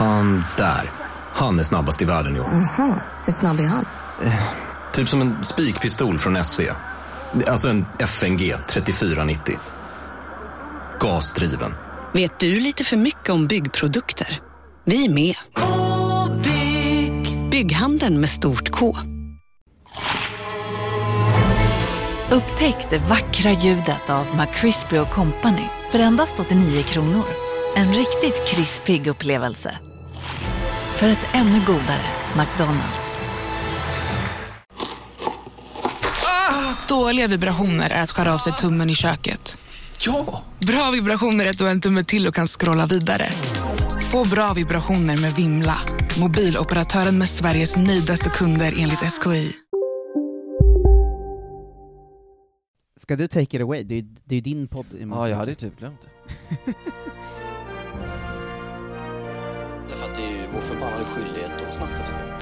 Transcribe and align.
Han 0.00 0.44
där. 0.56 0.90
Han 1.32 1.58
är 1.58 1.64
snabbast 1.64 2.02
i 2.02 2.04
världen 2.04 2.36
i 2.36 2.40
år. 2.40 2.44
Aha, 2.44 2.94
hur 3.24 3.32
snabb 3.32 3.60
är 3.60 3.66
han? 3.66 3.84
Typ 4.92 5.08
som 5.08 5.20
en 5.20 5.44
spikpistol 5.44 6.18
från 6.18 6.44
SV. 6.44 6.60
Alltså 7.46 7.68
en 7.68 7.86
FNG 7.98 8.54
3490. 8.68 9.58
Gasdriven. 11.00 11.74
Vet 12.12 12.38
du 12.38 12.60
lite 12.60 12.84
för 12.84 12.96
mycket 12.96 13.30
om 13.30 13.46
byggprodukter? 13.46 14.40
Vi 14.84 15.06
är 15.06 15.14
med. 15.14 15.34
-bygg. 15.54 17.50
Bygghandeln 17.50 18.20
med 18.20 18.28
stort 18.28 18.70
K. 18.70 18.96
Upptäck 22.30 22.90
det 22.90 22.98
vackra 22.98 23.50
ljudet 23.50 24.10
av 24.10 24.26
McCrispy 24.36 24.96
Company 24.96 25.64
för 25.92 25.98
endast 25.98 26.40
89 26.40 26.82
kronor. 26.82 27.24
En 27.76 27.88
riktigt 27.94 28.48
krispig 28.48 29.06
upplevelse. 29.06 29.78
För 31.00 31.08
ett 31.08 31.28
ännu 31.32 31.60
godare 31.66 32.04
McDonalds. 32.38 33.16
Dåliga 36.88 37.28
vibrationer 37.28 37.90
är 37.90 38.02
att 38.02 38.10
skära 38.10 38.34
av 38.34 38.38
sig 38.38 38.52
tummen 38.52 38.90
i 38.90 38.94
köket. 38.94 39.58
Ja! 40.06 40.42
Bra 40.58 40.90
vibrationer 40.90 41.46
är 41.46 41.50
att 41.50 41.58
du 41.58 41.64
har 41.64 41.70
en 41.70 41.80
tumme 41.80 42.04
till 42.04 42.28
och 42.28 42.34
kan 42.34 42.46
scrolla 42.46 42.86
vidare. 42.86 43.28
Få 44.10 44.28
bra 44.28 44.52
vibrationer 44.52 45.16
med 45.16 45.32
Vimla. 45.32 45.78
Mobiloperatören 46.20 47.18
med 47.18 47.28
Sveriges 47.28 47.76
nöjdaste 47.76 48.28
kunder 48.28 48.74
enligt 48.78 48.98
SKI. 48.98 49.52
Ska 52.96 53.16
du 53.16 53.28
take 53.28 53.56
it 53.56 53.62
away? 53.62 53.82
Det 53.84 53.94
är 53.94 53.96
ju 53.96 54.02
det 54.24 54.34
är 54.34 54.36
ju 54.36 54.40
din 54.40 54.68
podd. 54.68 54.86
Ja, 55.10 55.28
jag 55.28 55.36
hade 55.36 55.50
ju 55.50 55.54
typ 55.54 55.78
glömt 55.78 56.00
det. 56.02 56.08
Därför 59.88 60.10
att 60.10 60.16
det 60.16 60.22
är 60.22 60.30
ju 60.30 60.39
vår 60.52 60.60
förbannade 60.60 61.04
skyldighet 61.04 61.52
att 61.68 61.74
snatta 61.74 61.96
tycker 62.06 62.20
jag. 62.28 62.38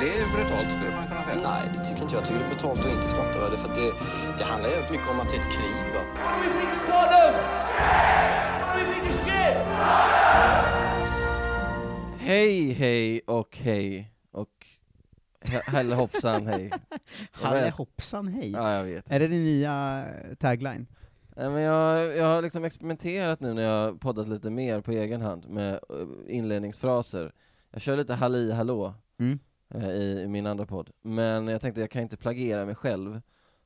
Det 0.00 0.08
är 0.20 0.26
brutalt 0.34 0.68
skulle 0.74 0.90
man 0.96 1.06
kunna 1.08 1.24
säga. 1.24 1.50
Nej, 1.50 1.62
det 1.74 1.84
tycker 1.84 2.02
inte 2.02 2.14
jag. 2.14 2.20
Jag 2.22 2.26
tycker 2.28 2.40
det 2.40 2.46
är 2.50 2.54
betalt 2.54 2.80
att 2.80 2.92
inte 2.96 3.08
snatta. 3.16 3.38
Va? 3.40 3.48
Därför 3.50 3.68
att 3.70 3.74
det, 3.74 3.90
det 4.38 4.44
handlar 4.44 4.70
ju 4.70 4.76
mycket 4.94 5.10
om 5.12 5.20
att 5.20 5.28
det 5.30 5.36
är 5.36 5.40
ett 5.40 5.52
krig. 5.58 5.76
Va? 5.94 6.02
Hej, 12.18 12.72
hej 12.72 13.20
och 13.26 13.58
hej 13.58 14.10
och 14.32 14.66
he- 15.44 15.70
helle 15.70 15.94
hoppsan 15.94 16.46
hej. 16.46 16.70
Vet. 17.52 17.74
hoppsan 17.74 18.28
hej. 18.28 18.50
Ja, 18.50 18.72
jag 18.72 18.84
vet. 18.84 19.04
Är 19.10 19.20
det 19.20 19.28
din 19.28 19.44
nya 19.44 20.04
eh, 20.30 20.34
tagline? 20.34 20.86
Nej, 21.36 21.50
men 21.50 21.62
jag, 21.62 22.16
jag 22.16 22.24
har 22.26 22.42
liksom 22.42 22.64
experimenterat 22.64 23.40
nu 23.40 23.54
när 23.54 23.62
jag 23.62 23.84
har 23.84 23.92
poddat 23.92 24.28
lite 24.28 24.50
mer 24.50 24.80
på 24.80 24.90
egen 24.90 25.20
hand 25.20 25.48
med 25.48 25.72
eh, 25.74 25.78
inledningsfraser. 26.28 27.32
Jag 27.76 27.82
kör 27.82 27.96
lite 27.96 28.14
halli 28.14 28.52
hallå 28.52 28.94
Mm. 29.18 29.38
eh, 29.74 29.88
i, 29.90 30.22
i 30.22 30.28
min 30.28 30.46
andra 30.46 30.66
podd, 30.66 30.90
men 31.02 31.48
jag 31.48 31.60
tänkte 31.60 31.80
jag 31.80 31.90
kan 31.90 32.02
inte 32.02 32.16
plagiera 32.16 32.66
mig 32.66 32.74
själv. 32.74 33.20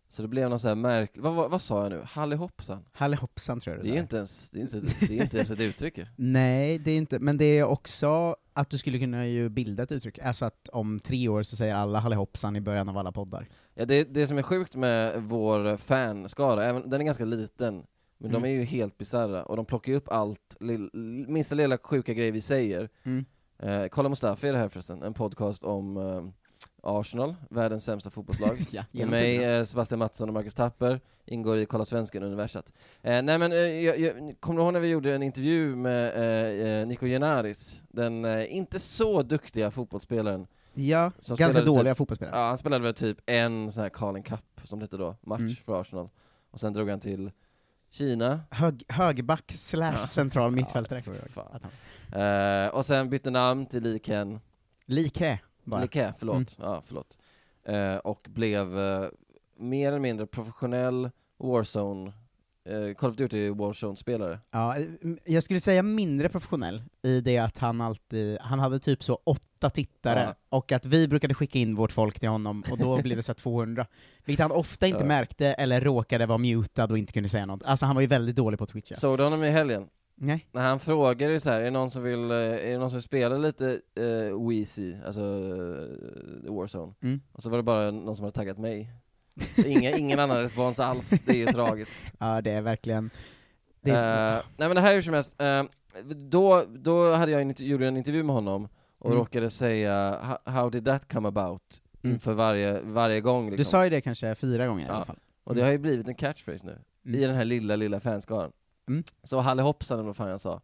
Så 0.08 0.22
det 0.22 0.28
blev 0.28 0.50
något 0.50 0.61
så 0.61 0.69
här 0.69 0.75
märkligt, 0.75 1.22
vad, 1.25 1.34
vad, 1.34 1.50
vad 1.50 1.62
sa 1.62 1.83
jag 1.83 1.92
nu? 1.92 2.03
Halli 2.05 2.36
hoppsan? 2.36 2.84
Halle 2.92 3.16
hoppsan 3.16 3.61
tror 3.61 3.77
jag 3.77 3.84
Det 3.84 3.91
är 3.97 4.00
inte 4.00 4.16
ens, 4.16 4.50
det 4.50 4.58
är 4.58 4.61
inte, 4.62 4.81
det 5.00 5.19
är 5.19 5.22
inte 5.22 5.36
ens 5.36 5.50
ett 5.50 5.61
uttryck. 5.61 5.98
Nej, 6.16 6.78
det 6.78 6.91
är 6.91 6.97
inte, 6.97 7.19
men 7.19 7.36
det 7.36 7.44
är 7.44 7.64
också 7.64 8.36
att 8.53 8.70
du 8.70 8.78
skulle 8.78 8.98
kunna 8.98 9.27
ju 9.27 9.48
bilda 9.48 9.83
ett 9.83 9.92
uttryck, 9.92 10.19
alltså 10.19 10.44
att 10.44 10.69
om 10.69 11.00
tre 11.00 11.28
år 11.28 11.42
så 11.42 11.56
säger 11.56 11.75
alla 11.75 11.98
Halle 11.98 12.16
hoppsan 12.16 12.56
i 12.56 12.61
början 12.61 12.88
av 12.88 12.98
alla 12.98 13.12
poddar. 13.12 13.48
Ja, 13.75 13.84
det, 13.84 14.05
det 14.14 14.27
som 14.27 14.38
är 14.38 14.42
sjukt 14.42 14.77
med 14.77 15.22
vår 15.22 15.77
fanskara, 15.77 16.64
även, 16.64 16.91
den 16.91 17.00
är 17.00 17.05
ganska 17.05 17.25
liten, 17.25 17.75
men 18.19 18.31
Mm. 18.31 18.42
de 18.42 18.48
är 18.48 18.53
ju 18.53 18.64
helt 18.64 18.98
bisarra, 18.98 19.42
och 19.44 19.56
de 19.56 19.64
plockar 19.66 19.92
ju 19.92 19.98
upp 19.98 20.08
allt, 20.08 20.56
lill, 20.61 20.91
minsta 21.28 21.55
lilla 21.55 21.78
sjuka 21.78 22.14
grej 22.14 22.31
vi 22.31 22.41
säger. 22.41 22.88
Mm. 23.03 23.25
Eh, 23.62 23.86
Kolla 23.86 24.08
Mustafi 24.08 24.48
är 24.48 24.53
det 24.53 24.58
här 24.58 24.69
förresten, 24.69 25.03
en 25.03 25.14
podcast 25.14 25.62
om 25.64 25.97
eh, 25.97 26.25
Arsenal, 26.83 27.34
världens 27.50 27.84
sämsta 27.84 28.11
fotbollslag. 28.11 28.61
ja, 28.72 28.84
Med 28.92 29.08
mig, 29.08 29.44
eh, 29.44 29.64
Sebastian 29.64 29.98
Mattsson 29.98 30.28
och 30.28 30.34
Marcus 30.34 30.55
Tapper, 30.55 31.00
ingår 31.26 31.59
i 31.59 31.66
Kolla 31.66 31.84
Svensken-universat. 31.84 32.72
Eh, 33.03 33.22
nej 33.22 33.38
men, 33.38 33.53
eh, 33.53 33.59
jag, 33.59 33.99
jag, 34.00 34.34
kommer 34.41 34.59
du 34.60 34.65
ihåg 34.65 34.72
när 34.72 34.81
vi 34.81 34.88
gjorde 34.88 35.15
en 35.15 35.22
intervju 35.22 35.76
med 35.76 36.06
eh, 36.16 36.69
eh, 36.81 36.87
Nico 36.87 37.06
Genaris, 37.06 37.82
den 37.88 38.25
eh, 38.25 38.56
inte 38.56 38.78
så 38.78 39.22
duktiga 39.22 39.70
fotbollsspelaren 39.70 40.47
Ja, 40.75 41.12
som 41.19 41.37
ganska 41.37 41.59
spelade 41.59 41.76
dåliga 41.78 41.93
typ- 41.94 41.99
fotbollsspelare. 41.99 42.37
Ja, 42.38 42.47
han 42.49 42.59
spelade 42.59 42.84
väl 42.84 42.94
typ 42.94 43.19
en 43.26 43.70
sån 43.72 43.82
här 43.82 43.91
Carling 43.91 44.22
Cup, 44.22 44.60
som 44.65 44.78
det 44.78 44.84
hette 44.84 44.97
då, 44.97 45.16
match 45.22 45.41
Mm. 45.41 45.54
för 45.54 45.81
Arsenal. 45.81 46.09
Och 46.50 46.60
sen 46.60 46.72
drog 46.72 46.88
han 46.91 47.00
till 47.00 47.31
Kina, 47.91 48.41
Hög, 48.51 48.83
högerback 48.89 49.53
slash 49.53 49.93
Ja. 50.01 50.06
central 50.06 50.51
mittfältare. 50.51 51.03
Ja, 51.37 51.59
han- 52.12 52.23
eh, 52.23 52.69
och 52.69 52.87
sen 52.87 53.11
bytte 53.11 53.31
namn 53.31 53.67
till 53.67 53.83
Lee 53.83 53.99
Ken, 53.99 54.41
Like, 54.87 55.39
bara. 55.65 55.81
Like, 55.83 56.15
förlåt, 56.19 56.37
Mm. 56.37 56.47
ja 56.59 56.83
förlåt. 56.87 57.19
Eh, 57.65 57.97
och 57.97 58.27
blev 58.31 58.79
eh, 58.79 59.09
mer 59.56 59.89
eller 59.89 59.99
mindre 59.99 60.27
professionell 60.27 61.11
Warzone, 61.39 62.12
eh, 62.70 62.94
Call 62.94 63.10
of 63.10 63.16
Duty 63.16 63.50
Warzone-spelare. 63.50 64.38
Ja, 64.50 64.76
eh, 64.76 64.84
jag 65.25 65.42
skulle 65.42 65.60
säga 65.60 65.82
mindre 65.82 66.28
professionell 66.28 66.82
i 67.03 67.20
det 67.20 67.38
att 67.38 67.58
han 67.58 67.81
alltid, 67.81 68.38
han 68.41 68.58
hade 68.58 68.78
typ 68.78 69.03
så 69.04 69.14
åtta 69.25 69.70
tittare, 69.70 70.22
Ja. 70.22 70.34
och 70.48 70.72
att 70.72 70.84
vi 70.86 71.08
brukade 71.08 71.34
skicka 71.34 71.58
in 71.58 71.75
vårt 71.75 71.92
folk 71.92 72.20
till 72.20 72.28
honom, 72.28 72.64
och 72.70 72.78
då 72.78 73.03
blev 73.03 73.16
det 73.16 73.22
så 73.22 73.32
här 73.32 73.34
200. 73.36 73.86
Vilket 74.25 74.42
han 74.42 74.53
ofta 74.53 74.86
inte 74.86 75.00
Ja. 75.03 75.06
märkte, 75.06 75.47
eller 75.47 75.81
råkade 75.81 76.26
vara 76.26 76.38
mutad 76.38 76.84
och 76.84 76.98
inte 76.98 77.12
kunde 77.12 77.28
säga 77.28 77.47
något. 77.47 77.62
Alltså 77.62 77.86
han 77.86 77.94
var 77.94 78.00
ju 78.03 78.08
väldigt 78.08 78.36
dålig 78.36 78.58
på 78.58 78.66
Twitch. 78.66 78.91
Ja. 78.91 78.97
Såg 78.97 79.19
du 79.19 79.25
honom 79.25 79.44
i 79.44 79.50
helgen? 79.50 79.88
Nej? 80.22 80.47
När 80.52 80.62
han 80.62 80.78
frågade 80.81 81.32
ju 81.32 81.41
så 81.41 81.50
här, 81.50 81.60
är 81.60 81.64
det 81.64 81.70
någon 81.70 81.91
som 81.91 82.02
vill, 82.02 82.31
eh, 82.31 82.37
är 82.37 82.70
det 82.72 82.78
någon 82.78 82.91
som 82.91 83.02
spelar 83.02 83.38
lite 83.38 83.81
uh, 84.00 84.48
Wheezy, 84.48 84.94
alltså 85.06 85.20
uh, 85.20 86.54
Warzone? 86.54 86.92
Mm. 87.02 87.20
Och 87.32 87.42
så 87.42 87.50
var 87.50 87.56
det 87.56 87.62
bara 87.62 87.91
någon 87.91 88.16
som 88.16 88.25
hade 88.25 88.34
taggat 88.34 88.58
mig. 88.58 88.91
Inga, 89.67 89.97
ingen 89.97 90.19
annan 90.19 90.39
respons 90.43 90.81
alls, 90.81 91.11
det 91.11 91.31
är 91.33 91.37
ju 91.37 91.47
tragiskt. 91.47 91.95
Ja, 92.19 92.41
det 92.41 92.51
är 92.51 92.63
verkligen... 92.63 93.11
Det, 93.83 93.91
Eh, 93.91 94.43
nej 94.57 94.69
men 94.69 94.75
det 94.75 94.81
här 94.81 94.91
är 94.91 94.95
hur 94.95 95.03
som 95.03 95.15
helst, 95.15 95.43
eh, 95.43 95.63
då, 96.17 96.65
då 96.69 97.15
hade 97.15 97.33
jag 97.33 97.43
en, 97.43 97.55
gjorde 97.59 97.89
en 97.89 97.97
intervju 97.97 98.23
med 98.23 98.35
honom 98.35 98.69
och 98.99 99.07
Mm. 99.07 99.19
råkade 99.19 99.51
säga 99.51 100.21
"How- 100.45 100.71
did 100.71 100.85
that 100.85 101.13
come 101.13 101.29
about? 101.29 101.63
Mm. 102.03 102.15
Inför 102.15 102.33
varje, 102.35 102.81
varje 102.81 103.21
gång 103.21 103.51
du 103.51 103.57
liksom. 103.57 103.71
sa 103.71 103.85
ju 103.85 103.91
det 103.91 104.01
kanske 104.01 104.35
fyra 104.35 104.67
gånger 104.67 104.85
i 104.85 104.89
Ja. 104.89 104.95
alla 104.95 105.05
fall. 105.05 105.19
Och 105.45 105.55
det 105.55 105.62
har 105.62 105.71
ju 105.71 105.79
blivit 105.79 106.09
en 106.09 106.15
catchphrase 106.15 106.67
nu, 106.67 106.79
Mm. 107.07 107.21
i 107.21 107.27
den 107.27 107.35
här 107.37 107.45
lilla, 107.45 107.77
lilla 107.77 108.01
fanskaran. 108.01 108.53
Mm. 108.89 109.05
Så 109.23 109.39
Halle 109.39 109.62
hoppsan 109.62 109.99
eller 109.99 110.07
vad 110.07 110.17
fan 110.17 110.29
jag 110.31 110.41
sa, 110.41 110.61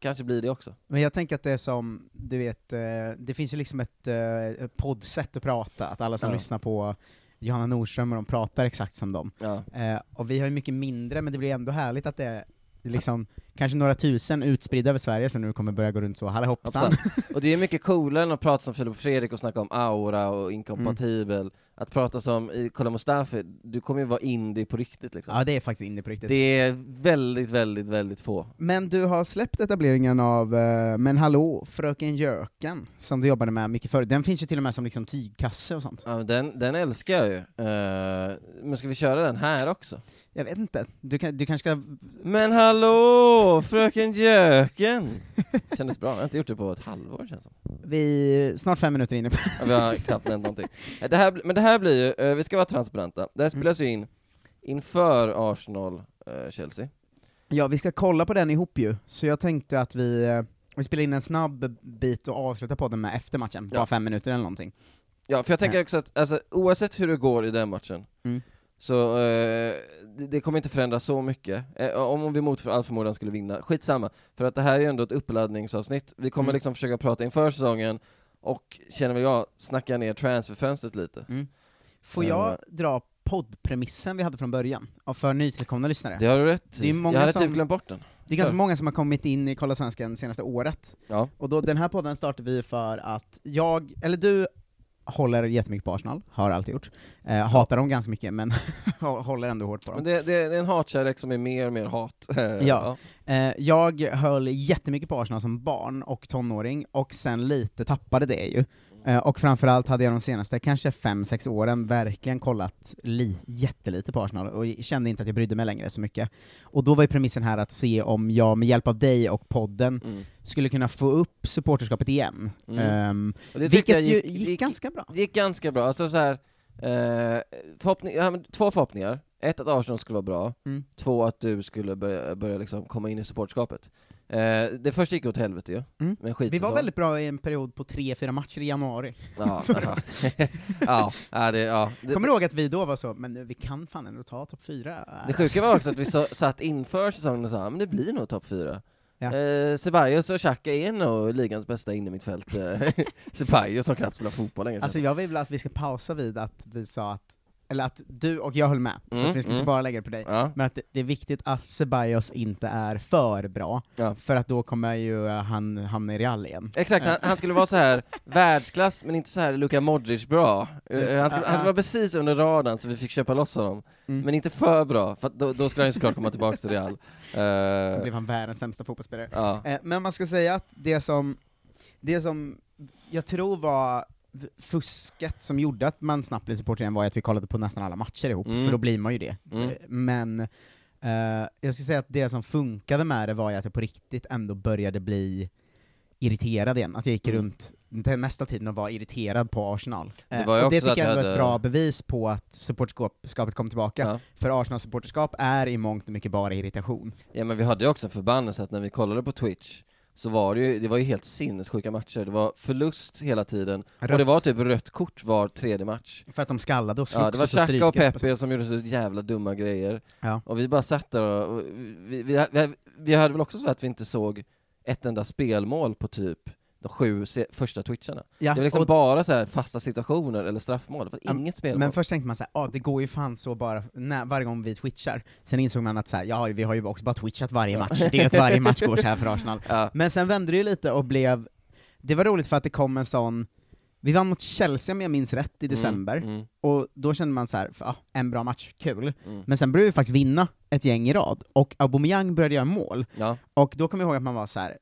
kanske 0.00 0.24
blir 0.24 0.42
det 0.42 0.50
också. 0.50 0.74
Men 0.86 1.00
jag 1.00 1.12
tänker 1.12 1.34
att 1.34 1.42
det 1.42 1.50
är 1.50 1.56
som, 1.56 2.08
du 2.12 2.38
vet, 2.38 2.72
eh, 2.72 2.78
det 3.18 3.34
finns 3.34 3.54
ju 3.54 3.58
liksom 3.58 3.80
ett 3.80 4.06
poddsätt 4.76 5.36
att 5.36 5.42
prata, 5.42 5.88
att 5.88 6.00
alla 6.00 6.18
som 6.18 6.28
Ja. 6.28 6.32
lyssnar 6.34 6.58
på 6.58 6.94
Johanna 7.38 7.66
Nordström 7.66 8.12
och 8.12 8.16
de 8.16 8.24
pratar 8.24 8.64
exakt 8.64 8.96
som 8.96 9.12
dem. 9.12 9.30
Ja. 9.38 9.64
Eh, 9.72 10.00
och 10.14 10.30
vi 10.30 10.38
har 10.38 10.46
ju 10.46 10.52
mycket 10.52 10.74
mindre, 10.74 11.22
men 11.22 11.32
det 11.32 11.38
blir 11.38 11.54
ändå 11.54 11.72
härligt 11.72 12.06
att 12.06 12.16
det 12.16 12.24
är 12.24 12.44
liksom, 12.82 13.26
kanske 13.56 13.78
några 13.78 13.94
tusen 13.94 14.42
utspridda 14.42 14.90
över 14.90 14.98
Sverige 14.98 15.28
som 15.28 15.42
nu 15.42 15.52
kommer 15.52 15.72
börja 15.72 15.92
gå 15.92 16.00
runt 16.00 16.18
så, 16.18 16.26
halle 16.26 16.46
hoppsan. 16.46 16.92
Och 17.34 17.40
det 17.40 17.52
är 17.52 17.56
mycket 17.56 17.82
coolare 17.82 18.22
än 18.24 18.32
att 18.32 18.40
prata 18.40 18.64
som 18.64 18.74
Filip 18.74 18.90
och 18.90 18.96
Fredrik 18.96 19.32
och 19.32 19.38
snacka 19.38 19.60
om 19.60 19.68
aura 19.70 20.28
och 20.28 20.52
inkompatibel. 20.52 21.50
Att 21.80 21.90
prata 21.90 22.20
som 22.20 22.50
i 22.50 22.70
Kolla 22.74 22.90
Mustafi, 22.90 23.42
du 23.62 23.80
kommer 23.80 24.00
ju 24.00 24.06
vara 24.06 24.20
indie 24.20 24.66
på 24.66 24.76
riktigt 24.76 25.14
liksom. 25.14 25.34
ja, 25.36 25.44
det 25.44 25.56
är 25.56 25.60
faktiskt 25.60 25.86
inne 25.86 26.02
på 26.02 26.10
riktigt. 26.10 26.28
Det 26.28 26.58
är 26.60 26.72
väldigt, 27.02 27.50
väldigt, 27.50 27.88
väldigt 27.88 28.20
få. 28.20 28.46
Men 28.56 28.88
du 28.88 29.04
har 29.04 29.24
släppt 29.24 29.60
etableringen 29.60 30.20
av 30.20 30.54
eh, 30.54 30.98
Men 30.98 31.18
hallå, 31.18 31.64
Fröken 31.70 32.16
Jöken, 32.16 32.86
som 32.98 33.20
du 33.20 33.28
jobbade 33.28 33.52
med 33.52 33.70
mycket 33.70 33.90
förr. 33.90 34.04
Den 34.04 34.22
finns 34.22 34.42
ju 34.42 34.46
till 34.46 34.58
och 34.58 34.62
med 34.62 34.74
som 34.74 34.84
liksom 34.84 35.06
tygkasse 35.06 35.76
och 35.76 35.82
sånt. 35.82 36.02
Ja, 36.06 36.16
men 36.16 36.26
den, 36.26 36.58
den 36.58 36.74
älskar 36.74 37.14
jag 37.14 37.26
ju. 37.28 37.36
Eh, 37.36 38.36
men 38.62 38.76
ska 38.76 38.88
vi 38.88 38.94
köra 38.94 39.22
den 39.22 39.36
här 39.36 39.68
också? 39.68 40.00
Jag 40.32 40.44
vet 40.44 40.58
inte, 40.58 40.86
du, 41.00 41.18
kan, 41.18 41.36
du 41.36 41.46
kanske 41.46 41.70
ska... 41.70 41.82
Men 42.24 42.52
hallå, 42.52 43.62
fröken 43.62 44.12
Jöken! 44.12 45.20
Kändes 45.76 46.00
bra, 46.00 46.08
jag 46.10 46.16
har 46.16 46.24
inte 46.24 46.36
gjort 46.36 46.46
det 46.46 46.56
på 46.56 46.72
ett 46.72 46.78
halvår 46.84 47.26
känns 47.28 47.42
som. 47.42 47.52
Vi, 47.84 48.54
snart 48.56 48.78
fem 48.78 48.92
minuter 48.92 49.16
inne 49.16 49.30
på... 49.30 49.36
Ja, 49.60 49.64
Vi 49.66 49.72
har 49.72 49.94
knappt 49.94 50.28
nämnt 50.28 50.42
någonting. 50.42 50.66
Eh, 51.00 51.08
Det 51.08 51.16
här, 51.16 51.40
men 51.44 51.54
det 51.54 51.60
här 51.60 51.78
blir 51.78 52.06
ju, 52.06 52.26
eh, 52.26 52.34
vi 52.34 52.44
ska 52.44 52.56
vara 52.56 52.66
transparenta, 52.66 53.28
det 53.34 53.42
här 53.42 53.50
spelas 53.50 53.80
ju 53.80 53.86
in 53.88 54.06
inför 54.62 55.52
Arsenal-Chelsea. 55.52 56.88
Ja, 57.48 57.66
vi 57.68 57.78
ska 57.78 57.92
kolla 57.92 58.26
på 58.26 58.34
den 58.34 58.50
ihop 58.50 58.78
ju, 58.78 58.96
så 59.06 59.26
jag 59.26 59.40
tänkte 59.40 59.80
att 59.80 59.94
vi, 59.94 60.24
eh, 60.24 60.42
vi 60.76 60.84
spelar 60.84 61.02
in 61.02 61.12
en 61.12 61.22
snabb 61.22 61.76
bit 61.82 62.28
och 62.28 62.36
avslutar 62.36 62.76
podden 62.76 63.00
med 63.00 63.16
efter 63.16 63.38
matchen, 63.38 63.68
bara 63.68 63.76
Ja. 63.80 63.86
fem 63.86 64.04
minuter 64.04 64.30
eller 64.30 64.42
någonting. 64.42 64.72
Ja, 65.26 65.42
för 65.42 65.52
jag 65.52 65.58
tänker 65.58 65.80
också 65.82 65.96
att, 65.96 66.18
alltså, 66.18 66.40
oavsett 66.50 67.00
hur 67.00 67.06
det 67.08 67.16
går 67.16 67.46
i 67.46 67.50
den 67.50 67.68
matchen, 67.68 68.06
Mm. 68.24 68.42
Så 68.78 69.16
eh, 69.18 69.74
det, 70.16 70.26
det 70.28 70.40
kommer 70.40 70.58
inte 70.58 70.68
förändra 70.68 71.00
så 71.00 71.22
mycket. 71.22 71.64
Eh, 71.76 71.90
om 71.90 72.32
vi 72.32 72.40
mot 72.40 72.60
för 72.60 72.70
all 72.70 72.82
förmodan 72.84 73.14
skulle 73.14 73.30
vinna, 73.30 73.62
skitsamma. 73.62 74.10
För 74.36 74.44
att 74.44 74.54
det 74.54 74.62
här 74.62 74.74
är 74.74 74.78
ju 74.80 74.86
ändå 74.86 75.02
ett 75.02 75.12
uppladdningsavsnitt. 75.12 76.14
Vi 76.16 76.30
kommer 76.30 76.46
Mm. 76.48 76.54
liksom 76.54 76.74
försöka 76.74 76.98
prata 76.98 77.24
inför 77.24 77.50
säsongen, 77.50 77.98
och 78.40 78.80
känner 78.90 79.14
väl 79.14 79.22
jag, 79.22 79.46
snacka 79.56 79.98
ner 79.98 80.14
transferfönstret 80.14 80.96
lite. 80.96 81.26
Får 82.02 82.22
Eh. 82.22 82.28
jag 82.28 82.58
dra 82.68 83.00
poddpremissen 83.24 84.16
vi 84.16 84.22
hade 84.22 84.36
från 84.36 84.50
början, 84.50 84.86
för 85.14 85.34
nytillkomna 85.34 85.88
lyssnare? 85.88 86.16
Det 86.20 86.26
har 86.26 86.38
du 86.38 86.44
rätt 86.44 86.78
Det 86.80 86.90
är 86.90 86.94
många 86.94 87.14
Jag 87.14 87.20
hade 87.20 87.32
som- 87.32 87.42
typ 87.42 87.52
glömt 87.52 87.68
bort 87.68 87.88
den. 87.88 88.02
Det 88.26 88.34
är 88.34 88.38
ganska 88.38 88.54
många 88.54 88.76
som 88.76 88.86
har 88.86 88.94
kommit 88.94 89.24
in 89.24 89.48
i 89.48 89.54
Kolla 89.54 89.74
Svensken 89.74 90.16
senaste 90.16 90.42
året. 90.42 90.96
Ja. 91.06 91.28
Och 91.38 91.48
då, 91.48 91.60
den 91.60 91.76
här 91.76 91.88
podden 91.88 92.16
startade 92.16 92.50
vi 92.50 92.62
för 92.62 92.98
att 92.98 93.40
jag, 93.42 93.92
eller 94.02 94.16
du, 94.16 94.46
håller 95.08 95.42
jättemycket 95.42 95.84
på 95.84 95.94
Arsenal, 95.94 96.22
har 96.30 96.50
alltid 96.50 96.72
gjort. 96.72 96.90
Eh, 97.24 97.36
hatar 97.36 97.76
dem 97.76 97.88
ganska 97.88 98.10
mycket, 98.10 98.34
men 98.34 98.52
håller 99.00 99.48
ändå 99.48 99.66
hårt 99.66 99.84
på 99.84 99.90
dem. 99.90 100.02
Men 100.04 100.14
det, 100.14 100.22
det 100.22 100.34
är 100.34 100.58
en 100.58 100.66
hatkärlek 100.66 101.18
som 101.18 101.32
är 101.32 101.38
mer 101.38 101.66
och 101.66 101.72
mer 101.72 101.84
hat. 101.84 102.28
Ja. 102.60 102.96
Eh, 103.26 103.52
jag 103.58 104.00
höll 104.00 104.48
jättemycket 104.48 105.08
på 105.08 105.20
Arsenal 105.20 105.40
som 105.40 105.64
barn 105.64 106.02
och 106.02 106.28
tonåring, 106.28 106.84
och 106.92 107.14
sen 107.14 107.48
lite 107.48 107.84
tappade 107.84 108.26
det 108.26 108.46
ju. 108.46 108.64
Eh, 109.04 109.18
och 109.18 109.40
framförallt 109.40 109.88
hade 109.88 110.04
jag 110.04 110.12
de 110.12 110.20
senaste 110.20 110.58
kanske 110.60 110.90
fem 110.90 111.24
sex 111.24 111.46
åren 111.46 111.86
verkligen 111.86 112.40
kollat 112.40 112.94
li- 113.02 113.36
jättelite 113.46 114.12
på 114.12 114.20
Arsenal, 114.22 114.46
och 114.48 114.66
kände 114.80 115.10
inte 115.10 115.22
att 115.22 115.26
jag 115.28 115.34
brydde 115.34 115.54
mig 115.54 115.66
längre 115.66 115.90
så 115.90 116.00
mycket. 116.00 116.30
Och 116.62 116.84
då 116.84 116.94
var 116.94 117.04
ju 117.04 117.08
premissen 117.08 117.42
här 117.42 117.58
att 117.58 117.72
se 117.72 118.02
om 118.02 118.30
jag 118.30 118.58
med 118.58 118.68
hjälp 118.68 118.88
av 118.88 118.98
dig 118.98 119.30
och 119.30 119.48
podden 119.48 120.00
Mm. 120.04 120.24
skulle 120.42 120.68
kunna 120.68 120.88
få 120.88 121.10
upp 121.10 121.46
supporterskapet 121.46 122.08
igen. 122.08 122.50
Mm. 122.68 123.34
Tyckte 123.52 123.68
vilket 123.68 123.88
jag 123.88 124.02
ju 124.02 124.20
gick, 124.24 124.60
ganska 124.60 124.90
bra. 124.90 125.04
Det 125.14 125.20
gick 125.20 125.34
ganska 125.34 125.72
bra, 125.72 125.86
alltså 125.86 126.08
så 126.08 126.16
här, 126.16 126.32
eh, 126.82 127.40
förhoppning, 127.78 128.14
ja, 128.16 128.38
två 128.52 128.70
förhoppningar. 128.70 129.20
Ett, 129.42 129.60
att 129.60 129.68
Arsenal 129.68 129.98
skulle 129.98 130.14
vara 130.14 130.22
bra. 130.22 130.54
Mm. 130.66 130.84
Två, 130.96 131.24
att 131.24 131.40
du 131.40 131.62
skulle 131.62 131.96
börja, 131.96 132.34
börja 132.36 132.58
liksom 132.58 132.84
komma 132.84 133.10
in 133.10 133.18
i 133.18 133.24
supportskapet. 133.24 133.90
Eh, 134.30 134.70
det 134.80 134.92
första 134.92 135.14
gick 135.14 135.26
åt 135.26 135.36
helvete 135.36 135.72
ju, 135.72 135.82
Mm. 136.00 136.16
med 136.20 136.34
Vi 136.50 136.58
var 136.58 136.74
väldigt 136.74 136.94
bra 136.94 137.20
i 137.20 137.26
en 137.26 137.38
period 137.38 137.74
på 137.74 137.84
tre, 137.84 138.14
fyra 138.14 138.32
matcher 138.32 138.60
i 138.60 138.66
januari. 138.66 139.14
Ja, 139.38 139.62
ja. 139.68 139.96
ja, 140.80 141.12
ja, 141.30 141.52
det, 141.52 141.58
ja. 141.58 141.92
Det, 142.00 142.14
Kommer 142.14 142.28
du 142.28 142.32
ihåg 142.34 142.44
att 142.44 142.52
vi 142.54 142.68
då 142.68 142.84
var 142.84 142.96
så, 142.96 143.14
men 143.14 143.32
nu, 143.32 143.44
vi 143.44 143.54
kan 143.54 143.86
fan 143.86 144.06
ändå 144.06 144.22
ta 144.22 144.46
topp 144.46 144.62
fyra? 144.62 145.22
det 145.26 145.32
sjuka 145.32 145.60
var 145.62 145.76
också 145.76 145.90
att 145.90 145.98
vi 145.98 146.04
så, 146.04 146.26
satt 146.32 146.60
inför 146.60 147.10
säsongen 147.10 147.44
och 147.44 147.50
sa 147.50 147.56
"Ja, 147.64 147.70
men 147.70 147.78
det 147.78 147.86
blir 147.86 148.12
nog 148.12 148.28
topp 148.28 148.46
fyra. 148.46 148.82
Ja. 149.18 149.34
Eh, 149.34 149.76
Ceballos 149.76 150.30
och 150.30 150.38
Xhaka 150.40 150.74
är 150.74 150.92
nog 150.92 151.34
ligans 151.34 151.66
bästa 151.66 151.94
innermittfält. 151.94 152.54
Eh, 152.56 152.80
Ceballos 153.32 153.86
som 153.86 153.96
knappt 153.96 154.14
spelar 154.14 154.30
fotboll 154.30 154.64
längre. 154.64 154.82
Alltså 154.82 154.98
jag 154.98 155.14
vill 155.14 155.36
att 155.36 155.50
vi 155.50 155.58
ska 155.58 155.68
pausa 155.68 156.14
vid 156.14 156.38
att 156.38 156.66
vi 156.72 156.86
sa 156.86 157.12
att, 157.12 157.36
eller 157.70 157.84
att 157.84 158.00
du 158.06 158.38
och 158.38 158.56
jag 158.56 158.68
höll 158.68 158.80
med, 158.80 159.00
så 159.12 159.16
Mm, 159.18 159.30
att 159.30 159.36
vi 159.36 159.42
ska 159.42 159.50
mm. 159.50 159.58
inte 159.60 159.66
bara 159.66 159.82
lägga 159.82 159.98
det 160.00 160.04
på 160.04 160.10
dig, 160.10 160.24
ja, 160.28 160.50
men 160.54 160.66
att 160.66 160.74
det, 160.74 160.82
det 160.92 161.00
är 161.00 161.04
viktigt 161.04 161.40
att 161.44 161.64
Ceballos 161.66 162.30
inte 162.30 162.68
är 162.68 162.98
för 162.98 163.48
bra, 163.48 163.82
Ja. 163.96 164.14
för 164.14 164.36
att 164.36 164.48
då 164.48 164.62
kommer 164.62 164.94
ju 164.94 165.26
eh, 165.26 165.42
han 165.42 165.76
hamna 165.78 166.14
i 166.14 166.18
Real 166.18 166.46
igen. 166.46 166.72
exakt, 166.76 167.06
han, 167.06 167.16
han 167.22 167.36
skulle 167.36 167.52
vara 167.54 167.66
så 167.66 167.76
här 167.76 168.02
världsklass 168.24 169.04
men 169.04 169.14
inte 169.14 169.30
så 169.30 169.40
här 169.40 169.52
Luka 169.52 169.80
Modric 169.80 170.26
bra. 170.26 170.68
Eh, 170.90 170.98
han, 171.20 171.30
skulle, 171.30 171.46
han 171.46 171.54
skulle 171.54 171.64
vara 171.64 171.74
precis 171.74 172.14
under 172.14 172.34
radarn 172.34 172.78
så 172.78 172.88
vi 172.88 172.96
fick 172.96 173.10
köpa 173.10 173.34
loss 173.34 173.54
honom. 173.54 173.82
Mm. 174.08 174.20
Men 174.24 174.34
inte 174.34 174.50
för 174.50 174.84
bra, 174.84 175.16
för 175.16 175.28
då, 175.34 175.52
då 175.52 175.68
skulle 175.68 175.82
han 175.84 175.88
ju 175.88 175.92
såklart 175.92 176.14
komma 176.14 176.30
tillbaka 176.30 176.56
till 176.56 176.70
Real. 176.70 176.98
Sen 177.32 177.94
Eh, 177.96 178.02
blev 178.02 178.14
han 178.14 178.26
världens 178.26 178.58
sämsta 178.58 178.84
fotbollsspelare. 178.84 179.28
ja. 179.32 179.60
Eh, 179.64 179.78
men 179.82 180.02
man 180.02 180.12
ska 180.12 180.26
säga 180.26 180.54
att 180.54 180.66
det 180.70 181.00
som, 181.00 181.36
det 182.00 182.20
som 182.20 182.58
jag 183.10 183.26
tror 183.26 183.56
var 183.56 184.04
fusket 184.58 185.42
som 185.42 185.58
gjorde 185.58 185.86
att 185.88 186.00
man 186.00 186.24
snabbt 186.24 186.46
blev 186.46 186.56
supporter 186.56 186.82
igen 186.84 186.94
var 186.94 187.04
att 187.04 187.16
vi 187.16 187.20
kollade 187.20 187.46
på 187.46 187.58
nästan 187.58 187.82
alla 187.84 187.96
matcher 187.96 188.30
ihop, 188.30 188.46
Mm. 188.46 188.64
för 188.64 188.72
då 188.72 188.78
blir 188.78 188.98
man 188.98 189.12
ju 189.12 189.18
det. 189.18 189.36
Mm. 189.52 189.70
Men 189.88 190.40
eh, 191.00 191.48
jag 191.60 191.74
skulle 191.74 191.86
säga 191.86 191.98
att 191.98 192.06
det 192.08 192.28
som 192.28 192.42
funkade 192.42 193.04
med 193.04 193.28
det 193.28 193.34
var 193.34 193.50
ju 193.50 193.56
att 193.56 193.64
jag 193.64 193.72
på 193.74 193.80
riktigt 193.80 194.26
ändå 194.30 194.54
började 194.54 195.00
bli 195.00 195.50
irriterad 196.18 196.78
igen, 196.78 196.96
att 196.96 197.06
jag 197.06 197.12
gick 197.12 197.26
Mm. 197.28 197.38
runt 197.38 197.72
den 197.88 198.20
mesta 198.20 198.46
tiden 198.46 198.68
och 198.68 198.74
var 198.74 198.88
irriterad 198.88 199.50
på 199.50 199.74
Arsenal. 199.74 200.12
Eh, 200.28 200.46
var 200.46 200.64
och 200.64 200.70
det 200.70 200.80
tycker 200.80 200.98
jag 200.98 201.08
ändå 201.08 201.12
är 201.14 201.18
ett 201.20 201.24
hade- 201.24 201.36
bra 201.36 201.58
bevis 201.58 202.02
på 202.02 202.28
att 202.28 202.54
supporterskapet 202.54 203.54
kom 203.54 203.68
tillbaka, 203.68 204.02
Ja. 204.02 204.20
för 204.34 204.60
Arsenals 204.60 204.82
supporterskap 204.82 205.34
är 205.38 205.66
i 205.66 205.76
mångt 205.78 206.04
och 206.04 206.10
mycket 206.12 206.32
bara 206.32 206.54
irritation. 206.54 207.12
ja 207.32 207.44
men 207.44 207.56
vi 207.56 207.64
hade 207.64 207.84
ju 207.84 207.90
också 207.90 208.06
en 208.06 208.10
förbannelse 208.10 208.62
att 208.62 208.70
när 208.70 208.80
vi 208.80 208.90
kollade 208.90 209.22
på 209.22 209.32
Twitch 209.32 209.82
så 210.18 210.28
var 210.28 210.54
det 210.54 210.60
ju, 210.60 210.78
det 210.78 210.88
var 210.88 210.96
ju 210.96 211.04
helt 211.04 211.24
sinnessjuka 211.24 211.90
matcher, 211.90 212.24
det 212.24 212.30
var 212.30 212.52
förlust 212.56 213.22
hela 213.22 213.44
tiden, 213.44 213.84
och 214.00 214.08
det 214.08 214.18
Rött. 214.18 214.26
var 214.26 214.40
typ 214.40 214.58
rött 214.58 214.90
kort 214.90 215.24
var 215.24 215.48
tredje 215.48 215.86
match. 215.86 216.24
För 216.32 216.42
att 216.42 216.48
de 216.48 216.58
skallade 216.58 217.02
och 217.02 217.08
slogs 217.08 217.24
Ja, 217.24 217.30
det 217.30 217.38
var 217.38 217.44
och 217.44 217.50
Xhaka 217.50 217.86
och 217.86 217.94
stryket. 217.94 218.12
Pepe 218.14 218.36
som 218.36 218.52
gjorde 218.52 218.64
så 218.64 218.74
jävla 218.74 219.22
dumma 219.22 219.54
grejer. 219.54 220.00
Ja. 220.20 220.40
Och 220.44 220.58
vi 220.58 220.68
bara 220.68 220.82
satt 220.82 221.10
där 221.10 221.22
och, 221.22 221.56
och 221.56 221.62
vi, 221.66 222.22
vi, 222.22 222.46
vi, 222.50 222.68
vi 222.98 223.14
hade 223.14 223.34
väl 223.34 223.40
också 223.40 223.58
så 223.58 223.70
att 223.70 223.82
vi 223.82 223.86
inte 223.86 224.04
såg 224.04 224.44
ett 224.84 225.06
enda 225.06 225.24
spelmål 225.24 225.94
på 225.94 226.08
typ 226.08 226.38
de 226.82 226.88
sju 226.88 227.24
första 227.52 227.82
twitcharna. 227.82 228.22
Ja, 228.38 228.54
det 228.54 228.60
var 228.60 228.64
liksom 228.64 228.84
bara 228.86 229.24
så 229.24 229.46
fasta 229.46 229.80
situationer 229.80 230.44
eller 230.44 230.60
straffmål, 230.60 231.04
det 231.04 231.10
var 231.12 231.20
Ja, 231.22 231.32
inget 231.32 231.56
spelmål. 231.56 231.78
Men 231.78 231.92
först 231.92 232.10
tänkte 232.10 232.26
man 232.26 232.36
såhär, 232.36 232.50
ah, 232.54 232.66
det 232.72 232.78
går 232.78 233.00
ju 233.00 233.06
fan 233.08 233.36
så 233.36 233.54
bara 233.54 233.82
när, 233.94 234.24
varje 234.24 234.44
gång 234.44 234.62
vi 234.62 234.74
twitchar. 234.74 235.22
Sen 235.44 235.60
insåg 235.60 235.82
man 235.82 235.98
att 235.98 236.08
så 236.08 236.16
här, 236.16 236.24
ja, 236.24 236.44
vi 236.44 236.62
har 236.62 236.74
ju 236.74 236.84
också 236.84 237.04
bara 237.04 237.14
twitchat 237.14 237.52
varje 237.52 237.78
match, 237.78 237.98
det 237.98 238.06
är 238.18 238.20
ju 238.20 238.24
att 238.24 238.34
varje 238.34 238.60
match 238.60 238.80
går 238.82 238.96
så 238.96 239.06
här 239.06 239.16
för 239.16 239.26
Arsenal. 239.34 239.60
ja. 239.68 239.90
Men 239.94 240.10
sen 240.10 240.28
vände 240.28 240.52
det 240.52 240.56
ju 240.58 240.64
lite 240.64 240.92
och 240.92 241.04
blev, 241.04 241.48
det 241.98 242.14
var 242.14 242.24
roligt 242.24 242.46
för 242.46 242.56
att 242.56 242.62
det 242.62 242.70
kom 242.70 242.96
en 242.96 243.04
sån, 243.04 243.46
vi 244.00 244.12
vann 244.12 244.26
mot 244.28 244.40
Chelsea 244.40 244.92
om 244.94 245.00
jag 245.00 245.10
minns 245.10 245.32
rätt 245.34 245.62
i 245.62 245.68
december, 245.68 246.16
Mm, 246.16 246.28
mm, 246.34 246.46
och 246.60 246.86
då 246.94 247.14
kände 247.14 247.34
man 247.34 247.46
så 247.46 247.56
här, 247.56 247.70
ja, 247.80 247.96
en 248.12 248.30
bra 248.30 248.42
match, 248.44 248.72
kul. 248.78 249.12
mm. 249.26 249.42
Men 249.46 249.58
sen 249.58 249.72
började 249.72 249.86
vi 249.88 249.92
faktiskt 249.92 250.16
vinna 250.16 250.48
ett 250.70 250.84
gäng 250.84 251.08
i 251.08 251.12
rad, 251.12 251.42
och 251.52 251.74
Aubameyang 251.78 252.34
började 252.34 252.54
göra 252.54 252.64
mål, 252.64 253.06
Ja, 253.16 253.36
och 253.54 253.74
då 253.76 253.88
kommer 253.88 254.04
jag 254.04 254.08
ihåg 254.08 254.16
att 254.16 254.22
man 254.22 254.34
var 254.34 254.46
så 254.46 254.60
här. 254.60 254.78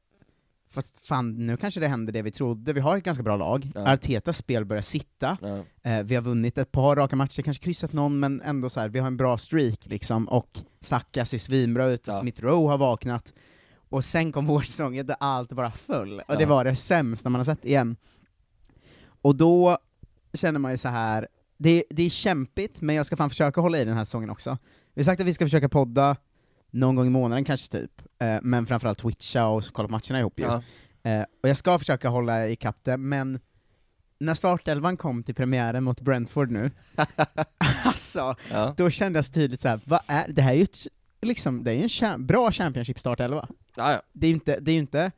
Fast 0.70 1.06
fan, 1.06 1.46
nu 1.46 1.56
kanske 1.56 1.80
det 1.80 1.88
händer 1.88 2.12
det 2.12 2.22
vi 2.22 2.30
trodde, 2.30 2.72
vi 2.72 2.80
har 2.80 2.96
ett 2.96 3.04
ganska 3.04 3.22
bra 3.22 3.36
lag, 3.36 3.70
Ja. 3.74 3.92
Artetas 3.92 4.36
spel 4.36 4.64
börjar 4.64 4.82
sitta, 4.82 5.38
ja. 5.42 5.64
Eh, 5.90 6.02
vi 6.02 6.14
har 6.14 6.22
vunnit 6.22 6.58
ett 6.58 6.72
par 6.72 6.96
raka 6.96 7.16
matcher, 7.16 7.42
kanske 7.42 7.64
kryssat 7.64 7.92
någon, 7.92 8.18
men 8.20 8.40
ändå 8.40 8.70
så 8.70 8.80
här, 8.80 8.88
vi 8.88 8.98
har 8.98 9.06
en 9.06 9.16
bra 9.16 9.38
streak 9.38 9.86
liksom, 9.86 10.28
och 10.28 10.58
Saka 10.80 11.24
ser 11.24 11.38
svinbra 11.38 11.86
ut, 11.86 12.08
och 12.08 12.14
Ja. 12.14 12.20
Smith 12.20 12.42
Rowe 12.42 12.70
har 12.70 12.78
vaknat, 12.78 13.32
och 13.88 14.04
sen 14.04 14.32
kom 14.32 14.46
vårsäsongen 14.46 15.06
där 15.06 15.16
allt 15.20 15.52
bara 15.52 15.70
föll, 15.70 16.20
och 16.28 16.38
det 16.38 16.46
var 16.46 16.64
det 16.64 16.76
sämsta 16.76 17.28
man 17.28 17.38
har 17.40 17.44
sett 17.44 17.64
igen. 17.64 17.96
Och 19.22 19.36
då 19.36 19.78
känner 20.34 20.58
man 20.58 20.72
ju 20.72 20.78
så 20.78 20.88
här. 20.88 21.28
Det, 21.58 21.84
det 21.90 22.02
är 22.02 22.10
kämpigt, 22.10 22.80
men 22.80 22.94
jag 22.96 23.06
ska 23.06 23.16
fan 23.16 23.30
försöka 23.30 23.60
hålla 23.60 23.78
i 23.78 23.84
den 23.84 23.96
här 23.96 24.04
säsongen 24.04 24.30
också. 24.30 24.58
Vi 24.94 25.02
har 25.02 25.04
sagt 25.04 25.20
att 25.20 25.26
vi 25.26 25.32
ska 25.34 25.44
försöka 25.44 25.68
podda 25.68 26.16
någon 26.76 26.94
gång 26.94 27.06
i 27.06 27.10
månaden 27.10 27.44
kanske 27.44 27.68
typ, 27.72 28.02
eh, 28.18 28.38
men 28.42 28.66
framförallt 28.66 28.98
twitcha 28.98 29.46
och 29.46 29.64
kolla 29.72 29.88
på 29.88 29.92
matcherna 29.92 30.20
ihop 30.20 30.40
ju. 30.40 30.44
ja. 30.44 30.62
Eh, 31.02 31.24
och 31.42 31.48
jag 31.48 31.56
ska 31.56 31.78
försöka 31.78 32.08
hålla 32.08 32.48
ikapp 32.48 32.76
det, 32.82 32.96
men 32.96 33.40
när 34.18 34.34
startelvan 34.34 34.96
kom 34.96 35.22
till 35.22 35.34
premiären 35.34 35.84
mot 35.84 36.00
Brentford 36.00 36.50
nu, 36.50 36.70
alltså, 37.84 38.36
ja. 38.52 38.74
då 38.76 38.90
kändes 38.90 39.30
tydligt 39.30 39.60
så 39.60 39.68
här, 39.68 39.80
vad 39.84 40.00
är, 40.06 40.28
det 40.28 40.42
här 40.42 40.52
är 40.52 40.56
ju 40.56 40.62
ett, 40.62 40.86
liksom, 41.22 41.64
det 41.64 41.72
är 41.72 42.04
en 42.04 42.26
bra 42.26 42.52
Championship 42.52 42.98
startelva. 42.98 43.48
ja, 43.76 43.92
ja. 43.92 44.02
Det 44.12 44.26
är 44.26 44.28
ju 44.28 44.34
inte, 44.34 44.58
det 44.60 44.72
är 44.72 44.78
inte, 44.78 45.12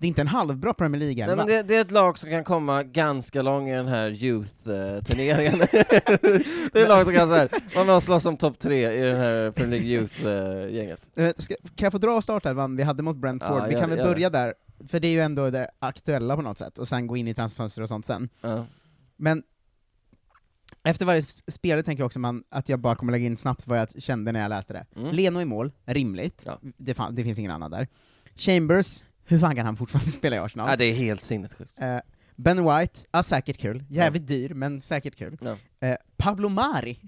det 0.00 0.06
är 0.06 0.08
inte 0.08 0.20
en 0.20 0.26
halvbra 0.28 0.74
Premier 0.74 1.00
Nej, 1.00 1.14
League-elva. 1.14 1.36
men 1.36 1.46
det, 1.46 1.62
det 1.62 1.76
är 1.76 1.80
ett 1.80 1.90
lag 1.90 2.18
som 2.18 2.30
kan 2.30 2.44
komma 2.44 2.82
ganska 2.82 3.42
långt 3.42 3.68
i 3.68 3.72
den 3.72 3.88
här 3.88 4.10
Youth-turneringen. 4.10 5.58
det 6.72 6.78
är 6.78 6.82
ett 6.82 6.88
lag 6.88 7.04
som 7.04 7.14
kan 7.14 7.28
så 7.28 7.34
här, 7.34 7.84
med 7.84 7.96
och 7.96 8.02
slåss 8.02 8.26
om 8.26 8.36
topp 8.36 8.58
tre 8.58 8.92
i 8.92 9.00
den 9.04 9.16
här 9.16 9.50
Premier 9.50 9.80
League 9.80 9.88
Youth-gänget. 9.88 11.18
Eh, 11.18 11.32
kan 11.76 11.86
jag 11.86 11.92
få 11.92 11.98
dra 11.98 12.20
startelvan 12.22 12.76
vi 12.76 12.82
hade 12.82 13.02
mot 13.02 13.16
Brentford? 13.16 13.58
Ja, 13.58 13.66
vi 13.68 13.74
kan 13.74 13.90
väl 13.90 13.98
börja 13.98 14.30
där, 14.30 14.54
för 14.88 15.00
det 15.00 15.08
är 15.08 15.12
ju 15.12 15.20
ändå 15.20 15.50
det 15.50 15.70
aktuella 15.78 16.36
på 16.36 16.42
något 16.42 16.58
sätt, 16.58 16.78
och 16.78 16.88
sen 16.88 17.06
gå 17.06 17.16
in 17.16 17.28
i 17.28 17.34
transferfönster 17.34 17.82
och 17.82 17.88
sånt 17.88 18.06
sen. 18.06 18.28
Ja. 18.40 18.66
Men 19.16 19.42
efter 20.82 21.06
varje 21.06 21.20
sp- 21.20 21.50
spel 21.50 21.84
tänker 21.84 22.00
jag 22.00 22.06
också 22.06 22.18
man, 22.18 22.44
att 22.50 22.68
jag 22.68 22.78
bara 22.78 22.96
kommer 22.96 23.12
lägga 23.12 23.26
in 23.26 23.36
snabbt 23.36 23.66
vad 23.66 23.78
jag 23.78 24.02
kände 24.02 24.32
när 24.32 24.40
jag 24.40 24.48
läste 24.48 24.72
det. 24.72 24.86
Mm. 24.96 25.14
Leno 25.14 25.40
i 25.40 25.44
mål, 25.44 25.72
rimligt. 25.84 26.42
Ja. 26.46 26.58
Det, 26.62 26.94
fan, 26.94 27.14
det 27.14 27.24
finns 27.24 27.38
ingen 27.38 27.50
annan 27.50 27.70
där. 27.70 27.88
Chambers, 28.36 29.04
hur 29.28 29.38
fan 29.38 29.56
kan 29.56 29.66
han 29.66 29.76
fortfarande 29.76 30.10
spela 30.10 30.36
i 30.36 30.38
Arsenal? 30.38 30.70
Ja, 30.70 30.76
det 30.76 30.84
är 30.84 30.94
helt 30.94 31.22
sinnessjukt. 31.22 31.72
Eh, 31.80 31.98
ben 32.36 32.64
White, 32.64 33.00
ja 33.10 33.22
säkert 33.22 33.58
kul. 33.58 33.84
Jävligt 33.90 34.26
dyr, 34.28 34.54
men 34.54 34.80
säkert 34.80 35.16
kul. 35.16 35.38
Ja. 35.40 35.56
Eh, 35.88 35.96
Pablo 36.16 36.48
Mari, 36.48 36.98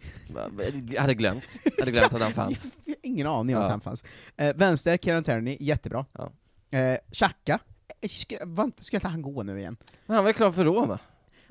Jag 0.91 1.01
hade 1.01 1.15
glömt, 1.15 1.45
jag 1.65 1.73
hade 1.85 1.91
glömt 1.91 2.15
att 2.15 2.23
han 2.23 2.33
fanns. 2.33 2.67
Ingen 3.03 3.27
aning 3.27 3.57
om 3.57 3.61
Ja. 3.63 3.65
att 3.67 3.71
han 3.71 3.81
fanns. 3.81 4.05
Eh, 4.37 4.57
vänster, 4.57 4.97
Kieran 4.97 5.25
Tierney, 5.25 5.57
jättebra. 5.61 6.05
Ja. 6.13 6.33
Eh, 6.79 6.99
Xhaka, 7.13 7.59
eh, 8.01 8.09
ska, 8.09 8.37
inte- 8.63 8.85
ska 8.85 8.97
inte 8.97 9.09
han 9.09 9.23
gå 9.23 9.43
nu 9.43 9.59
igen? 9.59 9.77
Men 10.07 10.15
han 10.15 10.25
var 10.25 10.31
ju 10.31 10.35
klar 10.35 10.51
för 10.53 10.65
Roma. 10.65 10.99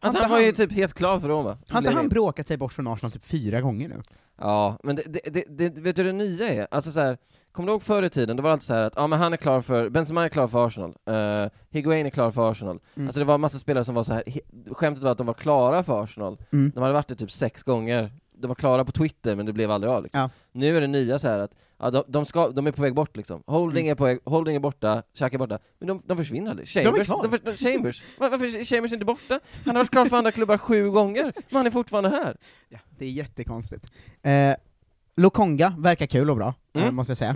Alltså 0.02 0.18
inte 0.18 0.22
han 0.22 0.32
var 0.32 0.40
ju 0.40 0.46
han- 0.46 0.56
typ 0.56 0.72
helt 0.72 0.94
klar 0.94 1.20
för 1.20 1.28
Roma. 1.28 1.58
Har 1.70 1.78
inte 1.80 1.92
han 1.92 2.10
bråkat 2.10 2.48
sig 2.48 2.58
bort 2.58 2.74
från 2.74 2.88
Arsenal 2.88 3.12
typ 3.12 3.24
fyra 3.26 3.62
gånger 3.62 3.88
nu? 3.90 4.02
Ja, 4.40 4.78
men 4.84 4.96
det, 4.96 5.04
det, 5.06 5.44
det, 5.48 5.70
det, 5.70 5.82
vet 5.82 5.96
du 5.96 6.04
det 6.04 6.14
nya 6.14 6.48
är? 6.48 6.68
Alltså 6.72 6.92
så 6.92 7.00
här, 7.00 7.18
kommer 7.52 7.68
du 7.68 7.74
ihåg 7.74 7.84
förr 7.84 8.04
i 8.04 8.10
tiden, 8.10 8.38
då 8.38 8.44
var 8.44 8.50
det 8.50 8.54
alltid 8.54 8.68
så 8.68 8.74
här 8.74 8.84
att 8.84 8.94
ja 8.96 9.08
men 9.08 9.20
han 9.20 9.34
är 9.34 9.38
klar 9.38 9.62
för, 9.62 9.90
Benzema 9.90 10.26
är 10.26 10.30
klar 10.30 10.48
för 10.48 10.68
Arsenal, 10.68 10.90
uh, 10.90 11.50
Higuain 11.70 12.06
är 12.06 12.10
klar 12.10 12.32
för 12.32 12.52
Arsenal. 12.52 12.80
Mm. 12.96 13.08
Alltså 13.08 13.20
det 13.20 13.26
var 13.26 13.38
massa 13.38 13.60
spelare 13.60 13.86
som 13.86 13.96
var 13.96 14.04
så 14.04 14.14
här. 14.14 14.24
skämtet 14.72 15.04
var 15.04 15.12
att 15.12 15.18
de 15.18 15.28
var 15.28 15.34
klara 15.34 15.84
för 15.84 16.04
Arsenal. 16.04 16.38
Mm. 16.52 16.72
De 16.76 16.82
hade 16.82 16.94
varit 16.94 17.08
det 17.08 17.16
typ 17.16 17.32
sex 17.32 17.64
gånger, 17.64 18.12
de 18.34 18.48
var 18.48 18.56
klara 18.56 18.86
på 18.86 18.92
Twitter 18.92 19.36
men 19.36 19.46
det 19.46 19.54
blev 19.54 19.72
aldrig 19.72 19.94
av 19.94 20.04
liksom. 20.04 20.22
Ja. 20.22 20.30
Nu 20.52 20.78
är 20.78 20.82
det 20.82 20.88
nya 20.88 21.20
så 21.20 21.28
här 21.28 21.40
att, 21.40 21.52
ja, 21.80 21.92
de, 21.92 22.04
de, 22.08 22.26
ska, 22.26 22.50
de 22.50 22.68
är 22.68 22.72
på 22.72 22.82
väg 22.82 22.94
bort 22.96 23.18
liksom. 23.18 23.44
Holding 23.48 23.86
Mm. 23.86 23.92
är 23.92 23.96
på 23.96 24.04
väg, 24.04 24.20
Holding 24.26 24.56
är 24.56 24.60
borta, 24.60 25.04
Xhaka 25.14 25.36
är 25.36 25.38
borta, 25.38 25.60
men 25.80 25.88
de, 25.88 26.02
de 26.06 26.18
försvinner 26.18 26.50
aldrig. 26.50 26.68
är 26.78 26.84
Chambers, 26.84 27.08
kvar. 27.08 27.40
de 27.46 27.58
Chambers, 27.58 28.04
Var- 28.18 28.30
varför 28.30 28.46
är 28.60 28.64
Chambers 28.66 28.92
inte 28.94 29.06
borta? 29.06 29.40
Han 29.66 29.76
har 29.76 29.84
varit 29.84 29.92
klar 29.92 30.06
för 30.06 30.18
andra 30.18 30.32
klubbar 30.32 30.58
sju 30.58 30.90
gånger, 30.92 31.24
men 31.36 31.58
han 31.58 31.66
är 31.68 31.72
fortfarande 31.72 32.10
här. 32.10 32.38
Ja, 32.70 32.80
det 32.98 33.06
är 33.06 33.10
jättekonstigt. 33.10 33.86
Eh, 34.22 34.56
Lokonga 35.18 35.76
verkar 35.78 36.06
kul 36.06 36.30
och 36.30 36.36
bra, 36.36 36.54
eh, 36.76 36.82
Mm. 36.84 36.96
måste 36.96 37.12
jag 37.12 37.18
säga. 37.18 37.32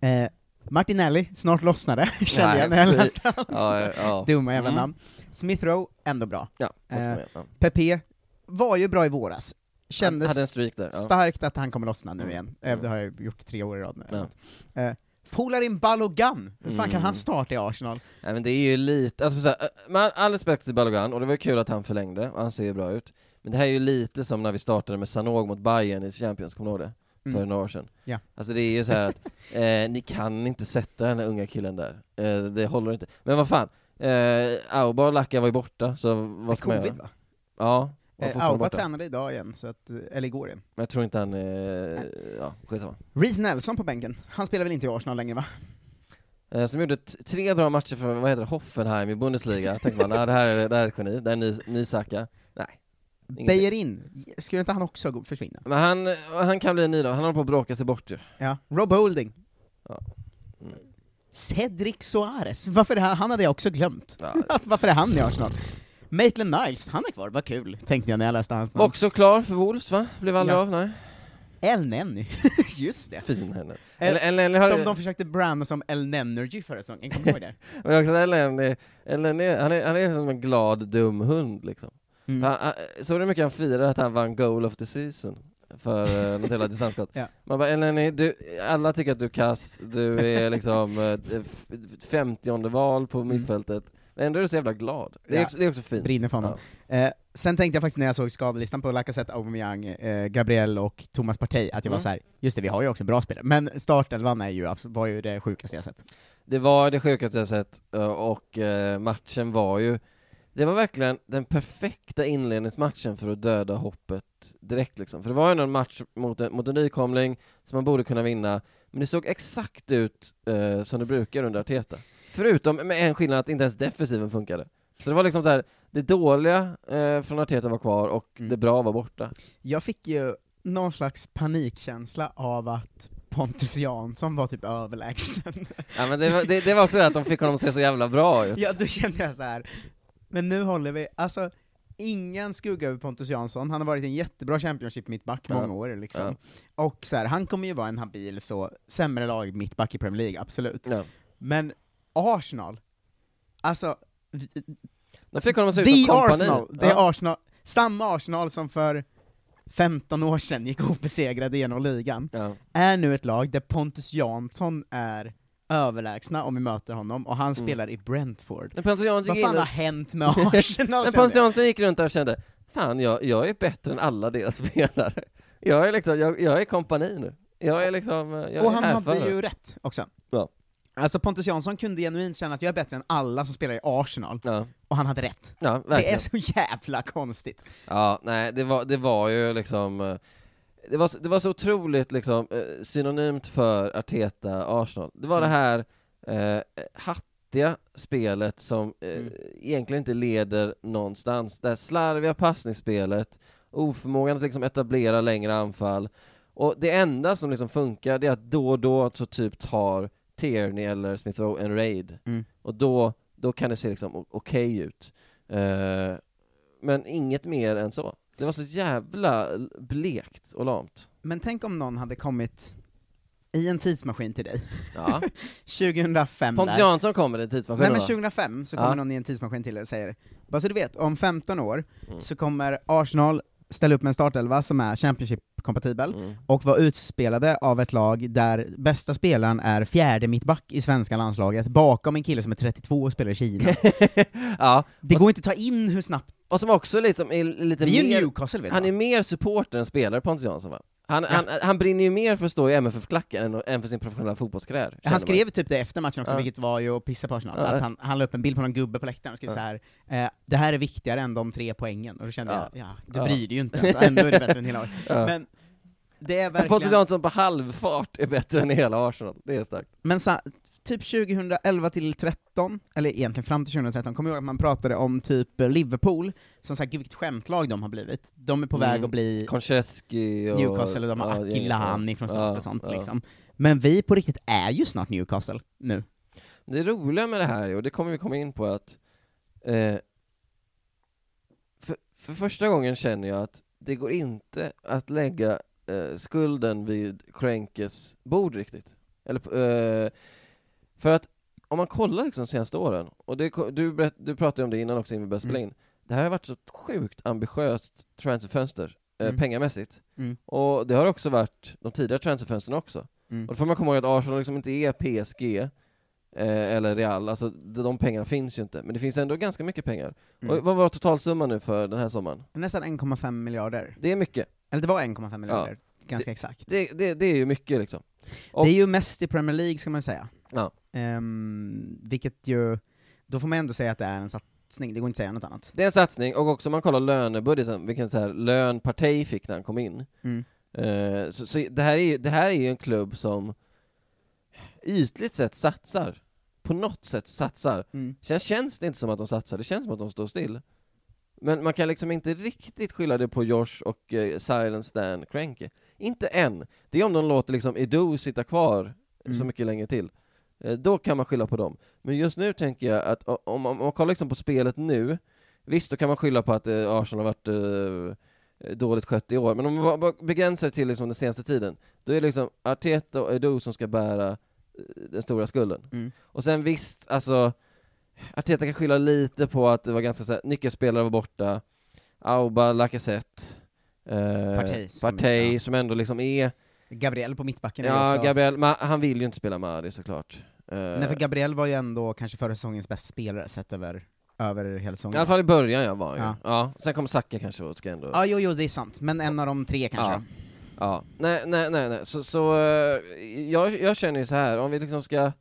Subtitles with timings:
[0.00, 0.24] Mm.
[0.24, 0.30] Eh,
[0.70, 4.80] Martinelli, snart lossnade, kände jag när jag läste hans Ja, ja, dumma jävla Mm.
[4.80, 4.94] namn.
[5.32, 6.48] Smith Rowe, ändå bra.
[6.58, 7.14] Ja, Eh.
[7.58, 8.00] Pepe
[8.46, 9.54] var ju bra i våras.
[9.88, 10.90] Kändes där.
[10.92, 10.98] Ja.
[10.98, 12.32] starkt att han kommer lossna nu Mm.
[12.32, 12.54] igen.
[12.60, 14.26] Eh, Det har jag gjort tre år i rad nu.
[14.74, 14.82] Ja.
[14.82, 17.02] Eh, Folarin Balogun, hur fan kan Mm.
[17.02, 18.00] han starta i Arsenal?
[18.22, 21.12] Nej men det är ju lite, alltså så här, äh, med all respekt till Balogan,
[21.12, 23.12] och det var ju kul att han förlängde, och han ser bra ut
[23.42, 26.10] Men det här är ju lite som när vi startade med Sanog mot Bayern i
[26.10, 26.92] Champions, kommer du ihåg det?
[27.30, 27.38] Mm.
[27.38, 28.18] För några år sedan Ja.
[28.34, 29.16] Alltså det är ju så här att,
[29.52, 33.36] eh, ni kan inte sätta den här unga killen där, eh, det håller inte Men
[33.36, 36.92] vad fan, eh, Auba och Lacka var ju borta, så vad ska man göra?
[36.94, 37.08] va?
[37.58, 40.62] Ja, Eh, Auba tränade idag igen, så att, eh, eller igår igen.
[40.74, 41.40] Men jag tror inte han, eh,
[42.38, 45.44] ja skitsamma Reece Nelson på bänken, han spelar väl inte i Arsenal längre va?
[46.50, 50.26] Eh, Som gjorde tre bra matcher för, vad heter det, Hoffenheim i Bundesliga, tänkte man,
[50.26, 53.46] det, här är, det här är ett geni, det här är ny, ny Saka Nej.
[53.46, 55.60] Bejerin, skulle inte han också försvinna?
[55.64, 56.06] Men han,
[56.46, 58.58] han kan bli en ny då, han håller på att bråka sig bort ju Ja.
[58.68, 59.32] Rob Holding.
[59.88, 60.00] Ja.
[60.60, 60.74] Mm.
[61.30, 64.18] Cedric Soares, varför är han, han hade jag också glömt.
[64.20, 64.34] Ja.
[64.64, 65.52] varför är han i Arsenal?
[66.08, 68.86] Maitland Niles, han är kvar, vad kul, tänkte jag när jag läste hans namn.
[68.86, 70.06] Också klar för Wolves va?
[70.20, 70.60] Blev aldrig Ja.
[70.60, 70.90] av, nej
[71.60, 72.26] El Nenny,
[72.78, 73.20] just det.
[73.20, 77.10] Fin henne El- eller, eller har Som de försökte branda som El Nenergy förra säsongen,
[77.10, 77.54] kommer du ihåg det?
[77.84, 81.64] Men också Ellen, är- Ellen är, han, är, han är som en glad, dum hund
[81.64, 81.90] liksom
[82.28, 82.42] Mm.
[82.42, 82.72] han, han,
[83.08, 85.38] du hur mycket han firade att han vann goal of the season?
[85.78, 87.26] För uh, något jävla distansskott Ja.
[87.44, 88.34] Man bara, Eleni, du,
[88.68, 91.42] alla tycker att du är kass, du är liksom uh,
[92.08, 93.84] 50 val på mittfältet
[94.16, 95.38] Men ändå är du så jävla glad, det är.
[95.38, 95.44] Ja.
[95.44, 96.58] också, det är också fint Brinner för honom.
[96.88, 101.04] Eh, sen tänkte jag faktiskt när jag såg skadelistan på Lacazette, Aubameyang, eh, Gabriel och
[101.12, 102.02] Thomas Partey, att jag var Mm.
[102.02, 105.06] så här: just det, vi har ju också bra spelare, men startelvan är ju, var
[105.06, 106.12] ju det sjukaste jag sett.
[106.44, 109.98] Det var det sjukaste jag sett, eh, och eh, matchen var ju
[110.52, 114.24] Det var verkligen den perfekta inledningsmatchen för att döda hoppet
[114.60, 117.84] direkt liksom, för det var ju en match mot en, mot en nykomling som man
[117.84, 121.96] borde kunna vinna, men det såg exakt ut eh, som det brukar under Arteta
[122.36, 124.68] Förutom med en skillnad att inte ens defensiven funkade
[125.02, 128.48] Så det var liksom så här, det dåliga eh, från Arteta var kvar och Mm.
[128.50, 129.30] det bra var borta
[129.62, 135.66] Jag fick ju någon slags panikkänsla av att Pontus Jansson var typ överlägsen.
[135.96, 137.72] Ja men det var, det, det var också det att de fick honom att se
[137.72, 139.70] så jävla bra ut ja, då kände jag så här.
[140.28, 141.50] men nu håller vi, alltså,
[141.96, 145.54] ingen skugga över Pontus Jansson, han har varit en jättebra Championship-mittback Ja.
[145.60, 146.36] många år liksom.
[146.74, 150.18] Och så här, han kommer ju vara en habil så, sämre lag mittback i Premier
[150.22, 150.86] League, absolut.
[150.90, 151.02] Ja.
[151.38, 151.72] Men
[152.16, 152.80] Arsenal,
[153.60, 153.96] alltså,
[155.30, 157.08] De fick honom att se ut The som kompani Arsenal, det är Ja.
[157.10, 159.04] Arsenal, samma Arsenal som för
[159.66, 162.56] 15 år sedan gick obesegrade genom ligan, Ja.
[162.72, 165.34] är nu ett lag där Pontus Jansson är
[165.68, 167.54] överlägsna om vi möter honom, och han Mm.
[167.54, 168.72] spelar i Brentford.
[168.84, 171.04] Vad fan har hänt med Arsenal?
[171.04, 171.34] Men Pontus?
[171.34, 172.42] Jansson gick runt där och kände,
[172.74, 175.24] fan jag, jag är bättre än alla deras spelare.
[175.60, 177.34] Jag är liksom, jag, jag är kompani nu.
[177.58, 180.06] Jag är liksom, jag och är han hade ju rätt också.
[180.30, 180.48] Ja.
[181.00, 183.80] Alltså Pontus Jansson kunde genuint känna att jag är bättre än alla som spelar i
[183.82, 185.54] Arsenal, Ja, och han hade rätt.
[185.58, 187.64] ja Det är så jävla konstigt.
[187.86, 190.16] Ja, nej det var, det var ju liksom eh,
[190.90, 195.10] det var, det var så otroligt liksom eh, synonymt för Arteta Arsenal.
[195.14, 195.84] Det var det här
[196.26, 196.62] eh,
[196.92, 199.32] hattiga spelet som eh, Mm.
[199.60, 201.60] egentligen inte leder någonstans.
[201.60, 203.38] Det här slarviga passningsspelet,
[203.70, 206.08] oförmågan att liksom etablera längre anfall.
[206.54, 210.10] Och det enda som liksom funkar, det är att då och då så typ tar
[210.36, 212.18] Tierney eller Smith Rowe en raid.
[212.24, 212.44] Mm.
[212.62, 215.12] Och då, då kan det se liksom okej ut.
[215.48, 216.14] Eh,
[216.82, 218.16] men inget mer än så.
[218.38, 221.08] Det var så jävla blekt och lamt.
[221.22, 222.74] Men tänk om någon hade kommit
[223.52, 224.62] i en tidsmaskin till dig,
[224.94, 225.22] Ja.
[225.78, 226.78] 2005 Pontus.
[226.78, 228.06] Jansson kommer i en tidsmaskin Nej men va?
[228.06, 228.82] 2005 så Ja.
[228.82, 230.16] kommer någon i en tidsmaskin till dig och säger,
[230.48, 232.20] bara så du vet, om 15 år Mm.
[232.22, 234.96] så kommer Arsenal ställa upp med en startelva som är
[235.66, 236.34] Championship-kompatibel, Mm.
[236.46, 241.66] och vara utspelade av ett lag där bästa spelaren är fjärde mittback i svenska landslaget,
[241.66, 243.64] bakom en kille som är 32 och spelar i Kina.
[244.58, 246.34] ja, Det går inte att ta in hur snabbt...
[246.48, 248.98] och som också liksom är lite Vi är mer, Newcastle vet han du är va?
[248.98, 250.80] mer supporter än spelare Pontus Jansson va?
[251.08, 254.00] Han, han, han brinner ju mer för att stå i MFF-klacken än, än för sin
[254.00, 255.20] professionella fotbollskarriär Han man.
[255.20, 256.36] skrev typ det efter matchen också, Ja.
[256.36, 257.66] vilket var ju att pissa på Arsenal, Ja.
[257.66, 259.54] att han, han la upp en bild på någon gubbe på läktaren och skrev Ja.
[259.54, 259.80] så här.
[260.24, 262.68] Eh, det här är viktigare än de tre poängen, och då kände Ja.
[262.72, 264.86] jag, ja, du bryr dig ju inte ens, ändå är det bättre än hela.
[265.08, 265.26] Ja.
[265.26, 265.46] Men
[266.18, 266.92] det är Pontus verkligen...
[266.92, 269.90] Jansson på halvfart är bättre än hela Arsenal, det är starkt.
[270.02, 270.30] Men så,
[270.86, 274.96] typ 2011 till 13, eller egentligen fram till 2013, kommer jag ihåg att man pratade
[274.96, 278.32] om typ Liverpool, som sagt, gud vilket skämtlag de har blivit.
[278.34, 278.90] De är på Mm.
[278.90, 280.60] väg att bli Konchesky och...
[280.60, 282.92] Newcastle, och de har ja, Akilani från start ja, och sånt ja.
[282.92, 283.22] liksom.
[283.52, 286.04] Men vi på riktigt är ju snart Newcastle, nu.
[286.64, 288.98] Det roliga med det här, och det kommer vi komma in på, att
[289.64, 289.96] eh,
[291.80, 297.22] för, för första gången känner jag att det går inte att lägga eh, skulden vid
[297.34, 298.96] Krenkes bord riktigt.
[299.24, 299.56] Eller,
[300.04, 300.10] eh,
[300.98, 301.28] För att
[301.68, 304.78] om man kollar liksom de senaste åren, och det, du, berätt, du pratade om det
[304.78, 305.74] innan också innan vi började spela in,
[306.08, 309.38] det här har varit så sjukt ambitiöst transferfönster, eh, Mm.
[309.38, 310.00] pengamässigt.
[310.18, 310.36] Mm.
[310.46, 313.06] Och det har också varit de tidigare transferfönstren också.
[313.30, 313.42] Mm.
[313.48, 315.56] Och då får man komma ihåg att Arsenal liksom inte är PSG
[316.36, 319.84] eh, eller Real, alltså de, pengarna finns ju inte, men det finns ändå ganska mycket
[319.84, 320.14] pengar.
[320.42, 320.56] Mm.
[320.58, 322.44] Och vad var totalsumman nu för den här sommaren?
[322.52, 323.96] Nästan 1,5 miljarder.
[324.00, 324.48] Det är mycket.
[324.70, 326.64] Eller det var 1,5 miljarder, ganska exakt.
[326.66, 328.02] Det, det, det är ju mycket liksom.
[328.52, 330.28] Och- Det är ju mest i Premier League ska man säga.
[330.52, 330.70] Ja.
[330.92, 332.78] Ehm, vilket ju,
[333.26, 335.32] då får man ändå säga att det är en satsning, det går inte att säga
[335.32, 335.70] något annat.
[335.74, 339.24] Det är en satsning, och också om man kollar lönebudgeten, vilken så här lön Partey
[339.24, 340.06] fick när han kom in.
[340.22, 340.44] Mm.
[340.72, 343.54] Eh, så så det, här är, ju- det här är ju en klubb som
[344.82, 346.22] ytligt sett satsar.
[346.62, 347.84] På något sätt satsar.
[347.92, 348.14] Mm.
[348.20, 350.60] Sen känns det inte som att de satsar, det känns som att de står still.
[351.40, 355.70] Men man kan liksom inte riktigt skylla det på Josh och eh, Silent Stan Kroenke.
[355.98, 356.66] Inte än.
[356.90, 359.32] Det är om de låter liksom Edu sitta kvar så Mm.
[359.38, 360.10] mycket mycket länge till.
[360.60, 361.76] Eh, då kan man skylla på dem.
[362.02, 365.18] Men just nu tänker jag att om, om man kollar liksom på spelet nu,
[365.64, 369.36] visst då kan man skylla på att eh, Arsenal har varit eh, dåligt skött i
[369.36, 372.26] år, men om man bara- begränsar det till liksom den senaste tiden, då är det
[372.26, 374.36] liksom Arteta och Edu som ska bära
[375.10, 375.82] den stora skulden.
[375.92, 376.12] Mm.
[376.22, 377.52] Och sen visst, alltså
[378.34, 381.60] Arteta kan skylla lite på att det var ganska så här, nyckelspelare var borta,
[382.18, 383.42] Auba, Lacazette,
[384.04, 386.52] eh, Partey som- Partey som ändå liksom är,
[386.90, 388.26] Gabriel på mittbacken ja också...
[388.26, 390.44] Gabriel, men han vill ju inte spela Mari såklart.
[390.72, 394.04] Eh, Nej för Gabriel var ju ändå kanske förra säsongens bästa spelare sett över,
[394.38, 395.16] över hela säsongen.
[395.16, 396.22] I alla fall i början ja, var ju.
[396.22, 396.36] Ja.
[396.44, 396.72] Ja.
[396.80, 398.10] sen kommer Saka kanske och ska ändå...
[398.12, 400.12] Ja, jo, jo, det är sant, men en av de tre kanske.
[400.12, 400.22] Ja.
[400.78, 402.00] Ja, nej, nej, nej, nej.
[402.02, 403.00] så, så eh,
[403.50, 405.32] jag, jag känner ju så här om vi liksom ska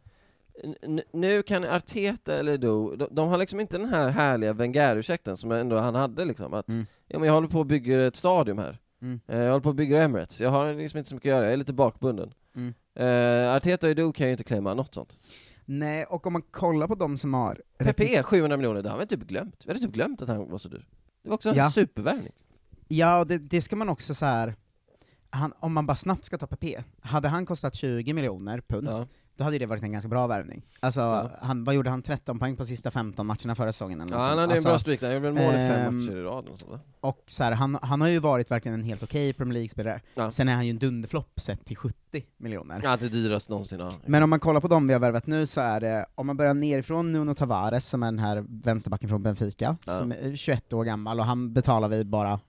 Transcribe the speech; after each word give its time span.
nu 1.12 1.44
kan 1.44 1.64
Arteta 1.64 2.40
eller 2.40 2.58
Do, 2.58 2.96
de, 2.96 3.08
de 3.12 3.28
har 3.28 3.38
liksom 3.38 3.60
inte 3.60 3.78
den 3.78 3.90
här 3.90 4.10
härliga 4.10 4.54
Wenger-ursäkten 4.54 5.38
som 5.38 5.52
ändå 5.52 5.78
han 5.78 5.96
hade 5.96 6.26
liksom, 6.26 6.54
att 6.54 6.70
Mm. 6.70 6.86
ja, 7.08 7.20
men 7.20 7.28
jag 7.28 7.34
håller 7.34 7.48
på 7.48 7.62
att 7.62 7.68
bygga 7.68 8.08
ett 8.08 8.16
stadium 8.16 8.58
här, 8.58 8.78
Mm. 9.02 9.20
Eh, 9.28 9.38
jag 9.38 9.48
håller 9.50 9.60
på 9.64 9.70
att 9.70 9.76
bygga 9.76 10.04
Emirates, 10.04 10.42
jag 10.42 10.50
har 10.52 10.74
liksom 10.74 10.98
inte 10.98 11.10
så 11.10 11.16
mycket 11.16 11.30
att 11.30 11.36
göra, 11.36 11.44
jag 11.44 11.54
är 11.54 11.58
lite 11.58 11.74
bakbunden. 11.74 12.34
Mm. 12.56 12.74
Eh, 12.96 13.56
Arteta 13.56 13.88
och 13.90 13.96
Do 13.96 14.14
kan 14.14 14.26
ju 14.28 14.32
inte 14.32 14.44
klämma 14.44 14.74
något 14.74 14.94
sånt. 14.96 15.20
Nej, 15.66 16.04
och 16.06 16.28
om 16.28 16.34
man 16.34 16.42
kollar 16.42 16.88
på 16.88 16.96
de 16.96 17.18
som 17.18 17.34
har... 17.34 17.62
Pepe, 17.78 18.24
700 18.24 18.58
miljoner, 18.58 18.82
det 18.82 18.90
har 18.90 18.98
vi 19.00 19.08
typ 19.08 19.28
glömt. 19.28 19.62
Vi 19.66 19.70
hade 19.70 19.80
typ 19.86 19.92
glömt 19.94 20.22
att 20.22 20.28
han 20.28 20.50
var 20.50 20.58
så 20.58 20.70
dyr. 20.70 20.86
Det 21.24 21.30
var 21.30 21.36
också 21.36 21.50
en 21.50 21.56
Ja. 21.56 21.72
supervärvning. 21.72 22.32
Ja, 22.88 23.26
det, 23.26 23.38
det 23.38 23.62
ska 23.62 23.76
man 23.76 23.90
också 23.90 24.14
så 24.16 24.26
här. 24.26 24.56
Han, 25.30 25.54
om 25.60 25.74
man 25.74 25.86
bara 25.86 25.96
snabbt 25.96 26.26
ska 26.26 26.38
ta 26.38 26.48
PP, 26.48 26.84
hade 27.02 27.28
han 27.28 27.46
kostat 27.46 27.76
20 27.76 28.14
miljoner 28.14 28.62
pund, 28.68 28.88
Ja. 28.88 29.08
Då 29.38 29.44
hade 29.44 29.58
det 29.58 29.66
varit 29.66 29.84
en 29.84 29.92
ganska 29.92 30.10
bra 30.10 30.28
värvning. 30.28 30.66
Alltså, 30.80 31.00
Ja. 31.00 31.30
han, 31.42 31.64
vad 31.64 31.76
gjorde 31.76 31.90
han, 31.90 32.02
13 32.02 32.40
poäng 32.40 32.56
på 32.56 32.66
sista 32.66 32.92
15 32.92 33.28
matcherna 33.28 33.56
förra 33.56 33.72
säsongen 33.72 34.02
eller 34.02 34.14
Ja, 34.14 34.20
han 34.20 34.30
hade 34.30 34.44
en 34.44 34.52
alltså, 34.52 34.68
bra 34.68 34.80
streak 34.80 35.00
där, 35.00 35.08
han 35.08 35.16
gjorde 35.16 35.32
väl 35.32 35.44
mål 35.46 35.56
i 35.56 35.58
fem 35.58 35.88
ehm, 35.88 35.98
matcher 36.06 36.18
i 36.18 36.22
rad 36.22 36.48
och 36.48 36.60
sånt? 36.60 36.82
Och 37.00 37.24
så 37.28 37.44
här, 37.44 37.52
han, 37.52 37.78
han 37.82 38.02
har 38.02 38.08
ju 38.08 38.20
varit 38.20 38.52
verkligen 38.52 38.80
en 38.80 38.84
helt 38.86 39.04
okej 39.04 39.34
Premier 39.34 39.54
League-spelare. 39.54 40.02
Ja. 40.16 40.32
Sen 40.32 40.50
är 40.50 40.54
han 40.54 40.66
ju 40.66 40.70
en 40.70 40.80
dunderflopp 40.80 41.40
sett 41.40 41.66
till 41.66 41.78
70 41.78 41.96
miljoner. 42.38 42.82
Ja, 42.84 42.98
det 42.98 43.10
dyraste 43.10 43.52
någonsin, 43.52 43.80
ja. 43.80 43.92
Men 44.06 44.24
om 44.24 44.30
man 44.30 44.40
kollar 44.40 44.62
på 44.62 44.68
dem 44.68 44.88
vi 44.88 44.94
har 44.94 45.00
värvat 45.00 45.28
nu 45.28 45.48
så 45.48 45.62
är 45.62 45.80
det, 45.82 46.06
om 46.16 46.28
man 46.28 46.38
börjar 46.38 46.54
nerifrån 46.54 47.12
Nuno 47.12 47.34
Tavares 47.34 47.90
som 47.90 48.04
är 48.04 48.08
den 48.08 48.20
här 48.20 48.46
vänsterbacken 48.48 49.10
från 49.10 49.24
Benfica, 49.24 49.78
som 49.86 50.12
är 50.12 50.36
21 50.36 50.74
år 50.74 50.84
gammal, 50.84 51.20
och 51.20 51.26
han 51.26 51.54
betalar 51.54 51.88
vi 51.88 52.06
bara 52.06 52.40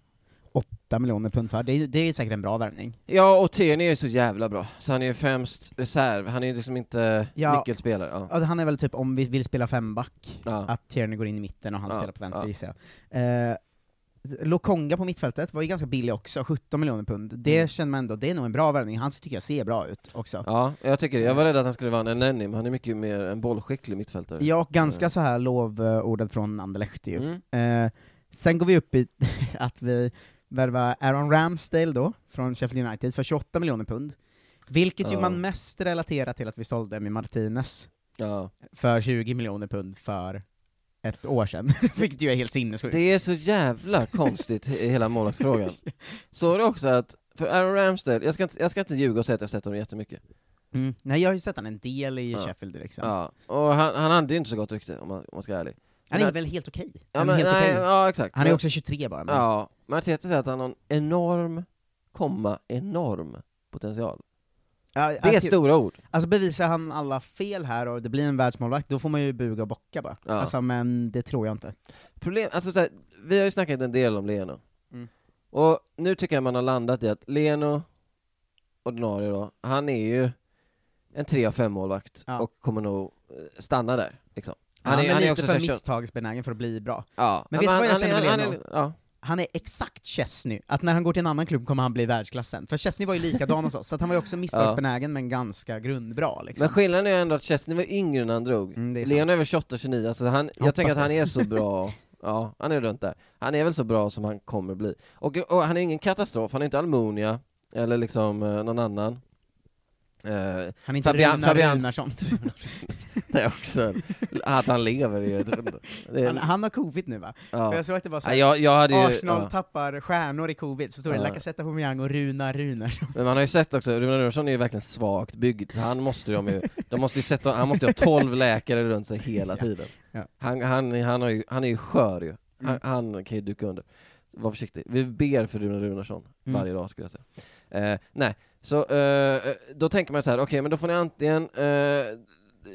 8 0.57 0.99
miljoner 0.99 1.29
pund 1.31 1.51
för. 1.51 1.63
Det 1.63 1.73
är, 1.73 1.87
det 1.87 1.99
är 1.99 2.13
säkert 2.13 2.33
en 2.33 2.43
bra 2.43 2.59
värvning. 2.59 2.99
Ja, 3.07 3.39
och 3.39 3.53
Tierney 3.53 3.87
är 3.87 3.91
ju 3.91 3.97
så 3.97 4.07
jävla 4.07 4.49
bra, 4.49 4.67
så 4.79 4.93
han 4.93 5.03
är 5.03 5.07
ju 5.07 5.15
främst 5.15 5.73
reserv, 5.77 6.27
han 6.29 6.43
är 6.43 6.47
ju 6.47 6.55
liksom 6.55 6.77
inte 6.77 7.27
Ja. 7.35 7.59
nyckelspelare. 7.59 8.11
Ja. 8.13 8.29
Ja, 8.31 8.45
han 8.45 8.61
är 8.61 8.65
väl 8.65 8.79
typ, 8.79 8.95
om 8.95 9.17
vi 9.17 9.25
vill 9.25 9.45
spela 9.45 9.67
femback, 9.67 10.41
Ja. 10.45 10.65
att 10.69 10.89
Tierney 10.89 11.17
går 11.17 11.27
in 11.27 11.37
i 11.37 11.41
mitten 11.41 11.75
och 11.75 11.81
han 11.81 11.91
spelar 11.91 12.13
på 12.13 12.21
vänster 12.21 12.47
gissar 12.49 12.75
jag. 13.11 13.51
Eh, 13.51 13.57
Lokonga 14.43 14.97
på 14.97 15.05
mittfältet 15.05 15.55
var 15.55 15.63
ju 15.63 15.69
ganska 15.69 15.87
billig 15.87 16.15
också, 16.15 16.45
17 16.45 16.81
miljoner 16.81 17.03
pund. 17.03 17.33
Det 17.37 17.57
Mm. 17.57 17.69
känner 17.69 17.91
man 17.91 17.99
ändå, 17.99 18.17
det 18.17 18.31
är 18.31 18.35
nog 18.35 18.45
en 18.45 18.53
bra 18.53 18.73
värvning, 18.73 18.99
han 18.99 19.11
tycker 19.11 19.37
jag 19.37 19.43
ser 19.43 19.65
bra 19.65 19.87
ut 19.89 20.11
också. 20.13 20.45
ja, 20.47 20.73
jag 20.83 20.99
tycker 20.99 21.19
det. 21.19 21.25
Jag 21.25 21.35
var 21.35 21.45
rädd 21.45 21.57
att 21.57 21.65
han 21.65 21.75
skulle 21.75 21.91
vara 21.91 22.11
en 22.11 22.19
Nenny, 22.19 22.49
men 22.49 22.55
han 22.55 22.67
är 22.67 22.71
mycket 22.71 22.97
mer 22.97 23.25
en 23.25 23.41
bollskicklig 23.41 23.97
mittfältare. 23.97 24.45
Ja, 24.45 24.57
och 24.57 24.69
ganska 24.69 25.05
Mm. 25.05 25.11
så 25.11 25.21
här 25.21 25.39
lovordad 25.39 26.33
från 26.33 26.61
Anderlecht 26.61 27.07
ju. 27.07 27.41
Mm. 27.51 27.85
Eh, 27.85 27.91
sen 28.35 28.59
går 28.59 28.67
vi 28.67 28.77
upp 28.77 28.95
i 28.95 29.07
att 29.59 29.83
vi 29.83 30.11
värvar 30.57 30.97
Aaron 31.01 31.31
Ramsdale 31.31 31.93
då, 31.93 32.13
från 32.29 32.55
Sheffield 32.55 32.87
United, 32.87 33.15
för 33.15 33.23
28 33.23 33.61
miljoner 33.61 33.85
pund. 33.85 34.13
Vilket 34.69 35.13
ju 35.13 35.21
man 35.21 35.41
mest 35.41 35.81
relaterar 35.81 36.33
till 36.33 36.49
att 36.49 36.59
vi 36.59 36.65
sålde 36.65 37.01
med 37.01 37.13
Martinez 37.13 37.89
för 38.73 39.01
20 39.01 39.35
miljoner 39.35 39.67
pund 39.67 39.99
för 39.99 40.43
ett 41.03 41.27
år 41.27 41.47
sedan, 41.47 41.73
vilket 41.97 42.23
ju 42.23 42.31
är 42.31 42.37
helt 42.37 42.53
sinnessjukt. 42.53 42.93
Det 42.95 43.13
är 43.13 43.19
så 43.19 43.33
jävla 43.33 44.07
konstigt, 44.07 44.69
i 44.69 44.89
hela 44.89 45.09
målvaktsfrågan. 45.09 45.69
Så 46.31 46.57
det 46.57 46.65
också 46.65 46.89
att, 46.89 47.15
för 47.35 47.47
Aaron 47.47 47.75
Ramsdale, 47.75 48.25
jag 48.25 48.35
ska, 48.35 48.43
inte, 48.43 48.61
jag 48.61 48.71
ska 48.71 48.81
inte 48.81 48.95
ljuga 48.95 49.21
och 49.21 49.27
säga 49.27 49.35
att 49.35 49.41
jag 49.41 49.51
sett 49.51 49.65
honom 49.65 49.79
jättemycket. 49.79 50.23
Mm. 50.75 50.95
Nej, 51.03 51.23
jag 51.23 51.29
har 51.29 51.35
ju 51.35 51.41
sett 51.41 51.57
han 51.57 51.67
en 51.67 51.79
del 51.79 52.19
i 52.19 52.33
Ja. 52.33 52.39
Sheffield 52.39 52.77
liksom. 52.77 53.09
Ja, 53.09 53.33
och 53.47 53.75
han, 53.75 53.95
han 53.95 54.11
hade 54.11 54.35
ju 54.35 54.39
inte 54.39 54.51
så 54.51 54.57
gott 54.57 54.73
rykte 54.73 54.99
om 54.99 55.09
man, 55.09 55.19
om 55.19 55.27
man 55.33 55.43
ska 55.43 55.53
vara 55.53 55.61
ärlig. 55.61 55.75
Han 56.11 56.21
är 56.23 56.33
väl 56.33 56.45
helt 56.45 56.69
okej? 56.69 56.93
Ja, 56.95 57.01
Han 57.21 57.29
är 57.29 57.33
men, 57.33 57.37
helt 57.37 57.51
nej, 57.53 57.71
okej. 57.73 57.83
ja 57.83 58.09
exakt. 58.09 58.37
Han 58.37 58.47
är 58.47 58.55
också 58.55 58.69
23 58.69 59.09
bara. 59.09 59.25
Men... 59.25 59.35
Ja, 59.37 59.69
men 59.87 59.99
Arteta 59.99 60.29
säger 60.29 60.41
att 60.41 60.47
han 60.47 60.61
har 60.61 60.67
en 60.67 60.75
enorm, 60.89 61.65
komma, 62.13 62.59
enorm 62.69 63.37
potential. 63.71 64.21
Ja, 64.93 65.09
Det 65.09 65.19
är 65.29 65.37
att- 65.37 65.45
stora 65.45 65.77
ord. 65.77 65.99
Alltså 66.11 66.29
bevisar 66.29 66.67
han 66.67 66.93
alla 66.93 67.21
fel 67.21 67.65
här 67.65 67.89
och 67.89 68.03
det 68.03 68.09
blir 68.09 68.25
en 68.25 68.37
världsmålvakt, 68.37 68.89
då 68.89 68.99
får 68.99 69.09
man 69.09 69.23
ju 69.23 69.33
buga 69.33 69.63
och 69.63 69.69
bocka 69.69 70.03
bara. 70.03 70.17
Ja. 70.25 70.33
Alltså 70.33 70.61
men 70.61 71.11
det 71.11 71.23
tror 71.23 71.47
jag 71.47 71.55
inte. 71.55 71.75
Problem, 72.21 72.49
alltså 72.53 72.73
så 72.73 72.81
här, 72.81 72.89
vi 73.25 73.39
har 73.39 73.45
ju 73.45 73.51
snackat 73.51 73.81
en 73.81 73.93
del 73.93 74.17
om 74.17 74.27
Leno. 74.27 74.61
Mm. 74.93 75.09
Och 75.51 75.79
nu 75.97 76.15
tycker 76.15 76.37
jag 76.37 76.43
man 76.43 76.55
har 76.55 76.63
landat 76.63 77.03
i 77.03 77.09
att 77.09 77.23
Leno, 77.29 77.83
ordinarie 78.83 79.29
då, 79.29 79.51
han 79.61 79.89
är 79.89 80.07
ju 80.07 80.31
en 81.15 81.25
3 81.25 81.47
av 81.47 81.53
5 81.53 81.73
målvakt 81.73 82.25
Ja. 82.27 82.41
och 82.41 82.53
kommer 82.61 82.81
nog 82.81 83.13
eh, 83.31 83.37
stanna 83.59 83.97
där, 83.97 84.21
liksom. 84.35 84.55
Han, 84.91 84.99
är, 84.99 85.21
lite 85.21 85.33
också 85.33 85.43
för 85.43 85.47
så 85.47 85.53
här 85.53 85.61
kön- 85.61 85.73
misstagsbenägen 85.75 86.45
för 86.45 86.51
att 86.51 86.57
bli 86.57 86.81
bra. 86.81 87.05
Ja. 87.17 87.47
Men 87.51 87.61
vet 87.61 87.69
du 87.69 87.75
vad 87.75 87.85
jag 87.87 87.91
han, 87.91 88.01
känner 88.01 88.15
han, 88.15 88.23
med 88.23 88.31
han, 88.31 88.41
Leno? 88.41 88.53
är- 88.53 88.61
Ja. 88.73 88.93
Han 89.21 89.41
är 89.41 89.47
exakt 89.53 90.07
Chesney, 90.07 90.61
att 90.67 90.83
när 90.83 90.95
han 90.95 91.03
går 91.03 91.13
till 91.13 91.21
en 91.21 91.27
annan 91.27 91.47
klubb 91.47 91.67
kommer 91.67 91.83
han 91.83 91.93
bli 91.93 92.07
världsklassen. 92.07 92.67
För 92.67 92.77
Chesney 92.79 93.07
var 93.07 93.15
ju 93.15 93.21
likadan 93.21 93.65
hos 93.65 93.75
oss, 93.75 93.89
så 93.89 93.97
han 94.01 94.09
var 94.09 94.15
ju 94.17 94.19
också 94.19 94.37
misstagsbenägen 94.37 95.13
men 95.13 95.29
ganska 95.29 95.81
grundbra 95.81 96.43
liksom. 96.43 96.65
Men 96.65 96.75
skillnaden 96.75 97.07
är 97.07 97.11
ju 97.11 97.17
ändå 97.17 97.35
att 97.35 97.43
Chesney 97.43 97.77
var 97.77 97.85
yngre 97.93 98.25
när 98.25 98.35
han 98.35 98.45
drog. 98.45 98.73
Mm, 98.77 98.97
är. 99.03 99.07
Leno 99.07 99.33
är 99.33 99.37
väl 99.37 99.47
28-29, 99.47 100.09
alltså 100.09 100.27
han, 100.27 100.51
jag 100.57 100.75
tänker 100.75 100.93
att 100.93 100.99
han 100.99 101.11
är 101.11 101.27
så 101.27 101.45
bra, 101.45 101.93
ja, 102.23 102.55
han 102.59 102.73
är 102.73 102.81
runt 102.81 103.01
där. 103.01 103.15
Han 103.39 103.55
är 103.55 103.65
väl 103.65 103.75
så 103.75 103.85
bra 103.85 104.11
som 104.11 104.25
han 104.25 104.41
kommer 104.41 104.75
bli. 104.75 104.95
Och, 105.15 105.37
och 105.37 105.63
han 105.63 105.77
är 105.77 105.81
ingen 105.81 105.99
katastrof, 105.99 106.53
han 106.53 106.63
är 106.63 106.65
inte 106.65 106.79
Almunia, 106.79 107.41
eller 107.73 107.97
liksom 107.97 108.43
eh, 108.43 108.65
någon 108.65 108.79
annan. 108.79 109.21
Eh, 110.27 110.73
han 110.85 110.95
är 110.95 110.97
inte 110.97 111.11
Fabian- 111.11 111.35
Runar 111.37 111.49
Fabian- 111.55 111.75
Runarsson. 111.77 112.11
det 113.29 113.41
är 113.41 113.47
också, 113.47 113.95
att 114.45 114.67
han 114.67 114.85
lever 114.85 115.21
är 115.21 115.25
ju 115.27 115.37
är- 115.41 116.27
Han, 116.27 116.37
han 116.37 116.63
har 116.63 116.71
covid 116.71 117.09
nu 117.09 117.19
va? 117.19 117.35
ja. 117.51 117.71
För 117.71 117.77
jag 117.77 117.85
såg 117.87 117.97
att 117.97 118.03
det 118.03 118.09
var 118.09 118.21
så 118.21 118.29
Ja, 118.31 118.35
jag, 118.35 118.59
jag 118.59 118.91
ju, 118.91 118.97
Arsenal 118.97 119.43
ja. 119.43 119.51
tappar 119.51 120.01
stjärnor 120.01 120.51
i 120.51 120.55
covid, 120.55 120.95
så 120.95 121.01
står 121.01 121.11
det 121.11 121.17
Ja. 121.17 121.23
Lacazette, 121.23 121.63
Aubameyang 121.63 122.01
och 122.01 122.09
Runar 122.11 122.53
Runarsson. 122.53 123.09
Men 123.15 123.25
man 123.25 123.35
har 123.37 123.41
ju 123.41 123.47
sett 123.47 123.75
också, 123.75 123.91
Runar 124.01 124.19
Runarsson 124.19 124.49
är 124.49 124.53
ju 124.53 124.59
verkligen 124.59 124.81
svagt 124.81 125.35
byggd, 125.35 125.73
så 125.73 125.81
han 125.81 126.03
måste 126.03 126.31
ju, 126.31 126.37
de 126.37 126.49
ju, 126.49 126.63
de 126.89 127.01
måste 127.01 127.19
ju 127.19 127.23
sätta, 127.23 127.53
han 127.53 127.69
måste 127.69 127.87
ju 127.87 127.89
ha 127.89 128.21
12 128.21 128.35
läkare 128.37 128.85
runt 128.85 129.07
sig 129.07 129.19
hela 129.19 129.57
tiden. 129.57 129.87
Ja. 130.13 130.27
Han, 130.39 130.63
han, 130.63 131.03
han, 131.03 131.23
har 131.23 131.29
ju, 131.29 131.43
han 131.49 131.65
är 131.65 131.69
ju 131.69 131.77
skör 131.77 132.21
ju, 132.21 132.37
han, 132.61 132.69
Mm. 132.69 132.81
han 133.15 133.25
kan 133.25 133.37
ju 133.37 133.41
duka 133.43 133.67
under. 133.67 133.85
Var 134.31 134.51
försiktig, 134.51 134.83
vi 134.87 135.05
ber 135.05 135.47
för 135.47 135.59
Runar 135.59 135.81
Runarsson 135.81 136.23
Mm. 136.47 136.61
varje 136.61 136.73
dag 136.73 136.91
skulle 136.91 137.05
jag 137.05 137.11
säga. 137.11 137.93
Eh, 137.93 137.99
nej, 138.13 138.35
så 138.67 138.85
eh, 138.85 139.43
då 139.75 139.89
tänker 139.89 140.13
man 140.13 140.23
så 140.23 140.31
här, 140.31 140.39
okej 140.41 140.63
men 140.63 140.71
då 140.71 140.77
får 140.77 140.87
ni 140.89 140.95
antingen 140.95 141.43
eh, 141.55 142.19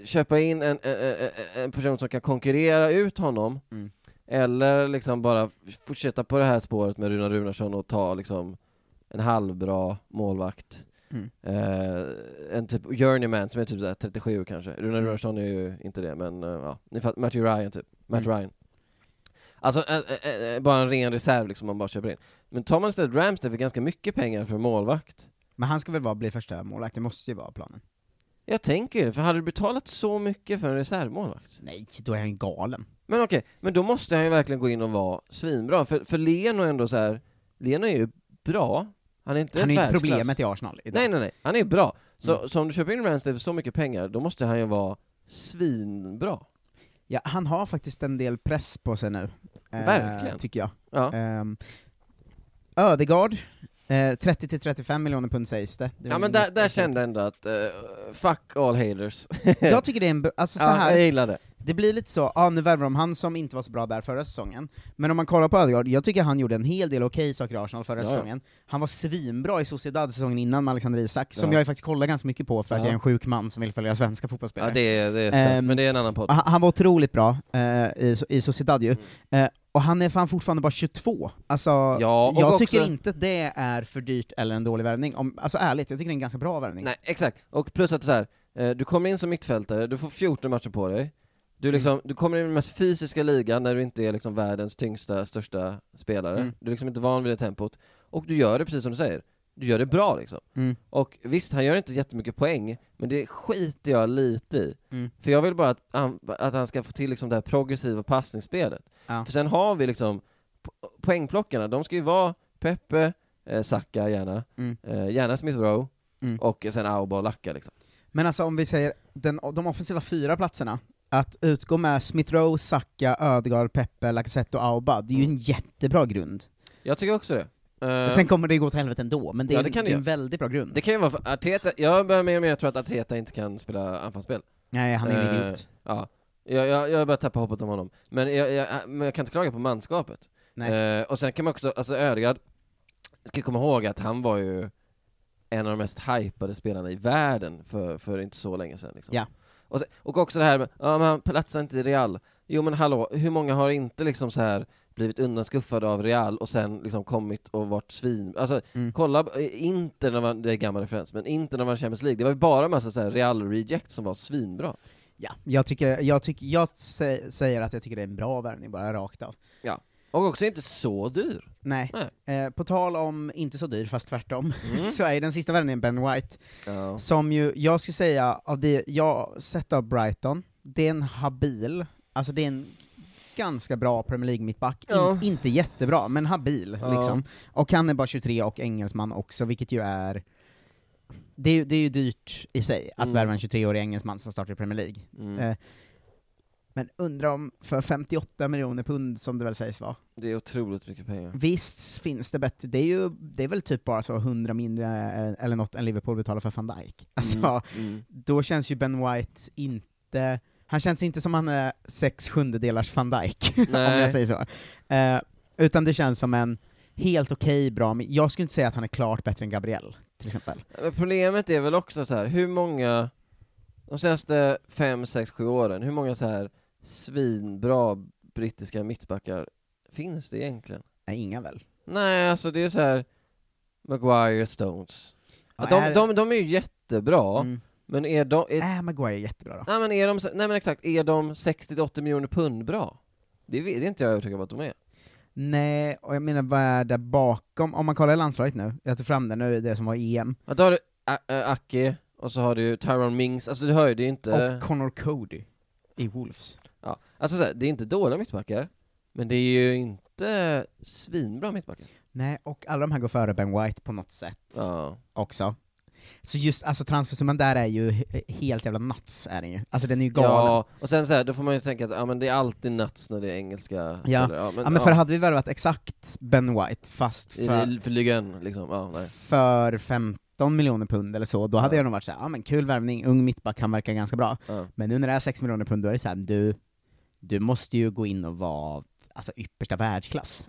köpa 0.06 0.40
in 0.40 0.62
en, 0.62 0.80
en, 0.82 1.30
en- 1.56 1.72
person 1.72 1.98
som 2.00 2.10
kan 2.10 2.22
konkurrera 2.22 2.90
ut 2.92 3.18
honom, 3.18 3.60
Mm. 3.72 3.92
eller 4.28 4.88
liksom 4.88 5.22
bara 5.22 5.50
fortsätta 5.86 6.24
på 6.24 6.38
det 6.40 6.46
här 6.46 6.60
spåret 6.60 6.98
med 6.98 7.10
Runar 7.10 7.30
Runarsson 7.30 7.74
och 7.74 7.88
ta 7.88 8.14
liksom 8.14 8.58
en 9.10 9.20
halvbra 9.20 9.98
målvakt. 10.08 10.86
Mm. 11.12 11.30
Eh, 11.44 12.06
en 12.58 12.68
typ 12.68 12.82
journeyman 13.00 13.50
som 13.50 13.62
är 13.62 13.66
typ 13.66 13.80
så 13.80 13.86
här 13.86 13.94
37 13.94 14.46
kanske. 14.46 14.72
Runar 14.72 14.98
Mm. 14.98 15.06
Runarsson 15.06 15.38
är 15.38 15.42
ju 15.46 15.78
inte 15.82 16.02
det, 16.02 16.16
men 16.16 16.44
eh, 16.44 16.50
ja, 16.50 16.78
ni 16.92 17.02
fattar, 17.02 17.22
Matthew 17.22 17.56
Ryan 17.60 17.72
typ. 17.72 17.86
Matt 18.08 18.26
Mm. 18.26 18.38
Ryan. 18.38 18.52
Alltså 19.60 19.84
eh, 19.90 19.98
eh, 19.98 20.56
eh, 20.56 20.60
bara 20.62 20.82
en 20.82 20.90
ren 20.90 21.12
reserv 21.12 21.48
liksom 21.48 21.68
man 21.68 21.78
bara 21.78 21.88
köper 21.88 22.10
in. 22.10 22.18
Men 22.50 22.64
tar 22.64 22.80
man 22.80 22.90
istället 22.90 23.14
Ramsdale 23.16 23.52
för 23.52 23.58
ganska 23.58 23.82
mycket 23.82 24.16
pengar 24.16 24.46
för 24.46 24.58
målvakt, 24.58 25.28
Men 25.56 25.70
han 25.70 25.80
ska 25.80 25.92
väl 25.92 26.02
vara, 26.02 26.16
bli 26.16 26.32
första 26.32 26.64
målvakt, 26.64 26.96
det 26.96 27.02
måste 27.02 27.32
ju 27.32 27.36
vara 27.36 27.52
planen. 27.52 27.82
jag 28.46 28.62
tänker 28.62 29.06
ju 29.06 29.12
för 29.12 29.22
hade 29.22 29.40
du 29.40 29.44
betalat 29.44 29.88
så 29.88 30.20
mycket 30.20 30.60
för 30.62 30.70
en 30.70 30.76
reservmålvakt? 30.76 31.60
Nej, 31.62 31.86
då 32.04 32.14
är 32.14 32.20
han 32.20 32.38
galen. 32.38 32.86
Men 33.06 33.22
okej, 33.22 33.44
men 33.60 33.74
då 33.74 33.84
måste 33.84 34.16
han 34.16 34.24
ju 34.24 34.30
verkligen 34.30 34.60
gå 34.60 34.70
in 34.70 34.82
och 34.82 34.92
vara 34.92 35.22
svinbra, 35.30 35.86
för, 35.86 36.06
för 36.06 36.18
Leno 36.18 36.64
är 36.64 36.68
ändå 36.68 36.88
så 36.88 36.98
här. 36.98 37.22
Leno 37.58 37.88
är 37.88 37.98
ju 37.98 38.08
bra, 38.44 38.88
han 39.24 39.36
är 39.38 39.42
inte 39.42 39.60
Han 39.60 39.70
är 39.70 39.74
ju 39.74 39.80
inte 39.80 39.92
världsklass. 39.92 40.02
problemet 40.12 40.40
i 40.40 40.44
Arsenal 40.44 40.80
idag. 40.84 41.00
Nej 41.00 41.10
nej 41.10 41.20
nej, 41.20 41.32
han 41.42 41.56
är 41.56 41.64
bra. 41.64 41.94
Så, 42.18 42.36
Mm. 42.38 42.50
så 42.50 42.62
om 42.62 42.68
du 42.68 42.74
köper 42.74 42.92
in 42.92 43.04
Ramsdale 43.04 43.34
för 43.36 43.40
så 43.40 43.54
mycket 43.54 43.74
pengar, 43.74 44.08
då 44.08 44.20
måste 44.20 44.46
han 44.46 44.58
ju 44.60 44.66
vara 44.66 44.98
svinbra. 45.26 46.40
Ja, 47.08 47.22
han 47.24 47.48
har 47.48 47.66
faktiskt 47.66 48.04
en 48.04 48.18
del 48.18 48.38
press 48.38 48.78
på 48.78 48.98
sig 48.98 49.10
nu. 49.10 49.24
eh, 49.72 49.86
Verkligen. 49.86 50.38
Tycker 50.38 50.60
jag. 50.60 50.70
Ja. 50.92 51.40
Um, 51.40 51.58
Ödegard, 52.76 53.38
eh, 53.92 53.94
30-35 53.94 54.98
miljoner 54.98 55.28
pund 55.30 55.48
sägs 55.48 55.78
det. 55.78 55.92
det 55.98 56.10
Ja 56.10 56.18
men 56.20 56.32
där, 56.32 56.52
där 56.52 56.68
kände 56.68 57.00
jag 57.00 57.04
ändå 57.08 57.20
att, 57.20 57.46
eh, 57.46 57.52
fuck 58.14 58.56
all 58.56 58.76
haters. 58.76 59.28
Jag 59.60 59.84
tycker 59.84 60.00
det 60.00 60.06
är 60.06 60.12
en, 60.12 60.22
bra- 60.22 60.32
alltså 60.38 60.60
så 60.60 60.66
ja, 60.66 60.70
här. 60.70 60.92
jag 60.92 61.06
gillar 61.06 61.28
det. 61.28 61.38
det 61.58 61.74
blir 61.74 61.94
lite 61.94 62.10
så, 62.12 62.32
ja 62.36 62.50
nu 62.50 62.62
värvar 62.62 62.84
de 62.84 62.96
han 62.96 63.16
som 63.16 63.36
inte 63.36 63.56
var 63.56 63.64
så 63.64 63.72
bra 63.72 63.86
där 63.86 64.02
förra 64.02 64.26
säsongen, 64.26 64.68
men 64.96 65.12
om 65.12 65.18
man 65.18 65.26
kollar 65.26 65.48
på 65.48 65.58
Ödegaard, 65.58 65.88
jag 65.88 66.04
tycker 66.04 66.24
han 66.24 66.40
gjorde 66.40 66.56
en 66.56 66.64
hel 66.64 66.90
del 66.90 67.04
okej 67.04 67.34
saker 67.34 67.56
i 67.56 67.58
Arsenal 67.58 67.84
förra 67.84 68.00
Ja, 68.04 68.06
säsongen. 68.08 68.42
Han 68.66 68.80
var 68.80 68.88
svinbra 68.88 69.62
i 69.62 69.66
Sociedad 69.66 70.14
säsongen 70.14 70.38
innan 70.38 70.64
med 70.64 70.72
Alexander 70.72 71.00
Isak, 71.00 71.34
som 71.34 71.52
Ja. 71.52 71.58
jag 71.60 71.66
faktiskt 71.68 71.86
kollar 71.86 72.08
ganska 72.08 72.28
mycket 72.28 72.48
på 72.48 72.64
för 72.64 72.76
att 72.76 72.82
Ja. 72.82 72.86
jag 72.86 72.90
är 72.90 72.94
en 72.94 73.00
sjuk 73.00 73.26
man 73.26 73.50
som 73.52 73.62
vill 73.62 73.74
följa 73.74 73.96
svenska 73.96 74.28
fotbollsspelare. 74.28 74.70
Ja 74.70 74.74
det 74.74 74.98
är, 74.98 75.12
det 75.12 75.22
är 75.22 75.58
Ehm, 75.58 75.66
men 75.66 75.78
det 75.78 75.84
är 75.86 75.90
en 75.90 75.96
annan 75.96 76.14
podd. 76.14 76.32
Han, 76.32 76.44
han 76.52 76.62
var 76.62 76.70
otroligt 76.70 77.12
bra 77.12 77.38
eh, 77.54 77.60
i, 77.86 78.16
i 78.30 78.42
Sociedad 78.42 78.84
ju. 78.84 78.96
Mm. 79.30 79.46
Eh, 79.46 79.50
och 79.72 79.82
han 79.82 80.02
är 80.02 80.10
fan 80.10 80.28
fortfarande 80.28 80.62
bara 80.62 80.72
22. 80.72 81.32
Alltså, 81.48 81.70
Ja, 81.70 81.98
jag 82.36 82.38
också- 82.48 82.58
tycker 82.58 82.86
inte 82.86 83.12
det 83.12 83.52
är 83.56 83.84
för 83.84 84.02
dyrt 84.02 84.32
eller 84.38 84.56
en 84.56 84.64
dålig 84.64 84.84
värvning. 84.84 85.16
Om, 85.16 85.38
alltså 85.42 85.58
ärligt, 85.58 85.90
jag 85.90 86.00
tycker 86.00 86.10
det 86.10 86.12
är 86.14 86.16
en 86.16 86.20
ganska 86.20 86.38
bra 86.38 86.60
värvning. 86.60 86.84
Nej, 86.86 86.96
exakt. 87.04 87.38
Och 87.50 87.74
plus 87.74 87.92
att 87.92 88.04
så 88.04 88.12
här, 88.12 88.28
eh, 88.56 88.70
du 88.70 88.86
kommer 88.86 89.10
in 89.10 89.18
som 89.18 89.30
mittfältare, 89.30 89.88
du 89.88 89.98
får 89.98 90.10
14 90.10 90.52
matcher 90.52 90.70
på 90.70 90.88
dig. 90.88 91.12
Du, 91.58 91.68
Mm. 91.68 91.76
liksom, 91.78 92.02
du 92.04 92.14
kommer 92.14 92.38
in 92.38 92.44
i 92.44 92.46
den 92.46 92.54
mest 92.54 92.78
fysiska 92.78 93.24
ligan 93.24 93.64
när 93.64 93.76
du 93.76 93.82
inte 93.82 94.04
är 94.04 94.12
liksom 94.14 94.36
världens 94.36 94.76
tyngsta, 94.76 95.26
största 95.26 95.76
spelare. 95.98 96.40
Mm. 96.40 96.54
Du 96.60 96.66
är 96.66 96.72
liksom 96.72 96.88
inte 96.88 97.00
van 97.02 97.24
vid 97.24 97.32
det 97.32 97.38
tempot. 97.38 97.78
Och 98.10 98.26
du 98.28 98.38
gör 98.38 98.60
det 98.60 98.66
precis 98.66 98.84
som 98.84 98.92
du 98.92 98.98
säger. 98.98 99.22
Du 99.56 99.66
gör 99.68 99.80
det 99.80 99.86
bra 99.86 100.16
liksom. 100.16 100.40
Mm. 100.56 100.76
Och 100.90 101.18
visst, 101.24 101.54
han 101.54 101.66
gör 101.66 101.76
inte 101.76 101.94
jättemycket 101.94 102.36
poäng, 102.36 102.78
men 102.98 103.10
det 103.10 103.28
skiter 103.28 103.92
jag 103.92 104.10
lite 104.10 104.58
i. 104.58 104.76
Mm. 104.92 105.10
För 105.22 105.32
jag 105.32 105.42
vill 105.42 105.56
bara 105.56 105.70
att 105.70 105.80
han, 105.92 106.20
att 106.28 106.54
han 106.54 106.68
ska 106.68 106.84
få 106.84 106.92
till 106.92 107.10
liksom 107.10 107.30
det 107.30 107.36
här 107.36 107.42
progressiva 107.42 108.04
passningsspelet. 108.04 108.82
Ja. 109.08 109.26
För 109.26 109.32
sen 109.32 109.48
har 109.48 109.76
vi 109.76 109.88
liksom, 109.88 110.20
po- 110.64 110.88
poängplockarna, 111.02 111.68
de 111.68 111.84
ska 111.84 111.96
ju 111.96 112.02
vara 112.02 112.34
Pepe, 112.60 113.14
eh, 113.46 113.62
Saka 113.62 114.10
gärna, 114.10 114.44
Mm. 114.58 114.78
eh, 114.84 115.10
gärna 115.10 115.38
Smith 115.38 115.58
Rowe, 115.58 115.88
Mm. 116.22 116.40
och 116.40 116.66
sen 116.72 116.86
Auba 116.86 117.18
och 117.18 117.24
Lacka 117.24 117.54
liksom. 117.54 117.74
Men 118.12 118.28
alltså 118.28 118.44
om 118.44 118.56
vi 118.56 118.66
säger 118.66 118.94
den, 119.14 119.40
de 119.54 119.68
offensiva 119.68 120.02
fyra 120.02 120.38
platserna, 120.38 120.80
att 121.10 121.36
utgå 121.42 121.78
med 121.78 122.04
Smith 122.04 122.34
Rowe, 122.34 122.58
Saka, 122.58 123.16
Ödegaard, 123.20 123.74
Pepe, 123.74 124.12
Lacazette 124.12 124.58
och 124.58 124.64
Auba, 124.66 125.02
det 125.02 125.14
är 125.14 125.18
ju 125.18 125.24
Mm. 125.24 125.36
en 125.36 125.38
jättebra 125.38 126.06
grund. 126.06 126.44
Jag 126.84 126.98
tycker 126.98 127.16
också 127.16 127.34
det. 127.34 127.48
Eh, 127.82 128.10
Sen 128.10 128.28
kommer 128.28 128.48
det 128.48 128.58
gå 128.58 128.66
åt 128.68 128.74
helvete 128.74 129.02
ändå, 129.02 129.34
men 129.34 129.48
det 129.48 129.54
är, 129.54 129.56
Ja, 129.58 129.64
det 129.64 129.72
kan 129.72 129.84
det 129.86 129.90
är 129.90 129.92
det 129.92 129.98
en 129.98 130.04
väldigt 130.04 130.40
bra 130.40 130.48
grund. 130.48 130.72
det 130.74 130.82
kan 130.82 130.94
ju 130.94 131.00
vara 131.00 131.10
för 131.12 131.22
Arteta, 131.34 131.72
jag 131.78 132.08
börjar 132.08 132.24
mer 132.24 132.36
och 132.36 132.42
mer 132.42 132.56
tro 132.56 132.70
att 132.70 132.78
Arteta 132.78 133.18
inte 133.18 133.32
kan 133.32 133.60
spela 133.60 134.00
anfallsspel. 134.00 134.42
Nej, 134.70 134.96
han 134.96 135.10
är 135.12 135.16
en 135.22 135.28
Eh, 135.36 135.42
idiot. 135.42 135.68
Ja, 135.84 136.08
jag, 136.44 136.68
jag, 136.68 136.90
jag 136.90 137.08
börjar 137.08 137.18
tappa 137.18 137.40
hoppet 137.40 137.62
om 137.62 137.70
honom. 137.70 137.90
Men 138.10 138.36
jag, 138.36 138.52
jag, 138.52 138.68
men 138.88 139.02
jag 139.06 139.14
kan 139.16 139.24
inte 139.24 139.32
klaga 139.32 139.52
på 139.52 139.60
manskapet. 139.60 140.20
Nej. 140.54 141.00
Eh, 141.00 141.04
och 141.06 141.20
sen 141.20 141.32
kan 141.34 141.46
man 141.46 141.52
också, 141.52 141.74
alltså 141.76 141.96
Ödegaard, 141.96 142.38
ska 143.26 143.42
komma 143.42 143.60
ihåg 143.60 143.86
att 143.86 144.00
han 144.00 144.22
var 144.22 144.38
ju 144.38 144.70
en 145.50 145.66
av 145.68 145.72
de 145.72 145.78
mest 145.78 146.00
hypade 146.00 146.56
spelarna 146.56 146.92
i 146.92 146.96
världen 146.96 147.64
för, 147.64 147.98
för 147.98 148.20
inte 148.20 148.38
så 148.38 148.58
länge 148.58 148.78
sedan 148.78 148.92
liksom. 148.96 149.16
Ja. 149.16 149.26
och, 149.68 149.80
sen, 149.80 149.88
och 149.98 150.18
också 150.18 150.40
det 150.40 150.46
här 150.46 150.58
med, 150.58 150.70
ja 150.80 150.98
men 150.98 151.08
han 151.08 151.22
platsar 151.22 151.60
inte 151.60 151.78
i 151.80 151.84
Real. 151.84 152.20
Jo 152.48 152.62
men 152.62 152.74
hallå, 152.74 153.10
hur 153.12 153.30
många 153.30 153.54
har 153.54 153.70
inte 153.70 154.04
liksom 154.04 154.32
så 154.32 154.42
här 154.42 154.66
blivit 155.02 155.20
undanskuffade 155.20 155.88
av 155.88 156.04
Real 156.04 156.38
och 156.38 156.50
sen 156.50 156.78
liksom 156.84 157.04
kommit 157.04 157.48
och 157.52 157.68
varit 157.68 157.92
svin, 157.92 158.34
alltså 158.38 158.62
Mm. 158.74 158.94
kolla, 158.94 159.20
eh, 159.36 159.64
inte 159.66 160.12
när 160.12 160.22
man, 160.22 160.42
det 160.42 160.52
är 160.52 160.56
gammal 160.56 160.82
referens, 160.82 161.14
men 161.14 161.26
inte 161.26 161.58
när 161.58 161.66
man 161.66 161.72
var 161.72 161.78
Champions 161.78 162.04
League, 162.04 162.18
det 162.18 162.24
var 162.24 162.32
ju 162.32 162.36
bara 162.38 162.66
en 162.66 162.72
massa 162.72 162.92
så 162.92 163.02
här 163.02 163.12
Real-reject 163.12 163.88
som 163.92 164.04
var 164.06 164.14
svinbra. 164.14 164.76
Ja, 165.18 165.32
jag 165.44 165.66
tycker, 165.66 166.02
jag 166.02 166.24
tycker, 166.24 166.46
jag 166.46 166.66
sä- 166.68 167.30
säger 167.32 167.62
att 167.62 167.74
jag 167.74 167.82
tycker 167.82 167.96
det 167.96 168.02
är 168.02 168.08
en 168.08 168.16
bra 168.16 168.42
värvning, 168.42 168.72
bara 168.72 168.94
rakt 168.94 169.22
av. 169.22 169.36
Och 170.14 170.26
också 170.26 170.46
inte 170.46 170.62
så 170.62 171.10
dyr. 171.10 171.50
Nej. 171.60 171.92
Nej. 172.26 172.38
Eh, 172.46 172.50
på 172.50 172.64
tal 172.64 172.96
om 172.96 173.32
inte 173.36 173.58
så 173.58 173.68
dyr, 173.68 173.86
fast 173.86 174.08
tvärtom, 174.08 174.54
Mm. 174.72 174.84
så 174.92 175.04
är 175.04 175.22
den 175.22 175.34
sista 175.34 175.54
värvningen 175.54 175.82
Ben 175.82 176.02
White, 176.12 176.38
Ja. 176.66 176.98
som 176.98 177.32
ju, 177.32 177.54
jag 177.56 177.82
ska 177.82 177.92
säga, 177.92 178.42
av 178.46 178.60
det 178.60 178.84
jag 178.88 179.36
sett 179.42 179.74
av 179.74 179.84
Brighton, 179.84 180.44
det 180.62 180.86
är 180.86 180.90
en 180.90 181.02
habil, 181.02 181.86
alltså 182.14 182.32
det 182.34 182.44
är 182.44 182.48
en 182.48 182.66
ganska 183.36 183.78
bra 183.78 184.04
Premier 184.04 184.26
League-mittback, 184.26 184.86
Ja. 184.88 185.12
In, 185.12 185.24
inte 185.24 185.50
jättebra, 185.50 186.08
men 186.08 186.26
habil 186.26 186.78
Ja. 186.82 186.94
liksom. 186.94 187.24
Och 187.46 187.72
han 187.72 187.90
är 187.90 187.94
bara 187.94 188.08
23 188.08 188.44
och 188.44 188.60
engelsman 188.60 189.12
också, 189.12 189.46
vilket 189.46 189.72
ju 189.72 189.80
är 189.82 190.24
det 191.36 191.64
det 191.64 191.76
är 191.76 191.80
ju 191.82 191.90
dyrt 191.90 192.46
i 192.54 192.62
sig 192.62 192.92
att 192.98 193.04
Mm. 193.04 193.14
värva 193.14 193.32
en 193.32 193.38
23-årig 193.40 193.80
engelsman 193.80 194.20
som 194.20 194.32
startar 194.32 194.54
i 194.54 194.56
Premier 194.56 194.76
League. 194.78 194.96
Mm. 195.20 195.40
Eh, 195.40 195.58
Men 196.74 196.90
undrar 196.98 197.30
om, 197.30 197.52
för 197.62 197.82
58 197.82 198.48
miljoner 198.48 198.84
pund 198.84 199.22
som 199.22 199.38
det 199.38 199.46
väl 199.46 199.56
sägs 199.56 199.82
vara, 199.82 199.96
Det 200.16 200.32
är 200.32 200.36
otroligt 200.36 200.88
mycket 200.88 201.06
pengar. 201.06 201.32
Visst 201.36 202.00
finns 202.02 202.32
det 202.32 202.40
bättre, 202.40 202.68
det 202.68 202.78
är 202.78 202.84
ju, 202.86 203.10
det 203.10 203.44
är 203.44 203.48
väl 203.48 203.62
typ 203.62 203.84
bara 203.84 204.02
så 204.02 204.16
100 204.16 204.54
mindre 204.54 204.86
eh, 204.86 205.46
eller 205.46 205.56
något 205.56 205.76
än 205.76 205.86
Liverpool 205.86 206.16
betalar 206.18 206.40
för 206.40 206.52
van 206.56 206.68
Dijk. 206.78 207.08
Alltså, 207.14 207.38
Mm. 207.38 207.62
Mm. 207.88 208.04
då 208.08 208.42
känns 208.44 208.72
ju 208.72 208.76
Ben 208.76 209.06
White 209.14 209.42
inte, 209.56 210.40
han 210.72 210.80
känns 210.80 211.04
inte 211.04 211.22
som 211.22 211.34
han 211.34 211.48
är 211.48 211.74
sex 211.86 212.30
sjundedelars 212.30 212.96
van 212.96 213.10
Dijk, 213.10 213.54
om 213.58 213.74
jag 213.74 214.12
säger 214.12 214.26
så. 214.26 214.46
Eh, 214.94 215.22
utan 215.58 215.84
det 215.86 215.94
känns 215.94 216.20
som 216.20 216.34
en 216.34 216.58
helt 216.96 217.32
okej, 217.32 217.72
bra, 217.72 217.94
men 217.94 218.06
jag 218.14 218.32
skulle 218.32 218.44
inte 218.44 218.54
säga 218.54 218.68
att 218.68 218.76
han 218.76 218.84
är 218.84 218.88
klart 218.88 219.24
bättre 219.24 219.46
än 219.46 219.50
Gabriel, 219.50 219.96
till 220.18 220.28
exempel. 220.28 220.64
Men 220.82 220.92
problemet 220.94 221.50
är 221.50 221.60
väl 221.60 221.76
också 221.76 222.06
så 222.06 222.16
här, 222.16 222.26
hur 222.26 222.48
många, 222.48 223.10
de 223.90 224.00
senaste 224.00 224.58
fem, 224.68 225.06
sex, 225.06 225.32
sju 225.32 225.46
åren, 225.48 225.82
hur 225.84 225.92
många 225.92 226.16
så 226.16 226.28
här 226.28 226.50
svinbra 226.84 227.98
brittiska 228.34 228.84
mittbackar 228.84 229.48
finns 229.92 230.30
det 230.30 230.38
egentligen? 230.38 230.84
Nej, 231.08 231.22
inga 231.22 231.42
väl? 231.42 231.64
Nej, 231.86 232.30
alltså 232.30 232.52
det 232.52 232.60
är 232.64 232.70
så 232.70 232.80
här 232.80 233.06
Maguire, 233.88 234.46
Stones. 234.46 235.16
Ja, 235.58 235.68
Ja, 235.70 235.76
de, 235.78 235.84
är- 235.84 235.94
de, 235.96 236.16
de 236.16 236.32
är 236.32 236.36
ju 236.36 236.48
jättebra, 236.48 237.40
Mm. 237.42 237.62
Men 237.92 238.06
är 238.06 238.26
de, 238.26 238.46
är, 238.50 238.76
Äh, 238.76 238.82
Maguire 238.82 239.14
är 239.16 239.18
jättebra 239.20 239.58
då. 239.58 239.64
nej 239.68 239.80
men 239.80 239.92
är 239.92 240.08
de, 240.08 240.20
nej 240.24 240.48
men 240.48 240.52
exakt, 240.58 240.86
är 240.86 241.04
de 241.04 241.34
60-80 241.34 242.02
miljoner 242.02 242.28
pund 242.28 242.66
bra? 242.66 242.98
Det, 243.46 243.62
vet- 243.62 243.80
det 243.80 243.86
är 243.86 243.88
inte 243.88 244.04
jag 244.04 244.12
övertygad 244.12 244.36
om 244.36 244.44
att 244.44 244.50
de 244.50 244.60
är. 244.60 244.74
Nej, 245.34 245.98
och 246.02 246.16
jag 246.16 246.22
menar 246.22 246.42
vad 246.42 246.60
är 246.60 246.84
där 246.84 246.98
bakom? 246.98 247.74
Om 247.76 247.86
man 247.86 247.96
kollar 247.96 248.16
landslaget 248.16 248.56
nu, 248.56 248.74
jag 248.84 248.98
tar 248.98 249.04
fram 249.04 249.28
det 249.30 249.36
nu, 249.36 249.62
det 249.62 249.76
som 249.76 249.86
var 249.86 249.96
EM, 249.96 250.36
Ja, 250.46 250.54
då 250.54 250.64
har 250.64 250.72
du 250.72 250.78
A- 251.06 251.18
Ä- 251.28 251.44
Ake, 251.46 251.96
och 252.18 252.32
så 252.32 252.42
har 252.42 252.56
du 252.56 252.78
Tyrone 252.78 253.16
Mings, 253.16 253.48
alltså 253.48 253.66
du 253.66 253.74
hör 253.74 253.88
ju, 253.88 253.96
det 253.96 254.04
är 254.04 254.08
inte... 254.08 254.56
och 254.56 254.62
Connor 254.64 254.90
Cody 254.90 255.44
i 255.98 256.08
Wolves. 256.08 256.60
Ja, 256.82 256.98
alltså 257.18 257.38
så 257.38 257.44
här, 257.44 257.54
det 257.54 257.66
är 257.66 257.70
inte 257.70 257.86
dåliga 257.86 258.18
mittbackar, 258.18 258.70
men 259.14 259.28
det 259.28 259.36
är 259.36 259.52
ju 259.52 259.76
inte 259.76 260.66
svinbra 260.82 261.52
mittbackar. 261.52 261.86
Nej, 262.12 262.38
och 262.44 262.66
alla 262.68 262.82
de 262.82 262.92
här 262.92 263.00
går 263.00 263.08
före 263.08 263.34
Ben 263.34 263.62
White 263.64 263.82
på 263.82 263.92
något 263.92 264.12
sätt 264.12 264.38
Ja. 264.56 264.98
också. 265.14 265.56
Så 266.22 266.38
just, 266.38 266.64
alltså 266.64 266.86
transfersumman 266.86 267.38
där 267.38 267.56
är 267.56 267.66
ju 267.66 267.92
he- 267.92 268.32
helt 268.34 268.66
jävla 268.66 268.80
nuts, 268.80 269.28
är 269.32 269.42
den 269.42 269.52
ju. 269.52 269.60
Alltså 269.70 269.88
den 269.88 270.02
är 270.02 270.06
ju 270.06 270.12
galen. 270.12 270.32
ja, 270.46 270.66
och 270.80 270.90
sen 270.90 271.08
så 271.08 271.14
här, 271.14 271.24
då 271.24 271.34
får 271.34 271.44
man 271.44 271.54
ju 271.54 271.60
tänka 271.60 271.86
att 271.86 271.92
ja, 271.92 272.06
men 272.06 272.20
det 272.20 272.28
är 272.28 272.34
alltid 272.34 272.72
nuts 272.72 273.10
när 273.10 273.22
det 273.22 273.32
är 273.32 273.36
engelska 273.36 273.76
Ja. 273.76 273.98
spelare. 274.00 274.36
Ja, 274.38 274.52
men, 274.56 274.64
Ja, 274.64 274.70
men 274.70 274.82
för 274.82 274.92
hade 274.92 275.12
vi 275.12 275.18
värvat 275.18 275.48
exakt 275.48 276.18
Ben 276.20 276.54
White, 276.54 276.90
fast 276.92 277.34
för, 277.34 277.70
i, 277.72 277.80
för 277.80 277.90
ligan, 277.92 278.40
liksom, 278.42 278.68
ja, 278.72 278.92
nej. 278.94 279.10
för 279.10 279.78
15 279.78 280.56
miljoner 280.56 280.86
pund 280.86 281.16
eller 281.16 281.26
så, 281.26 281.48
då 281.48 281.58
hade 281.58 281.76
Ja. 281.76 281.78
jag 281.80 281.84
nog 281.84 281.92
varit 281.92 282.04
såhär, 282.04 282.20
ja 282.20 282.28
men 282.28 282.44
kul 282.44 282.66
värvning, 282.66 283.06
ung 283.06 283.26
mittback, 283.26 283.60
han 283.60 283.72
verkar 283.72 283.94
ganska 283.94 284.16
bra. 284.18 284.38
Ja. 284.48 284.66
Men 284.76 284.90
nu 284.90 285.00
när 285.00 285.08
det 285.08 285.14
är 285.14 285.20
6 285.20 285.42
miljoner 285.42 285.66
pund, 285.66 285.84
då 285.84 285.90
är 285.90 285.94
det 285.94 286.00
såhär, 286.00 286.16
du, 286.16 286.56
du 287.20 287.40
måste 287.40 287.78
ju 287.78 287.92
gå 287.92 288.06
in 288.06 288.26
och 288.26 288.38
vara 288.38 288.84
alltså 289.16 289.32
yppersta 289.38 289.76
världsklass. 289.76 290.44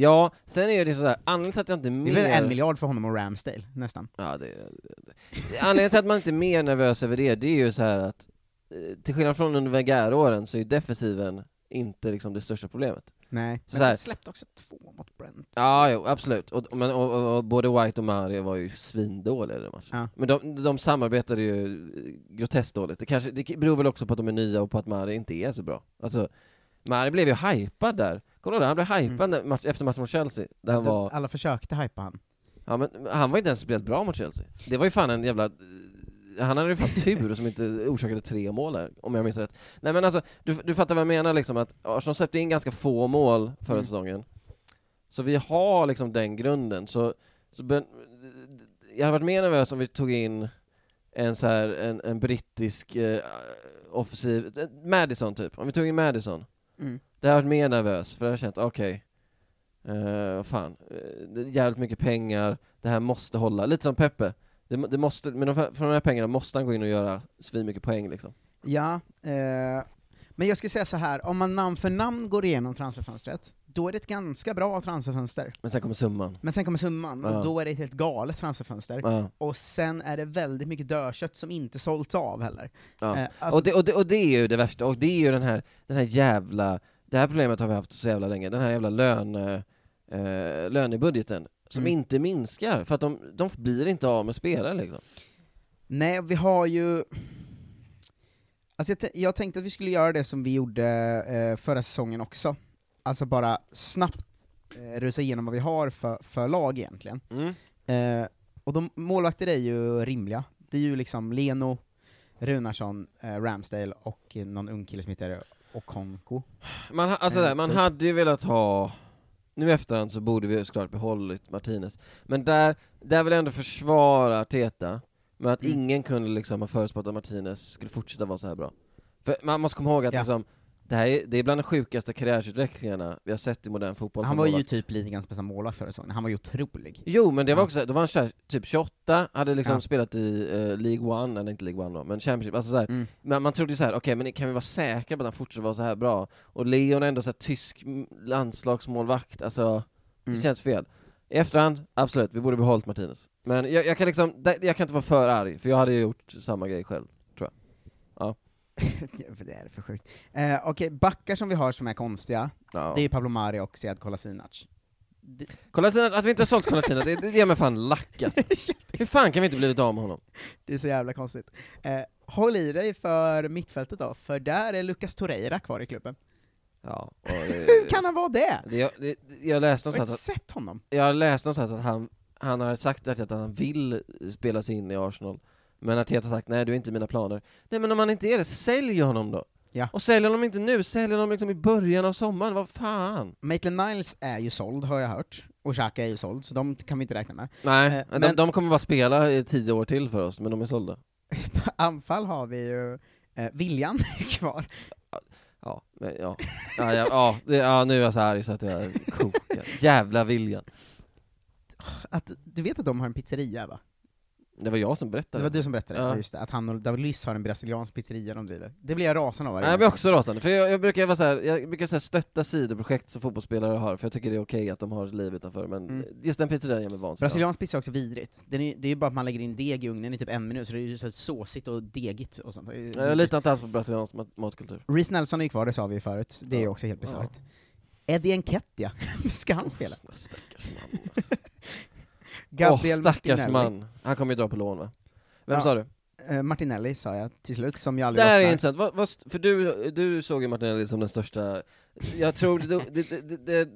Ja, 0.00 0.30
sen 0.46 0.70
är 0.70 0.84
det 0.84 0.94
sådär, 0.94 1.16
anledningen 1.24 1.52
till 1.52 1.60
att 1.60 1.68
jag 1.68 1.76
inte 1.78 1.88
är 1.88 1.90
Det 1.90 1.96
mer... 1.96 2.10
är 2.16 2.22
väl 2.22 2.42
en 2.42 2.48
miljard 2.48 2.78
för 2.78 2.86
honom 2.86 3.04
och 3.04 3.14
Ramsdale, 3.14 3.62
nästan. 3.74 4.08
Ja, 4.16 4.36
det, 4.38 4.46
det, 4.46 4.94
det. 5.02 5.58
Anledningen 5.60 5.90
till 5.90 5.98
att 5.98 6.06
man 6.06 6.16
inte 6.16 6.30
är 6.30 6.32
mer 6.32 6.62
nervös 6.62 7.02
över 7.02 7.16
det, 7.16 7.34
det 7.34 7.46
är 7.46 7.54
ju 7.66 7.72
så 7.72 7.82
här 7.82 7.98
att 7.98 8.28
eh, 8.70 8.98
till 9.02 9.14
skillnad 9.14 9.36
från 9.36 9.54
under 9.54 9.70
Wenger-åren 9.70 10.46
så 10.46 10.58
är 10.58 10.64
defensiven 10.64 11.42
inte 11.68 12.10
liksom 12.10 12.32
det 12.32 12.40
största 12.40 12.68
problemet. 12.68 13.04
Nej, 13.28 13.62
Så 13.66 13.76
men 13.76 13.82
här- 13.82 13.88
han 13.88 13.96
släppte 13.96 14.30
också 14.30 14.46
två 14.68 14.92
mot 14.96 15.18
Brent. 15.18 15.48
Ja, 15.54 15.90
jo, 15.90 16.04
absolut. 16.06 16.52
Och, 16.52 16.76
men, 16.76 16.90
och, 16.90 17.14
och, 17.14 17.36
och 17.36 17.44
både 17.44 17.68
White 17.84 18.00
och 18.00 18.04
Mario 18.04 18.42
var 18.42 18.56
ju 18.56 18.70
svindåliga 18.70 19.58
i 19.58 19.60
den 19.60 19.70
matchen. 19.72 19.88
Ja. 19.98 20.08
Men 20.14 20.28
de, 20.28 20.62
de 20.64 20.78
samarbetade 20.78 21.42
ju 21.42 21.64
eh, 21.66 22.36
groteskt 22.36 22.74
dåligt. 22.74 22.98
Det, 22.98 23.06
kanske, 23.06 23.30
det 23.30 23.56
beror 23.58 23.76
väl 23.76 23.86
också 23.86 24.06
på 24.06 24.12
att 24.12 24.16
de 24.16 24.28
är 24.28 24.32
nya 24.32 24.62
och 24.62 24.70
på 24.70 24.78
att 24.78 24.86
Mario 24.86 25.14
inte 25.14 25.34
är 25.34 25.52
så 25.52 25.62
bra. 25.62 25.82
Alltså, 26.02 26.28
Mario 26.84 27.10
blev 27.10 27.28
ju 27.28 27.34
hypad 27.34 27.96
där. 27.96 28.22
Ihåg 28.52 28.60
det? 28.62 28.66
Han 28.66 28.76
blev 28.76 28.88
hypad 28.88 29.30
när 29.30 29.44
match, 29.44 29.64
efter 29.64 29.84
matchen 29.84 30.00
mot 30.00 30.10
Chelsea. 30.10 30.46
Där 30.62 30.72
han 30.72 30.84
var, 30.84 31.10
Alla 31.10 31.28
försökte 31.28 31.74
hypa 31.74 32.02
han. 32.02 32.18
ja, 32.64 32.76
men, 32.76 32.90
han 33.10 33.30
var 33.30 33.38
inte 33.38 33.48
ens 33.48 33.60
speciellt 33.60 33.84
bra 33.84 34.04
mot 34.04 34.16
Chelsea. 34.16 34.46
Det 34.66 34.76
var 34.76 34.84
ju 34.84 34.90
fan 34.90 35.10
en 35.10 35.24
jävla... 35.24 35.50
Han 36.40 36.56
hade 36.56 36.68
ju 36.70 36.76
fan 36.76 37.02
tur 37.04 37.34
som 37.34 37.46
inte 37.46 37.62
orsakade 37.64 38.20
tre 38.20 38.52
mål 38.52 38.72
där, 38.72 38.90
om 39.02 39.14
jag 39.14 39.24
minns 39.24 39.36
rätt. 39.38 39.52
Nej 39.80 39.92
men 39.92 40.04
alltså, 40.04 40.20
du, 40.44 40.54
du 40.64 40.74
fattar 40.74 40.94
vad 40.94 41.00
jag 41.00 41.08
menar 41.08 41.32
liksom, 41.32 41.56
att 41.56 41.74
Arsenal 41.82 42.14
släppte 42.14 42.38
in 42.38 42.48
ganska 42.48 42.70
få 42.70 43.06
mål 43.06 43.52
förra 43.60 43.74
Mm. 43.74 43.84
säsongen. 43.84 44.24
Så 45.08 45.22
vi 45.22 45.36
har 45.36 45.86
liksom 45.86 46.12
den 46.12 46.36
grunden, 46.36 46.86
så, 46.86 47.14
så 47.50 47.62
ben, 47.62 47.84
jag 48.96 49.06
hade 49.06 49.12
varit 49.18 49.24
mer 49.24 49.42
nervös 49.42 49.72
om 49.72 49.78
vi 49.78 49.86
tog 49.86 50.12
in 50.12 50.48
en 51.12 51.36
så 51.36 51.46
här, 51.46 51.68
en, 51.68 52.00
en 52.04 52.20
brittisk 52.20 52.96
eh, 52.96 53.20
offensiv, 53.92 54.52
Madison 54.84 55.34
typ, 55.34 55.58
om 55.58 55.66
vi 55.66 55.72
tog 55.72 55.86
in 55.86 55.94
Madison. 55.94 56.44
Mm. 56.78 57.00
Det 57.20 57.28
har 57.28 57.34
varit 57.34 57.46
mer 57.46 57.68
nervös, 57.68 58.16
för 58.16 58.26
jag 58.26 58.32
har 58.32 58.36
känt, 58.36 58.58
okej, 58.58 59.04
vad 60.36 60.46
fan, 60.46 60.76
eh, 60.90 61.28
det 61.28 61.40
är 61.40 61.44
jävligt 61.44 61.78
mycket 61.78 61.98
pengar, 61.98 62.58
det 62.80 62.88
här 62.88 63.00
måste 63.00 63.38
hålla, 63.38 63.66
lite 63.66 63.82
som 63.82 63.94
Peppe. 63.94 64.34
Det, 64.68 64.76
det 64.76 64.98
måste, 64.98 65.30
men 65.30 65.46
de, 65.48 65.54
för 65.54 65.84
de 65.84 65.92
här 65.92 66.00
pengarna 66.00 66.26
måste 66.26 66.58
han 66.58 66.66
gå 66.66 66.74
in 66.74 66.82
och 66.82 66.88
göra 66.88 67.22
svin 67.40 67.66
mycket 67.66 67.82
poäng 67.82 68.10
liksom. 68.10 68.34
Ja, 68.62 69.00
eh, 69.22 69.84
men 70.36 70.48
jag 70.48 70.58
ska 70.58 70.68
säga 70.68 70.84
så 70.84 70.96
här, 70.96 71.26
om 71.26 71.36
man 71.36 71.54
namn 71.54 71.76
för 71.76 71.90
namn 71.90 72.28
går 72.28 72.44
igenom 72.44 72.74
transferfönstret, 72.74 73.52
då 73.66 73.88
är 73.88 73.92
det 73.92 73.98
ett 73.98 74.06
ganska 74.06 74.54
bra 74.54 74.80
transferfönster. 74.80 75.54
Men 75.62 75.70
sen 75.70 75.80
kommer 75.80 75.94
summan. 75.94 76.38
Men 76.40 76.52
sen 76.52 76.64
kommer 76.64 76.78
summan, 76.78 77.20
Ja. 77.24 77.38
och 77.38 77.44
då 77.44 77.60
är 77.60 77.64
det 77.64 77.70
ett 77.70 77.78
helt 77.78 77.92
galet 77.92 78.36
transferfönster. 78.38 79.00
Ja. 79.04 79.30
Och 79.38 79.56
sen 79.56 80.02
är 80.02 80.16
det 80.16 80.24
väldigt 80.24 80.68
mycket 80.68 80.88
dödkött 80.88 81.36
som 81.36 81.50
inte 81.50 81.78
sålts 81.78 82.14
av 82.14 82.42
heller. 82.42 82.70
Ja. 83.00 83.16
Eh, 83.18 83.28
alltså, 83.38 83.58
och, 83.58 83.64
det, 83.64 83.72
och, 83.72 83.84
det, 83.84 83.92
och 83.92 84.06
det 84.06 84.16
är 84.16 84.40
ju 84.40 84.48
det 84.48 84.56
värsta, 84.56 84.86
och 84.86 84.96
det 84.98 85.06
är 85.06 85.18
ju 85.20 85.30
den 85.32 85.42
här, 85.42 85.62
den 85.86 85.96
här 85.96 86.04
jävla, 86.04 86.80
det 87.06 87.18
här 87.18 87.26
problemet 87.26 87.60
har 87.60 87.66
vi 87.68 87.74
haft 87.74 87.92
så 87.92 88.08
jävla 88.08 88.28
länge, 88.28 88.48
den 88.50 88.60
här 88.60 88.70
jävla 88.70 88.90
löne, 88.90 89.64
eh, 90.12 90.70
lönebudgeten, 90.70 91.46
som 91.68 91.82
Mm. 91.82 91.92
inte 91.92 92.18
minskar, 92.18 92.84
för 92.84 92.94
att 92.94 93.00
de, 93.00 93.20
de 93.34 93.50
blir 93.56 93.86
inte 93.86 94.08
av 94.08 94.26
med 94.26 94.36
spelare 94.36 94.74
liksom. 94.74 94.98
Nej, 95.86 96.22
vi 96.22 96.34
har 96.34 96.66
ju... 96.66 97.04
Alltså 98.76 98.94
jag, 99.00 99.10
jag 99.14 99.34
tänkte 99.34 99.58
att 99.58 99.64
vi 99.64 99.70
skulle 99.70 99.90
göra 99.90 100.12
det 100.12 100.24
som 100.24 100.42
vi 100.42 100.52
gjorde 100.54 100.86
eh, 101.28 101.56
förra 101.56 101.82
säsongen 101.82 102.20
också. 102.20 102.56
Alltså 103.02 103.26
bara 103.26 103.58
snabbt 103.72 104.26
eh, 104.76 105.00
rusa 105.00 105.22
igenom 105.22 105.44
vad 105.44 105.52
vi 105.54 105.60
har 105.60 105.90
för, 105.90 106.18
för 106.22 106.48
lag 106.48 106.78
egentligen. 106.78 107.20
Mm. 107.30 107.54
Eh, 108.22 108.28
och 108.64 108.72
de 108.72 108.90
målvakter 108.94 109.46
är 109.46 109.56
ju 109.56 110.04
rimliga. 110.04 110.44
Det 110.58 110.76
är 110.76 110.80
ju 110.80 110.96
liksom 110.96 111.32
Leno, 111.32 111.78
Runarsson, 112.38 113.06
eh, 113.20 113.34
Ramsdale 113.40 113.94
och 114.02 114.36
eh, 114.36 114.46
någon 114.46 114.68
ung 114.68 114.84
kille 114.86 115.02
som 115.02 115.10
heter 115.10 115.42
Okonko. 115.72 116.42
Man, 116.92 117.08
ha- 117.08 117.16
alltså 117.16 117.40
Eh, 117.40 117.44
där, 117.46 117.54
man 117.54 117.68
typ. 117.68 117.78
hade 117.78 118.06
ju 118.06 118.12
velat 118.12 118.42
ha, 118.42 118.92
nu 119.54 119.68
i 119.68 119.72
efterhand 119.72 120.12
så 120.12 120.20
borde 120.20 120.46
vi 120.46 120.64
såklart 120.64 120.90
behållit 120.90 121.50
Martinez, 121.50 121.98
men 122.24 122.44
där, 122.44 122.76
där 123.00 123.22
vill 123.24 123.30
jag 123.32 123.38
ändå 123.38 123.50
försvara 123.50 124.40
Arteta, 124.40 125.00
med 125.38 125.52
att 125.52 125.64
Mm. 125.64 125.78
ingen 125.78 126.02
kunde 126.02 126.28
liksom 126.28 126.60
ha 126.60 126.68
förutspått 126.68 127.06
att 127.06 127.14
Martinez 127.14 127.68
skulle 127.70 127.88
fortsätta 127.88 128.24
vara 128.24 128.38
så 128.38 128.46
här 128.48 128.54
bra. 128.54 128.72
För 129.24 129.36
man 129.42 129.60
måste 129.60 129.76
komma 129.76 129.90
ihåg 129.90 130.06
att 130.06 130.14
Ja. 130.14 130.20
liksom, 130.20 130.44
det 130.88 130.94
här 130.96 131.06
är, 131.06 131.26
det 131.26 131.36
är 131.38 131.42
bland 131.42 131.58
de 131.58 131.62
sjukaste 131.62 132.12
karriärsutvecklingarna 132.12 133.18
vi 133.24 133.30
har 133.30 133.38
sett 133.38 133.66
i 133.66 133.70
modern 133.70 133.94
fotboll 133.94 134.24
Han 134.24 134.36
var 134.36 134.46
ju 134.46 134.62
typ 134.62 134.90
ligans 134.90 135.28
bästa 135.28 135.42
målvakt 135.42 135.76
förra 135.78 135.88
säsongen, 135.92 136.10
han 136.10 136.22
var 136.22 136.28
ju 136.30 136.34
otrolig. 136.34 137.02
Jo, 137.06 137.30
men 137.30 137.46
det 137.46 137.54
var 137.54 137.62
också, 137.62 137.84
då 137.86 137.92
var 137.92 138.00
han 138.00 138.08
så 138.08 138.20
här, 138.20 138.32
typ 138.48 138.66
28, 138.66 139.28
hade 139.32 139.54
liksom 139.54 139.74
Ja. 139.74 139.80
spelat 139.80 140.14
i 140.14 140.48
eh, 140.52 140.76
League 140.78 141.06
One, 141.06 141.40
eller 141.40 141.50
inte 141.50 141.64
League 141.64 141.84
One 141.86 141.98
då, 141.98 142.04
men 142.04 142.20
Championship, 142.20 142.54
alltså 142.54 142.70
så 142.70 142.76
här, 142.76 142.86
Mm. 142.90 143.06
men 143.22 143.42
man 143.42 143.52
trodde 143.52 143.72
ju 143.72 143.76
så 143.76 143.84
här, 143.84 143.94
okej 143.94 144.14
men 144.14 144.32
kan 144.32 144.46
vi 144.46 144.52
vara 144.52 144.60
säkra 144.60 145.16
på 145.16 145.22
att 145.22 145.26
han 145.26 145.32
fortsätter 145.32 145.62
vara 145.62 145.74
så 145.74 145.82
här 145.82 145.96
bra? 145.96 146.28
Och 146.42 146.66
Leon 146.66 147.02
är 147.02 147.08
ändå 147.08 147.22
så 147.22 147.28
här 147.28 147.32
tysk 147.32 147.84
landslagsmålvakt, 148.46 149.42
alltså 149.42 149.82
det 150.24 150.30
Mm. 150.30 150.40
känns 150.42 150.60
fel. 150.60 150.84
I 151.28 151.36
efterhand, 151.38 151.86
absolut, 151.94 152.30
vi 152.32 152.40
borde 152.40 152.56
behållit 152.56 152.86
Martinez. 152.86 153.28
Men 153.44 153.72
jag, 153.72 153.86
jag 153.86 153.98
kan 153.98 154.06
liksom, 154.06 154.34
jag 154.44 154.76
kan 154.76 154.84
inte 154.84 154.92
vara 154.94 155.02
för 155.02 155.28
arg, 155.28 155.58
för 155.58 155.68
jag 155.68 155.76
hade 155.76 155.94
ju 155.94 156.00
gjort 156.00 156.32
samma 156.40 156.68
grej 156.68 156.84
själv. 156.84 157.06
Ja, 158.18 158.34
för 159.34 159.44
det 159.44 159.52
är 159.52 159.68
för 159.68 159.82
sjukt. 159.82 160.08
Eh, 160.32 160.60
Okej, 160.64 160.90
backar 160.90 161.36
som 161.36 161.48
vi 161.48 161.54
har 161.54 161.72
som 161.72 161.86
är 161.86 161.94
konstiga, 161.94 162.50
Ja. 162.72 162.92
det 162.96 163.02
är 163.02 163.08
Pablo 163.08 163.28
Mari 163.28 163.60
och 163.60 163.78
Sead 163.78 164.00
Kolasinac. 164.00 164.66
Kolasinac, 165.70 166.12
att 166.12 166.24
vi 166.24 166.30
inte 166.30 166.42
har 166.42 166.46
sålt 166.46 166.66
Kolasinac, 166.66 167.04
det, 167.04 167.14
det 167.20 167.30
ger 167.30 167.46
mig 167.46 167.56
fan 167.56 167.88
lack 167.88 168.22
alltså. 168.22 168.72
Hur 168.92 169.06
fan 169.06 169.32
kan 169.32 169.40
vi 169.40 169.44
inte 169.46 169.56
blivit 169.56 169.78
av 169.78 169.94
med 169.94 170.02
honom? 170.02 170.20
Det 170.64 170.74
är 170.74 170.78
så 170.78 170.88
jävla 170.88 171.12
konstigt. 171.12 171.50
Eh, 171.82 172.00
håll 172.26 172.56
i 172.56 172.72
dig 172.72 172.94
för 172.94 173.48
mittfältet 173.48 173.98
då, 173.98 174.14
för 174.14 174.40
där 174.40 174.74
är 174.74 174.82
Lucas 174.82 175.14
Torreira 175.14 175.60
kvar 175.60 175.80
i 175.80 175.86
klubben. 175.86 176.16
Ja, 176.86 177.10
och 177.22 177.28
det, 177.28 177.54
Hur 177.66 177.88
kan 177.88 178.04
han 178.04 178.14
vara 178.14 178.28
det? 178.28 178.60
det, 178.70 178.76
jag, 178.76 178.90
det, 178.98 179.14
jag 179.42 179.60
läste 179.60 179.88
Jag 179.88 179.92
har 179.94 180.00
inte 180.00 180.12
att 180.12 180.18
sett 180.18 180.50
honom. 180.50 180.80
Jag 180.90 181.04
har 181.04 181.12
läst 181.12 181.44
någonstans 181.44 181.70
att 181.70 181.82
han, 181.84 182.08
han 182.38 182.60
har 182.60 182.74
sagt 182.76 183.08
att 183.08 183.30
han 183.30 183.54
vill 183.54 184.02
spela 184.30 184.62
sig 184.62 184.74
in 184.74 184.90
i 184.90 184.96
Arsenal 184.96 185.40
Men 185.78 185.98
Arteta 185.98 186.28
har 186.28 186.36
sagt 186.36 186.48
nej 186.48 186.64
du 186.64 186.72
är 186.72 186.76
inte 186.76 186.92
mina 186.92 187.06
planer 187.06 187.42
Nej 187.68 187.80
men 187.80 187.92
om 187.92 187.98
han 187.98 188.10
inte 188.10 188.26
är 188.28 188.38
det, 188.38 188.44
sälj 188.44 189.00
honom 189.00 189.30
då! 189.30 189.44
Ja. 189.72 189.88
Och 189.92 190.02
sälj 190.02 190.26
honom 190.26 190.44
inte 190.44 190.58
nu, 190.58 190.82
sälj 190.82 191.12
honom 191.12 191.30
liksom 191.30 191.50
i 191.50 191.54
början 191.54 192.04
av 192.04 192.12
sommaren, 192.12 192.54
vad 192.54 192.68
fan! 192.68 193.34
Maitland 193.40 193.76
Niles 193.76 194.16
är 194.20 194.38
ju 194.38 194.50
såld, 194.50 194.84
har 194.84 195.00
jag 195.00 195.08
hört. 195.08 195.44
Och 195.62 195.74
Xhaka 195.74 196.04
är 196.04 196.08
ju 196.08 196.16
såld, 196.16 196.44
så 196.44 196.54
de 196.54 196.76
kan 196.76 196.98
vi 196.98 197.02
inte 197.02 197.14
räkna 197.14 197.34
med. 197.34 197.48
Nej, 197.62 197.86
Eh, 197.98 198.04
de, 198.10 198.18
men- 198.18 198.36
de 198.36 198.52
kommer 198.52 198.68
bara 198.68 198.78
spela 198.78 199.30
i 199.30 199.44
tio 199.44 199.72
år 199.72 199.84
till 199.84 200.08
för 200.08 200.22
oss, 200.22 200.40
men 200.40 200.50
de 200.50 200.62
är 200.62 200.66
sålda 200.66 200.96
anfall 201.76 202.26
har 202.26 202.46
vi 202.46 202.56
ju 202.58 202.94
eh, 203.34 203.50
Viljan 203.52 203.98
kvar. 204.30 204.66
Ja, 205.66 205.82
men, 206.00 206.16
ja, 206.18 206.36
ja, 206.78 206.94
ja, 206.94 207.06
ja, 207.10 207.38
det, 207.44 207.56
ja 207.56 207.84
nu 207.84 207.94
är 207.94 208.02
jag 208.02 208.12
så 208.12 208.20
arg 208.20 208.42
så 208.42 208.52
att 208.52 208.62
jag 208.62 208.92
kokar. 209.10 209.64
Jävla 209.80 210.24
viljan. 210.24 210.64
Att, 212.10 212.32
du 212.44 212.62
vet 212.62 212.78
att 212.78 212.84
de 212.84 213.00
har 213.00 213.06
en 213.06 213.14
pizzeria 213.14 213.66
va? 213.66 213.80
Det 214.58 214.70
var 214.70 214.78
jag 214.78 214.98
som 214.98 215.08
Det 215.08 215.12
berättade 215.12 215.42
var 215.44 215.50
du 215.50 215.62
som 215.62 215.72
berättade, 215.72 216.00
Ja. 216.00 216.08
ja. 216.08 216.16
just 216.16 216.32
det, 216.32 216.38
att 216.40 216.50
han 216.50 216.68
och 216.68 216.80
David 216.80 217.00
Luiz 217.00 217.24
har 217.26 217.34
en 217.34 217.42
brasiliansk 217.42 217.94
pizzeria 217.94 218.34
de 218.34 218.46
driver. 218.46 218.72
Det 218.80 218.94
blir 218.94 219.06
jag 219.06 219.16
rasande 219.16 219.48
av 219.50 219.54
varje 219.54 219.68
jag 219.70 219.78
blir 219.78 219.88
också 219.88 220.10
rasande, 220.12 220.40
för 220.40 220.48
jag, 220.48 220.70
jag 220.70 220.80
brukar 220.80 221.06
vara 221.06 221.16
så 221.16 221.22
här, 221.24 221.42
jag 221.42 221.68
brukar 221.68 221.86
så 221.86 222.00
stötta 222.00 222.44
sidoprojekt 222.44 223.10
som 223.10 223.20
fotbollsspelare 223.22 223.76
har, 223.78 223.96
för 223.96 224.04
jag 224.04 224.12
tycker 224.12 224.30
det 224.30 224.36
är 224.36 224.40
okej 224.40 224.70
att 224.70 224.78
de 224.78 224.92
har 224.92 225.06
ett 225.06 225.14
liv 225.14 225.34
utanför, 225.34 225.66
men 225.66 225.88
Mm. 225.88 226.04
just 226.22 226.38
den 226.38 226.48
pizzerian 226.48 226.82
gör 226.82 226.90
mig 226.90 226.98
vansinnig 226.98 227.26
Brasiliansk 227.28 227.58
pizza 227.60 227.76
är 227.76 227.78
också 227.78 227.90
vidrigt. 227.90 228.42
Är, 228.50 228.58
det 228.58 228.88
är 228.88 228.88
ju 228.88 228.96
bara 228.96 229.06
att 229.06 229.12
man 229.14 229.24
lägger 229.24 229.40
in 229.40 229.56
deg 229.56 229.84
i 229.84 229.88
ugnen 229.88 230.14
i 230.14 230.18
typ 230.18 230.28
en 230.28 230.48
minut, 230.48 230.66
så 230.68 230.72
det 230.74 230.78
är 230.80 230.82
ju 230.82 230.98
så 230.98 231.12
såsigt 231.12 231.68
och 231.68 231.82
degigt 231.82 232.38
och 232.38 232.54
sånt. 232.54 232.68
Jag 232.94 233.16
litar 233.18 233.36
inte 233.36 233.50
alls 233.50 233.60
på 233.60 233.66
brasiliansk 233.66 234.14
mat- 234.14 234.36
matkultur. 234.36 234.84
Reece 234.88 235.10
Nelson 235.10 235.40
är 235.40 235.44
ju 235.44 235.48
kvar, 235.48 235.66
det 235.66 235.72
sa 235.72 235.86
vi 235.86 235.94
ju 235.94 236.00
förut. 236.00 236.40
Det 236.44 236.56
är 236.56 236.60
ju 236.60 236.64
Ja. 236.64 236.70
också 236.70 236.86
helt 236.86 237.00
bisarrt. 237.00 237.32
Eddie 238.08 238.32
Enketia, 238.32 238.92
ska 239.30 239.54
han 239.54 239.70
spela? 239.70 239.96
Stackars 240.14 240.70
man. 240.92 241.00
alltså. 241.16 241.34
Gabriel 242.50 242.98
Åh, 242.98 243.02
stackars 243.12 243.38
Martinelli. 243.38 243.52
man. 243.52 243.84
Han 244.02 244.16
kommer 244.16 244.32
ju 244.32 244.36
dra 244.36 244.48
på 244.48 244.56
lån 244.56 244.78
va? 244.78 244.90
Vem 245.46 245.54
Ja. 245.56 245.60
sa 245.60 245.74
du? 245.74 245.84
Eh, 246.28 246.42
Martinelli 246.42 246.94
sa 246.94 247.16
jag 247.16 247.30
till 247.42 247.54
slut, 247.54 247.78
som 247.78 247.98
jag 247.98 248.04
Det 248.06 248.08
aldrig 248.08 248.26
här 248.26 248.40
är 248.40 248.46
intressant, 248.52 248.76
vad, 248.76 248.94
vad, 248.94 249.08
för 249.30 249.38
du, 249.38 249.90
du 249.90 250.22
såg 250.22 250.42
ju 250.42 250.48
Martinelli 250.48 250.86
som 250.86 251.00
den 251.00 251.08
största, 251.08 251.62
jag 252.18 252.34
tror 252.34 252.58
det, 252.58 252.66
det, 252.66 253.10
det, 253.10 253.20
det, 253.28 253.36
det, 253.46 253.68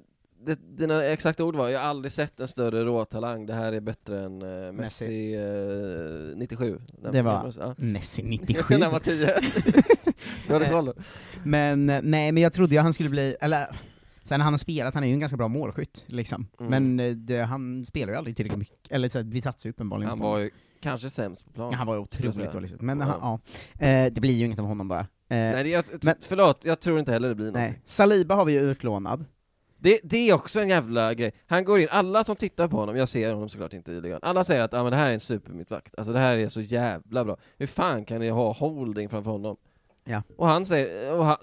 det, 0.44 0.58
dina 0.76 1.04
exakta 1.04 1.44
ord 1.44 1.56
var, 1.56 1.68
jag 1.68 1.80
har 1.80 1.86
aldrig 1.86 2.12
sett 2.12 2.40
en 2.40 2.48
större 2.48 2.84
råtalang, 2.84 3.46
det 3.46 3.54
här 3.54 3.72
är 3.72 3.80
bättre 3.80 4.20
än 4.20 4.42
eh, 4.66 4.72
Messi, 4.72 5.34
eh, 5.34 6.36
97 6.38 6.80
När- 7.02 7.12
Det 7.12 7.22
var 7.22 7.52
ja. 7.58 7.74
Messi 7.78 8.22
97. 8.26 8.74
När 8.74 8.82
han 8.82 8.92
var 8.92 9.00
10 9.00 9.34
Du 10.46 10.52
hade 10.52 10.68
koll 10.70 10.84
då? 10.84 10.94
Men 11.44 11.86
nej, 11.86 12.32
men 12.32 12.36
jag 12.36 12.52
trodde 12.52 12.74
ju 12.74 12.80
han 12.80 12.92
skulle 12.94 13.08
bli, 13.08 13.36
eller 13.40 13.76
sen 14.30 14.40
han 14.40 14.52
har 14.52 14.58
spelat, 14.58 14.94
han 14.94 15.02
är 15.02 15.06
ju 15.08 15.12
en 15.12 15.20
ganska 15.20 15.36
bra 15.36 15.48
målskytt 15.48 16.04
liksom. 16.06 16.46
Mm. 16.60 16.70
Men 16.70 17.06
eh, 17.08 17.14
det, 17.16 17.42
han 17.42 17.86
spelar 17.86 18.12
ju 18.12 18.18
aldrig 18.18 18.36
tillräckligt 18.36 18.58
mycket, 18.58 18.92
eller 18.92 19.08
så, 19.08 19.18
här, 19.18 19.24
vi 19.24 19.42
satsar 19.42 19.68
ju 19.68 19.70
uppenbarligen 19.70 20.08
Han 20.08 20.18
på 20.18 20.24
honom. 20.24 20.38
var 20.38 20.44
ju 20.44 20.50
kanske 20.80 21.10
sämst 21.10 21.44
på 21.44 21.52
plan 21.52 21.70
Ja, 21.72 21.76
han 21.78 21.86
var 21.86 21.94
ju 21.94 22.00
otroligt 22.00 22.52
dålig, 22.52 22.70
men 22.80 23.00
han, 23.00 23.18
ja. 23.20 23.86
Eh, 23.86 24.12
det 24.12 24.20
blir 24.20 24.34
ju 24.34 24.46
inget 24.46 24.58
av 24.58 24.64
honom 24.64 24.88
bara. 24.88 25.00
Eh, 25.00 25.06
Nej, 25.28 25.62
det, 25.64 25.68
jag, 25.70 25.84
men- 26.02 26.14
förlåt, 26.20 26.64
jag 26.64 26.80
tror 26.80 26.98
inte 26.98 27.12
heller 27.12 27.28
det 27.28 27.34
blir 27.34 27.46
någonting 27.46 27.72
nej. 27.72 27.82
Saliba 27.86 28.34
har 28.34 28.44
vi 28.44 28.52
ju 28.52 28.60
utlånad. 28.60 29.24
Det, 29.78 30.00
det 30.02 30.30
är 30.30 30.34
också 30.34 30.60
en 30.60 30.68
jävla 30.68 31.14
grej. 31.14 31.32
Han 31.46 31.64
går 31.64 31.80
in, 31.80 31.88
alla 31.90 32.24
som 32.24 32.36
tittar 32.36 32.68
på 32.68 32.76
honom, 32.76 32.96
jag 32.96 33.08
ser 33.08 33.32
honom 33.32 33.48
såklart 33.48 33.72
inte 33.74 33.92
i 33.92 34.00
ligan, 34.00 34.20
alla 34.22 34.44
säger 34.44 34.62
att 34.62 34.74
ah, 34.74 34.82
men 34.82 34.92
det 34.92 34.98
här 34.98 35.08
är 35.08 35.14
en 35.14 35.20
supermittvakt, 35.20 35.94
alltså 35.98 36.12
det 36.12 36.18
här 36.18 36.38
är 36.38 36.48
så 36.48 36.60
jävla 36.60 37.24
bra. 37.24 37.36
Hur 37.58 37.66
fan 37.66 38.04
kan 38.04 38.20
ni 38.20 38.28
ha 38.30 38.52
holding 38.52 39.08
framför 39.08 39.30
honom? 39.30 39.56
Ja. 40.04 40.22
Och 40.36 40.46
han 40.48 40.64
säger, 40.64 41.12
och 41.18 41.24
han, 41.24 41.36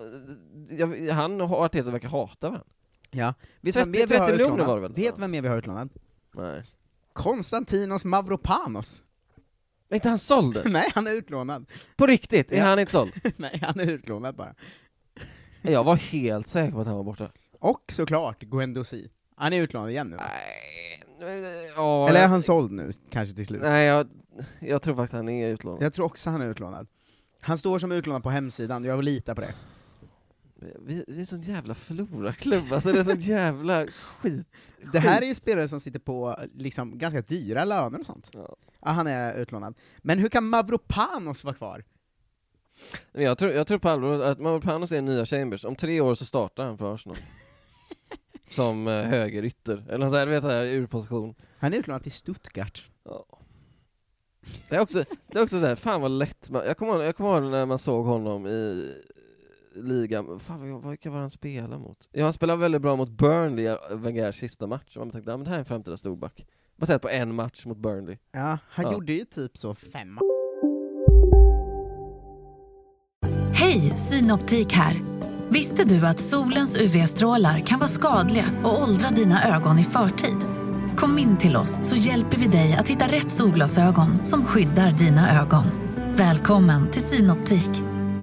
jag, 0.70 1.14
han 1.14 1.42
och 1.42 1.52
Arteta 1.52 1.92
verkar 1.92 2.10
hata 2.10 2.50
varandra. 2.50 2.68
Ja. 3.12 3.34
Vet 3.62 3.74
du 3.76 3.84
30 3.84 3.86
vem 3.86 3.92
mer 3.92 4.08
vi 4.08 4.16
har 4.18 4.26
30 4.26 4.32
miljoner 4.32 4.44
utlånad? 4.54 4.68
var 4.68 4.76
det 4.76 4.82
väl? 4.82 4.94
Vet 4.94 5.20
vem 5.20 5.32
mer 5.32 5.42
vi 5.42 5.48
har 5.48 5.58
utlånad? 5.58 5.90
Nej. 6.36 6.64
Konstantinos 7.14 8.06
Mavropanos. 8.06 9.04
Är 9.90 9.96
inte 9.96 10.10
han 10.10 10.20
såld? 10.20 10.62
Nej, 10.66 10.92
han 10.96 11.08
är 11.08 11.12
utlånad. 11.12 11.66
På 11.98 12.08
riktigt? 12.08 12.52
Är 12.52 12.58
Ja. 12.58 12.64
han 12.64 12.80
inte 12.80 12.92
såld? 12.92 13.12
Nej, 13.38 13.60
han 13.64 13.80
är 13.80 13.86
utlånad 13.88 14.36
bara. 14.36 14.56
Jag 15.62 15.84
var 15.84 15.96
helt 15.96 16.48
säker 16.48 16.72
på 16.72 16.80
att 16.82 16.88
han 16.88 16.96
var 16.96 17.04
borta. 17.04 17.32
Och 17.60 17.84
såklart 17.92 18.40
Guendouzi. 18.44 19.10
Han 19.36 19.54
är 19.54 19.62
utlånad 19.62 19.90
igen 19.90 20.08
nu. 20.10 20.16
Nej, 21.20 21.72
ja, 21.76 22.10
Eller 22.10 22.20
är 22.20 22.24
jag- 22.24 22.30
han 22.30 22.42
såld 22.42 22.72
nu, 22.72 22.94
kanske 23.10 23.36
till 23.36 23.46
slut? 23.46 23.62
Nej, 23.62 23.86
jag, 23.88 24.08
jag 24.60 24.82
tror 24.82 24.96
faktiskt 24.96 25.14
han 25.14 25.30
är 25.30 25.48
utlånad. 25.50 25.84
Jag 25.84 25.94
tror 25.94 26.06
också 26.06 26.30
han 26.30 26.42
är 26.42 26.48
utlånad. 26.48 26.88
Han 27.40 27.58
står 27.58 27.80
som 27.80 27.92
utlånad 27.92 28.24
på 28.24 28.30
hemsidan, 28.30 28.84
jag 28.84 29.04
litar 29.04 29.36
på 29.36 29.42
det. 29.42 29.54
Vi, 30.60 31.04
vi 31.08 31.22
är 31.22 31.26
sån 31.26 31.42
jävla 31.42 31.76
förlorarklubb, 31.76 32.74
alltså 32.74 32.92
det 32.92 33.00
är 33.00 33.04
sån 33.04 33.20
jävla 33.20 33.88
skit. 33.88 34.48
Det 34.92 35.00
här 35.00 35.22
är 35.22 35.26
ju 35.26 35.36
spelare 35.36 35.68
som 35.68 35.80
sitter 35.80 36.00
på 36.00 36.40
liksom 36.54 36.98
ganska 36.98 37.22
dyra 37.22 37.66
löner 37.66 38.00
och 38.00 38.06
sånt. 38.06 38.30
Ja. 38.34 38.56
Ja, 38.82 38.92
han 38.92 39.08
är 39.08 39.36
utlånad. 39.36 39.76
Men 39.98 40.20
hur 40.20 40.30
kan 40.30 40.50
Mavropanos 40.50 41.44
vara 41.44 41.56
kvar? 41.56 41.84
Jag 43.12 43.38
tror, 43.38 43.52
jag 43.52 43.68
tror 43.68 43.80
på 43.80 43.90
allvar 43.90 44.20
att 44.20 44.40
Mavropanos 44.40 44.92
är 44.92 45.02
nya 45.02 45.26
Chambers, 45.26 45.66
om 45.66 45.76
tre 45.76 46.02
år 46.02 46.16
så 46.16 46.26
startar 46.26 46.66
han 46.66 46.78
för 46.78 46.96
Arsenal. 46.96 47.18
Som 48.50 48.88
eh, 48.88 49.04
högerytter, 49.04 49.86
eller 49.90 50.06
sånt 50.06 50.18
här, 50.18 50.26
du 50.26 50.32
vet 50.32 50.44
här, 50.44 50.66
ur 50.66 50.88
position. 50.88 51.36
Han 51.58 51.74
är 51.74 51.78
utlånad 51.78 52.04
till 52.04 52.12
Stuttgart. 52.12 52.90
Ja. 53.04 53.26
Det 54.70 54.76
är 54.76 54.80
också, 54.80 55.04
det 55.28 55.40
är 55.40 55.44
också 55.44 55.60
såhär, 55.60 55.76
fan 55.76 56.02
vad 56.02 56.12
lätt 56.12 56.50
man, 56.50 56.66
jag 56.66 56.78
kommer 56.78 56.94
ihåg, 56.94 57.04
jag 57.04 57.16
kommer 57.16 57.42
ihåg 57.42 57.52
när 57.52 57.66
man 57.66 57.80
såg 57.80 58.06
honom 58.06 58.48
i 58.48 58.94
ligan, 59.84 60.40
fan 60.40 60.72
vad, 60.82 60.90
vilka 60.90 61.10
var 61.10 61.20
han 61.20 61.30
spelade 61.30 61.78
mot? 61.78 62.10
Ja 62.12 62.24
han 62.24 62.34
spelade 62.34 62.60
väldigt 62.60 62.82
bra 62.82 62.96
mot 62.96 63.10
Burnley 63.10 63.66
i 63.66 63.78
Wengers 63.96 64.36
sista 64.36 64.68
match, 64.68 64.96
och 64.98 65.00
man 65.06 65.12
tänkte, 65.12 65.32
ja 65.32 65.38
men 65.38 65.44
det 65.44 65.50
här 65.50 65.56
är 65.58 65.60
en 65.60 65.66
framtida 65.66 65.98
storback. 65.98 66.46
Baserat 66.80 67.02
på 67.02 67.10
en 67.10 67.36
match 67.36 67.66
mot 67.66 67.78
Burnley. 67.78 68.18
Ja, 68.32 68.58
han 68.70 68.86
Ja. 68.86 68.92
gjorde 68.94 69.14
ju 69.14 69.26
typ 69.26 69.58
så 69.58 69.76
fem 69.76 70.18
Hej, 73.54 73.80
Synoptik 73.82 74.74
här. 74.74 75.02
Visste 75.50 75.84
du 75.84 76.06
att 76.08 76.20
solens 76.20 76.78
UV-strålar 76.78 77.60
kan 77.60 77.80
vara 77.80 77.90
skadliga 77.90 78.46
och 78.64 78.82
åldra 78.82 79.10
dina 79.10 79.56
ögon 79.56 79.80
i 79.80 79.84
förtid? 79.84 80.38
Kom 80.96 81.18
in 81.18 81.38
till 81.38 81.56
oss 81.56 81.90
så 81.90 81.96
hjälper 81.96 82.38
vi 82.38 82.48
dig 82.48 82.74
att 82.80 82.90
hitta 82.90 83.06
rätt 83.06 83.30
solglasögon 83.32 84.26
som 84.26 84.46
skyddar 84.46 84.92
dina 84.92 85.42
ögon. 85.42 85.64
Välkommen 86.16 86.92
till 86.92 87.02
Synoptik. 87.02 87.84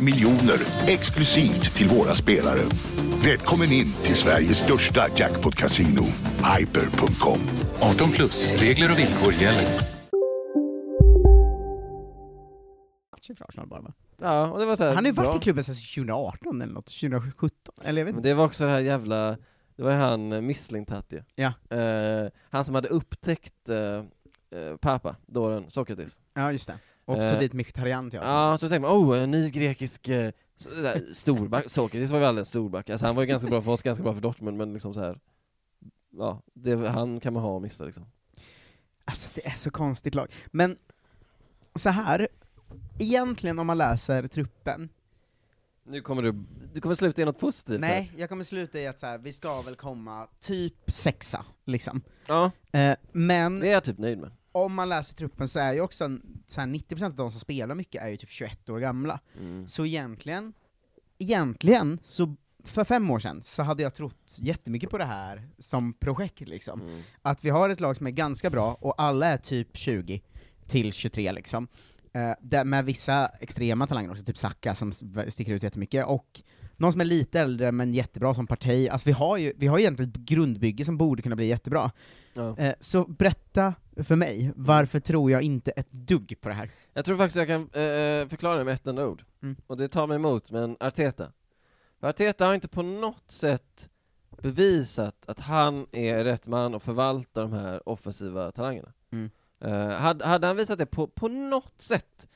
miljoner 0.00 0.56
exklusivt 0.86 1.74
till 1.74 1.88
våra 1.88 2.14
spelare. 2.14 2.60
Välkommen 3.24 3.72
in 3.72 3.92
till 4.02 4.16
Sveriges 4.16 4.58
största 4.58 5.08
jackpot-kasino, 5.16 6.04
hyper.com. 6.58 7.38
18 7.80 8.10
plus, 8.10 8.46
regler 8.60 8.92
och 8.92 8.98
villkor 8.98 9.32
gäller. 9.32 9.66
Ja, 14.20 14.50
och 14.50 14.58
det 14.58 14.66
var 14.66 14.76
så 14.76 14.84
här, 14.84 14.94
Han 14.94 15.04
har 15.04 15.10
ju 15.10 15.12
varit 15.16 15.30
bra. 15.30 15.36
i 15.38 15.42
klubben 15.42 15.64
sedan 15.64 15.74
2018 15.74 16.62
eller 16.62 16.72
något, 16.74 16.86
2017, 16.86 17.74
eller 17.84 18.00
jag 18.00 18.04
vet 18.04 18.14
Men 18.14 18.18
inte. 18.18 18.28
det 18.28 18.34
var 18.34 18.44
också 18.44 18.64
det 18.64 18.70
här 18.70 18.80
jävla, 18.80 19.36
det 19.76 19.82
var 19.82 19.90
ju 19.90 19.96
han 19.96 20.32
eh, 20.32 20.40
Missling-Tatti. 20.40 21.22
Ja. 21.34 21.52
Eh, 21.76 22.30
han 22.50 22.64
som 22.64 22.74
hade 22.74 22.88
upptäckt 22.88 23.68
eh, 23.68 23.78
eh, 24.60 24.76
Papa, 24.80 25.16
dåren 25.26 25.64
Sokrates. 25.70 26.18
Ja, 26.34 26.52
just 26.52 26.66
det. 26.66 26.78
Och 27.04 27.18
Eh, 27.18 27.30
tog 27.30 27.38
dit 27.40 27.52
Mkhitaryan 27.52 28.10
till 28.10 28.20
Ja, 28.22 28.58
så 28.60 28.68
tänkte 28.68 28.88
man, 28.88 28.98
oh, 28.98 29.22
en 29.22 29.30
ny 29.30 29.50
grekisk 29.50 30.08
eh, 30.08 30.30
storback, 31.12 31.70
Sokrates 31.70 32.10
var 32.10 32.18
ju 32.18 32.24
alldeles 32.24 32.48
storback, 32.48 32.90
alltså 32.90 33.06
han 33.06 33.16
var 33.16 33.22
ju 33.22 33.26
ganska 33.26 33.48
bra 33.48 33.62
för 33.62 33.70
oss, 33.70 33.82
ganska 33.82 34.02
bra 34.04 34.14
för 34.14 34.20
Dortmund, 34.20 34.56
men 34.56 34.72
liksom 34.72 34.94
så 34.94 35.00
här. 35.00 35.20
Ja, 36.10 36.42
det, 36.54 36.88
han 36.88 37.20
kan 37.20 37.32
man 37.32 37.42
ha 37.42 37.50
och 37.54 37.62
missa 37.62 37.84
liksom. 37.84 38.06
Alltså 39.04 39.28
det 39.34 39.46
är 39.46 39.56
så 39.56 39.70
konstigt 39.70 40.14
lag. 40.14 40.32
Men, 40.46 40.76
så 41.74 41.88
här 41.90 42.28
egentligen 42.98 43.58
om 43.58 43.66
man 43.66 43.78
läser 43.78 44.28
truppen, 44.28 44.88
Nu 45.84 46.00
kommer 46.00 46.22
du, 46.22 46.44
du 46.74 46.80
kommer 46.80 46.94
sluta 46.94 47.22
i 47.22 47.24
något 47.24 47.38
positivt 47.38 47.84
här. 47.84 47.88
nej, 47.88 48.12
jag 48.16 48.28
kommer 48.28 48.44
sluta 48.44 48.80
i 48.80 48.86
att 48.86 48.98
så 48.98 49.06
här, 49.06 49.18
vi 49.18 49.32
ska 49.32 49.62
väl 49.62 49.76
komma 49.76 50.28
typ 50.40 50.74
sexa, 50.90 51.44
liksom. 51.64 52.02
Ja, 52.26 52.50
Eh, 52.72 52.96
men 53.12 53.60
det 53.60 53.68
är 53.68 53.72
jag 53.72 53.84
typ 53.84 53.98
nöjd 53.98 54.18
med. 54.18 54.30
Om 54.52 54.74
man 54.74 54.88
läser 54.88 55.14
truppen 55.14 55.48
så 55.48 55.58
är 55.58 55.72
ju 55.72 55.80
också 55.80 56.04
en, 56.04 56.42
så 56.46 56.60
här, 56.60 56.68
90% 56.68 57.04
av 57.04 57.14
de 57.14 57.30
som 57.30 57.40
spelar 57.40 57.74
mycket 57.74 58.02
är 58.02 58.08
ju 58.08 58.16
typ 58.16 58.30
21 58.30 58.68
år 58.70 58.78
gamla. 58.78 59.20
Mm. 59.38 59.68
Så 59.68 59.86
egentligen, 59.86 60.52
egentligen, 61.18 61.98
så 62.04 62.36
för 62.64 62.84
fem 62.84 63.10
år 63.10 63.18
sedan 63.18 63.42
så 63.42 63.62
hade 63.62 63.82
jag 63.82 63.94
trott 63.94 64.36
jättemycket 64.38 64.90
på 64.90 64.98
det 64.98 65.04
här 65.04 65.48
som 65.58 65.92
projekt 65.92 66.40
liksom. 66.40 66.80
Mm. 66.80 67.02
Att 67.22 67.44
vi 67.44 67.50
har 67.50 67.70
ett 67.70 67.80
lag 67.80 67.96
som 67.96 68.06
är 68.06 68.10
ganska 68.10 68.50
bra, 68.50 68.74
och 68.80 68.94
alla 69.02 69.26
är 69.26 69.38
typ 69.38 69.76
20 69.76 70.22
till 70.66 70.92
23 70.92 71.32
liksom. 71.32 71.68
Eh, 72.12 72.64
med 72.64 72.84
vissa 72.84 73.26
extrema 73.40 73.86
talanger 73.86 74.10
också, 74.10 74.24
typ 74.24 74.38
Saka 74.38 74.74
som 74.74 74.92
sticker 75.28 75.52
ut 75.52 75.62
jättemycket, 75.62 76.06
och 76.06 76.42
någon 76.82 76.92
som 76.92 77.00
är 77.00 77.04
lite 77.04 77.40
äldre 77.40 77.72
men 77.72 77.94
jättebra 77.94 78.34
som 78.34 78.46
parti. 78.46 78.88
Alltså 78.90 79.08
vi 79.08 79.12
har 79.12 79.36
ju, 79.36 79.52
vi 79.56 79.66
har 79.66 79.78
ju 79.78 79.82
egentligen 79.82 80.10
ett 80.10 80.16
grundbygge 80.16 80.84
som 80.84 80.98
borde 80.98 81.22
kunna 81.22 81.36
bli 81.36 81.46
jättebra. 81.46 81.90
Ja. 82.34 82.58
Eh, 82.58 82.74
så 82.80 83.04
berätta 83.04 83.74
för 84.04 84.16
mig, 84.16 84.52
varför 84.56 85.00
tror 85.00 85.30
jag 85.30 85.42
inte 85.42 85.70
ett 85.70 85.92
dugg 85.92 86.36
på 86.40 86.48
det 86.48 86.54
här? 86.54 86.70
Jag 86.92 87.04
tror 87.04 87.16
faktiskt 87.16 87.36
jag 87.36 87.46
kan 87.46 87.62
eh, 87.62 88.28
förklara 88.28 88.58
det 88.58 88.64
med 88.64 88.74
ett 88.74 88.86
enda 88.86 89.06
ord. 89.06 89.24
Mm. 89.42 89.56
Och 89.66 89.76
det 89.76 89.88
tar 89.88 90.06
mig 90.06 90.14
emot, 90.14 90.50
men 90.50 90.76
Arteta. 90.80 91.32
För 92.00 92.08
Arteta 92.08 92.46
har 92.46 92.54
inte 92.54 92.68
på 92.68 92.82
något 92.82 93.30
sätt 93.30 93.88
bevisat 94.42 95.24
att 95.26 95.40
han 95.40 95.86
är 95.92 96.24
rätt 96.24 96.46
man 96.46 96.74
att 96.74 96.82
förvalta 96.82 97.42
de 97.42 97.52
här 97.52 97.88
offensiva 97.88 98.52
talangerna. 98.52 98.92
Mm. 99.12 99.30
Eh, 99.60 99.90
hade, 99.90 100.26
hade 100.26 100.46
han 100.46 100.56
visat 100.56 100.78
det 100.78 100.86
på, 100.86 101.06
på 101.06 101.28
något 101.28 101.80
sätt, 101.80 102.28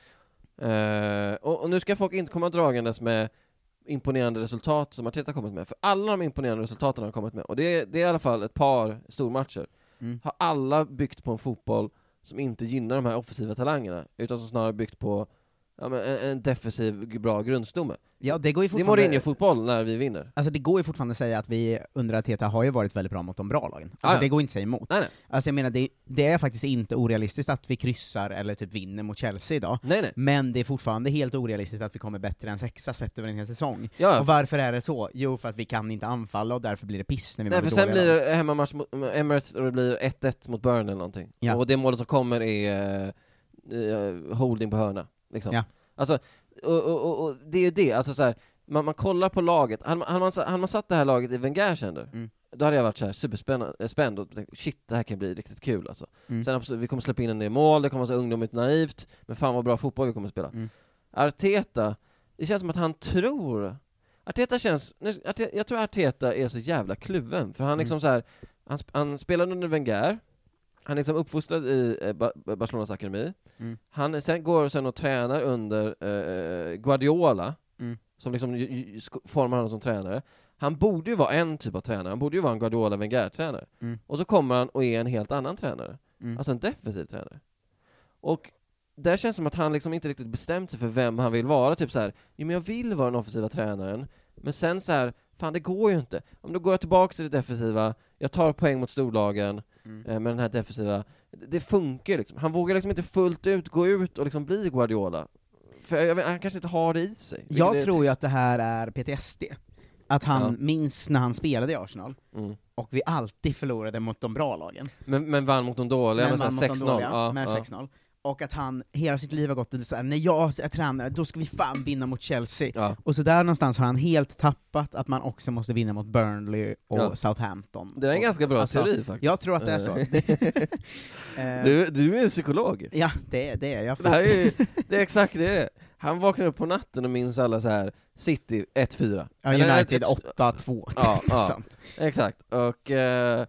eh, 0.63 1.35
och, 1.35 1.63
och 1.63 1.71
nu 1.71 1.81
ska 1.81 1.97
folk 1.97 2.13
inte 2.13 2.33
komma 2.33 2.49
dragandes 2.49 3.01
med 3.01 3.29
imponerande 3.89 4.41
resultat 4.41 4.95
som 4.95 5.07
Arteta 5.07 5.33
kommit 5.33 5.53
med, 5.53 5.69
för 5.69 5.77
alla 5.81 6.11
de 6.11 6.23
imponerande 6.23 6.63
resultaten 6.63 7.05
han 7.05 7.13
kommit 7.13 7.35
med, 7.35 7.45
och 7.45 7.57
det 7.57 7.63
är, 7.63 7.87
det 7.87 7.99
är 7.99 8.07
i 8.07 8.09
alla 8.09 8.19
fall 8.19 8.43
ett 8.43 8.55
par 8.55 9.01
stormatcher, 9.09 9.67
Mm. 9.99 10.21
har 10.25 10.33
alla 10.39 10.85
byggt 10.85 11.25
på 11.25 11.33
en 11.33 11.39
fotboll 11.39 11.91
som 12.23 12.39
inte 12.39 12.67
gynnar 12.67 12.97
de 12.97 13.05
här 13.07 13.17
offensiva 13.17 13.55
talangerna, 13.55 14.05
utan 14.17 14.39
som 14.39 14.49
snarare 14.49 14.73
byggt 14.73 14.99
på 14.99 15.27
ja, 15.81 15.89
men 15.89 16.01
en, 16.05 16.31
en 16.31 16.43
defensiv, 16.43 17.21
bra 17.21 17.43
grundstomme. 17.43 17.95
Ja, 18.19 18.39
det 18.39 18.53
går 18.53 18.65
ju 18.65 18.69
Det 18.69 18.73
är 18.75 18.79
fortfarande... 18.79 19.03
Mourinho-fotboll 19.03 19.65
när 19.67 19.85
vi 19.85 19.97
vinner. 19.97 20.33
Alltså 20.35 20.51
det 20.51 20.59
går 20.59 20.81
ju 20.81 20.85
fortfarande 20.85 21.13
att 21.13 21.19
säga 21.19 21.39
att 21.39 21.49
vi 21.49 21.79
under 21.93 22.15
Arteta 22.15 22.47
har 22.49 22.63
ju 22.63 22.71
varit 22.71 22.97
väldigt 22.97 23.11
bra 23.13 23.23
mot 23.23 23.37
de 23.37 23.49
bra 23.49 23.69
lagen. 23.69 23.89
Alltså 23.93 24.07
Ah, 24.07 24.13
ja. 24.15 24.21
det 24.21 24.29
går 24.29 24.41
inte 24.41 24.49
att 24.51 24.53
säga 24.53 24.63
emot. 24.63 24.91
Nej, 24.91 25.01
nej. 25.01 25.09
Alltså 25.29 25.49
jag 25.49 25.55
menar, 25.55 25.71
det, 25.71 25.89
det 26.05 26.27
är 26.27 26.39
faktiskt 26.39 26.65
inte 26.65 26.97
orealistiskt 26.97 27.49
att 27.51 27.71
vi 27.71 27.77
kryssar 27.77 28.31
eller 28.31 28.55
typ 28.55 28.73
vinner 28.73 29.03
mot 29.03 29.19
Chelsea 29.19 29.57
idag, 29.57 29.79
Nej, 29.83 30.03
nej. 30.03 30.13
men 30.17 30.53
det 30.53 30.61
är 30.61 30.65
fortfarande 30.65 31.11
helt 31.11 31.35
orealistiskt 31.35 31.83
att 31.85 31.95
vi 31.95 31.99
kommer 31.99 32.19
bättre 32.19 32.51
än 32.51 32.59
sexa 32.59 32.93
sett 32.93 33.19
över 33.19 33.29
en 33.29 33.37
hel 33.37 33.47
säsong. 33.47 33.89
Ja, 33.97 34.21
Och 34.21 34.27
varför 34.27 34.59
är 34.59 34.73
det 34.73 34.81
så? 34.83 35.11
Jo, 35.15 35.37
för 35.37 35.49
att 35.49 35.57
vi 35.57 35.65
kan 35.65 35.91
inte 35.91 36.07
anfalla 36.07 36.55
och 36.55 36.61
därför 36.63 36.87
blir 36.87 36.99
det 36.99 37.05
piss 37.05 37.39
när 37.39 37.45
vi 37.45 37.51
nej, 37.51 37.63
för 37.63 37.71
sen 37.71 37.91
blir 37.91 38.05
det 38.07 38.35
hemmamatch 38.35 38.73
mot 38.73 38.89
Emirates 39.15 39.55
och 39.55 39.65
det 39.65 39.73
blir 39.73 39.97
1-1 39.97 40.51
mot 40.51 40.63
Burnley 40.63 40.83
eller 40.83 40.95
någonting. 40.95 41.33
Ja. 41.41 41.57
Och 41.57 41.67
det 41.67 41.77
målet 41.77 41.97
som 41.99 42.07
kommer 42.07 42.43
är 42.43 43.13
eh, 43.73 44.37
holding 44.37 44.71
på 44.71 44.77
hörna. 44.77 45.07
Liksom. 45.31 45.53
Ja. 45.55 45.65
Alltså, 45.95 46.19
och, 46.63 46.83
och, 46.85 47.01
och, 47.01 47.25
och 47.25 47.37
det 47.47 47.59
är 47.59 47.63
ju 47.63 47.71
det, 47.71 47.93
alltså 47.93 48.15
så 48.15 48.23
här, 48.23 48.35
man, 48.67 48.85
man 48.85 48.95
kollar 48.95 49.29
på 49.29 49.41
laget, 49.41 49.83
hade 49.83 49.97
man, 49.97 50.09
hade 50.09 50.21
man, 50.21 50.33
hade 50.37 50.59
man 50.59 50.69
satt 50.69 50.89
det 50.89 50.95
här 50.95 51.05
laget 51.05 51.33
i 51.33 51.37
Wengers 51.37 51.83
händer, 51.83 52.09
Mm. 52.13 52.31
då 52.57 52.65
hade 52.65 52.77
jag 52.77 52.83
varit 52.85 52.97
så 52.99 53.07
här 53.07 53.13
superspänd 53.13 54.19
och 54.19 54.31
tänkt, 54.35 54.59
shit, 54.59 54.83
det 54.89 54.97
här 54.97 55.03
kan 55.03 55.19
bli 55.19 55.35
riktigt 55.35 55.61
kul 55.61 55.89
alltså. 55.89 56.07
Mm. 56.29 56.45
Sen 56.45 56.55
absolut, 56.55 56.81
vi 56.83 56.89
kommer 56.89 57.03
släppa 57.03 57.23
in 57.23 57.31
en 57.31 57.39
del 57.39 57.51
mål, 57.51 57.83
det 57.83 57.89
kommer 57.89 57.99
vara 57.99 58.07
så 58.07 58.15
ungdomligt 58.15 58.53
naivt, 58.53 59.07
men 59.23 59.37
fan 59.37 59.55
vad 59.55 59.65
bra 59.65 59.77
fotboll 59.77 60.07
vi 60.07 60.13
kommer 60.13 60.29
spela. 60.29 60.49
Mm. 60.49 60.69
Arteta, 61.11 61.97
det 62.37 62.47
känns 62.47 62.61
som 62.61 62.71
att 62.71 62.77
han 62.77 62.95
tror 62.95 63.77
Arteta 64.25 64.59
känns, 64.59 64.95
jag 65.53 65.67
tror 65.67 65.79
Arteta 65.79 66.35
är 66.35 66.49
så 66.49 66.59
jävla 66.59 66.97
kluven, 66.97 67.55
för 67.55 67.65
han 67.65 67.73
Mm. 67.73 67.79
liksom 67.79 68.01
så 68.01 68.07
här, 68.09 68.23
han, 68.67 68.79
han 68.93 69.19
spelade 69.19 69.53
under 69.53 69.69
Wenger, 69.69 70.19
han 70.89 70.97
är 70.97 71.01
liksom 71.01 71.17
uppfostrad 71.17 71.67
i 71.67 71.99
eh, 72.03 72.13
Ba- 72.13 72.57
Barcelonas 72.57 72.91
akademi, 72.91 73.33
Mm. 73.59 73.79
han 73.91 74.23
sen 74.23 74.43
går 74.45 74.69
sen 74.69 74.87
och 74.87 74.95
tränar 74.95 75.41
under 75.41 75.87
eh, 76.05 76.75
Guardiola, 76.77 77.55
Mm. 77.79 77.99
som 78.19 78.33
liksom 78.33 78.71
formar 79.25 79.57
honom 79.57 79.71
som 79.71 79.81
tränare. 79.81 80.23
Han 80.57 80.77
borde 80.77 81.11
ju 81.11 81.17
vara 81.17 81.31
en 81.33 81.59
typ 81.59 81.75
av 81.75 81.81
tränare, 81.81 82.09
han 82.09 82.19
borde 82.19 82.37
ju 82.37 82.41
vara 82.43 82.53
en 82.53 82.59
Guardiola-Wenger-tränare. 82.59 83.67
Mm. 83.81 83.99
Och 84.07 84.19
så 84.19 84.25
kommer 84.25 84.55
han 84.55 84.69
och 84.69 84.85
är 84.85 85.01
en 85.01 85.07
helt 85.07 85.33
annan 85.33 85.57
tränare. 85.57 85.99
Mm. 86.21 86.39
Alltså 86.39 86.53
en 86.53 86.59
defensiv 86.59 87.05
tränare. 87.05 87.41
Och 88.21 88.51
där 88.97 89.17
känns 89.17 89.37
det 89.37 89.39
som 89.39 89.47
att 89.47 89.55
han 89.55 89.73
liksom 89.73 89.95
inte 89.95 90.09
riktigt 90.09 90.27
bestämt 90.27 90.71
sig 90.71 90.79
för 90.81 90.87
vem 90.87 91.19
han 91.19 91.33
vill 91.33 91.47
vara, 91.47 91.75
typ 91.75 91.93
så 91.93 91.99
här. 92.01 92.13
jo 92.37 92.47
men 92.47 92.55
jag 92.55 92.61
vill 92.61 92.95
vara 92.95 93.11
den 93.11 93.21
offensiva 93.21 93.49
tränaren, 93.49 94.07
men 94.35 94.53
sen 94.53 94.81
så 94.81 94.93
här, 94.93 95.13
fan 95.39 95.53
det 95.53 95.61
går 95.61 95.91
ju 95.91 95.99
inte. 95.99 96.23
Om 96.41 96.53
då 96.53 96.59
går 96.59 96.73
jag 96.73 96.81
tillbaka 96.81 97.15
till 97.15 97.25
det 97.31 97.39
defensiva, 97.39 97.95
jag 98.19 98.33
tar 98.33 98.53
poäng 98.53 98.81
mot 98.81 98.91
storlagen, 98.91 99.63
Mm. 99.85 100.07
eh, 100.07 100.21
med 100.21 100.33
den 100.33 100.39
här 100.39 100.49
defensiva, 100.49 101.05
det, 101.31 101.47
det 101.47 101.61
funkar 101.61 102.19
liksom. 102.19 102.39
Han 102.39 102.53
vågar 102.53 102.75
liksom 102.75 102.91
inte 102.91 103.03
fullt 103.03 103.47
ut 103.47 103.69
gå 103.69 103.87
ut 103.87 104.19
och 104.19 104.25
liksom 104.25 104.45
bli 104.45 104.71
Guardiola. 104.71 105.27
För 105.85 105.97
jag 106.05 106.15
vet, 106.15 106.27
han 106.27 106.39
kanske 106.39 106.59
inte 106.59 106.69
har 106.69 106.95
det 106.95 107.01
i 107.01 107.15
sig. 107.15 107.45
Jag 107.49 107.83
tror 107.83 108.05
ju 108.05 108.11
att 108.11 108.21
det 108.21 108.29
här 108.29 108.59
är 108.59 108.91
PTSD. 108.91 109.45
Att 110.09 110.25
han 110.25 110.43
Ja. 110.43 110.55
minns 110.59 111.11
när 111.11 111.21
han 111.21 111.35
spelade 111.35 111.73
i 111.73 111.75
Arsenal, 111.77 112.15
Mm. 112.37 112.57
och 112.75 112.89
vi 112.91 113.03
alltid 113.07 113.57
förlorade 113.57 114.01
mot 114.01 114.21
de 114.21 114.35
bra 114.35 114.57
lagen. 114.57 114.89
Men, 115.05 115.31
men 115.31 115.47
vann 115.47 115.65
mot 115.65 115.77
de 115.77 115.89
dåliga 115.89 116.27
Men 116.27 116.31
med 116.31 116.39
vann 116.39 116.53
såhär 116.53 116.69
mot 116.69 116.79
de 116.79 116.85
6-0. 116.85 116.93
dåliga 116.93 117.11
Ja, 117.11 117.33
med 117.33 117.49
ja. 117.49 117.55
6-0. 117.55 117.89
Och 118.31 118.43
att 118.43 118.53
han 118.53 118.83
hela 118.93 119.19
sitt 119.19 119.33
liv 119.33 119.49
har 119.49 119.55
gått 119.57 119.75
och 119.75 119.87
såhär, 119.87 120.03
när 120.03 120.17
jag 120.17 120.61
är 120.61 120.69
tränare, 120.69 121.09
då 121.09 121.25
ska 121.25 121.39
vi 121.41 121.47
fan 121.47 121.83
vinna 121.85 122.07
mot 122.07 122.23
Chelsea. 122.23 122.71
Ja. 122.75 122.97
Och 123.05 123.17
så 123.17 123.23
där 123.23 123.45
någonstans 123.45 123.79
har 123.79 123.87
han 123.87 123.97
helt 123.97 124.39
tappat 124.39 124.95
att 124.95 125.09
man 125.09 125.23
också 125.23 125.51
måste 125.51 125.73
vinna 125.73 125.93
mot 125.93 126.07
Burnley 126.07 126.75
och 126.89 126.99
Ja. 126.99 127.17
Southampton. 127.17 127.95
Det 127.97 128.07
är 128.07 128.11
en 128.11 128.17
och, 128.17 128.23
ganska 128.23 128.47
bra 128.47 128.61
alltså, 128.61 128.85
teori 128.85 129.05
faktiskt. 129.05 129.23
Jag 129.23 129.41
tror 129.41 129.57
att 129.57 129.67
det 129.67 129.73
är 129.73 129.79
så. 129.79 129.97
Eh, 131.41 131.65
du, 131.65 131.87
du 131.87 132.19
är 132.19 132.23
en 132.23 132.29
psykolog. 132.31 132.89
Ja, 132.93 133.11
det, 133.31 133.55
det 133.55 133.75
är 133.75 133.83
jag. 133.83 133.99
Det, 134.03 134.09
här 134.09 134.23
är, 134.23 134.53
det 134.89 134.97
är 134.97 135.01
exakt 135.01 135.33
det 135.35 135.57
är. 135.59 135.69
Han 135.99 136.19
vaknar 136.19 136.47
upp 136.47 136.57
på 136.57 136.67
natten 136.67 137.05
och 137.05 137.11
minns 137.11 137.39
alla 137.39 137.61
så 137.61 137.69
här 137.69 137.93
City 138.17 138.65
1-4. 138.75 139.29
Ja, 139.43 139.51
United 139.55 140.03
ett- 140.03 140.19
ett- 140.19 140.37
8-2. 140.37 140.93
Ja, 140.97 141.21
ja. 141.29 141.39
Sant. 141.39 141.79
exakt. 141.99 142.39
Och 142.53 142.91
eh, 142.91 143.47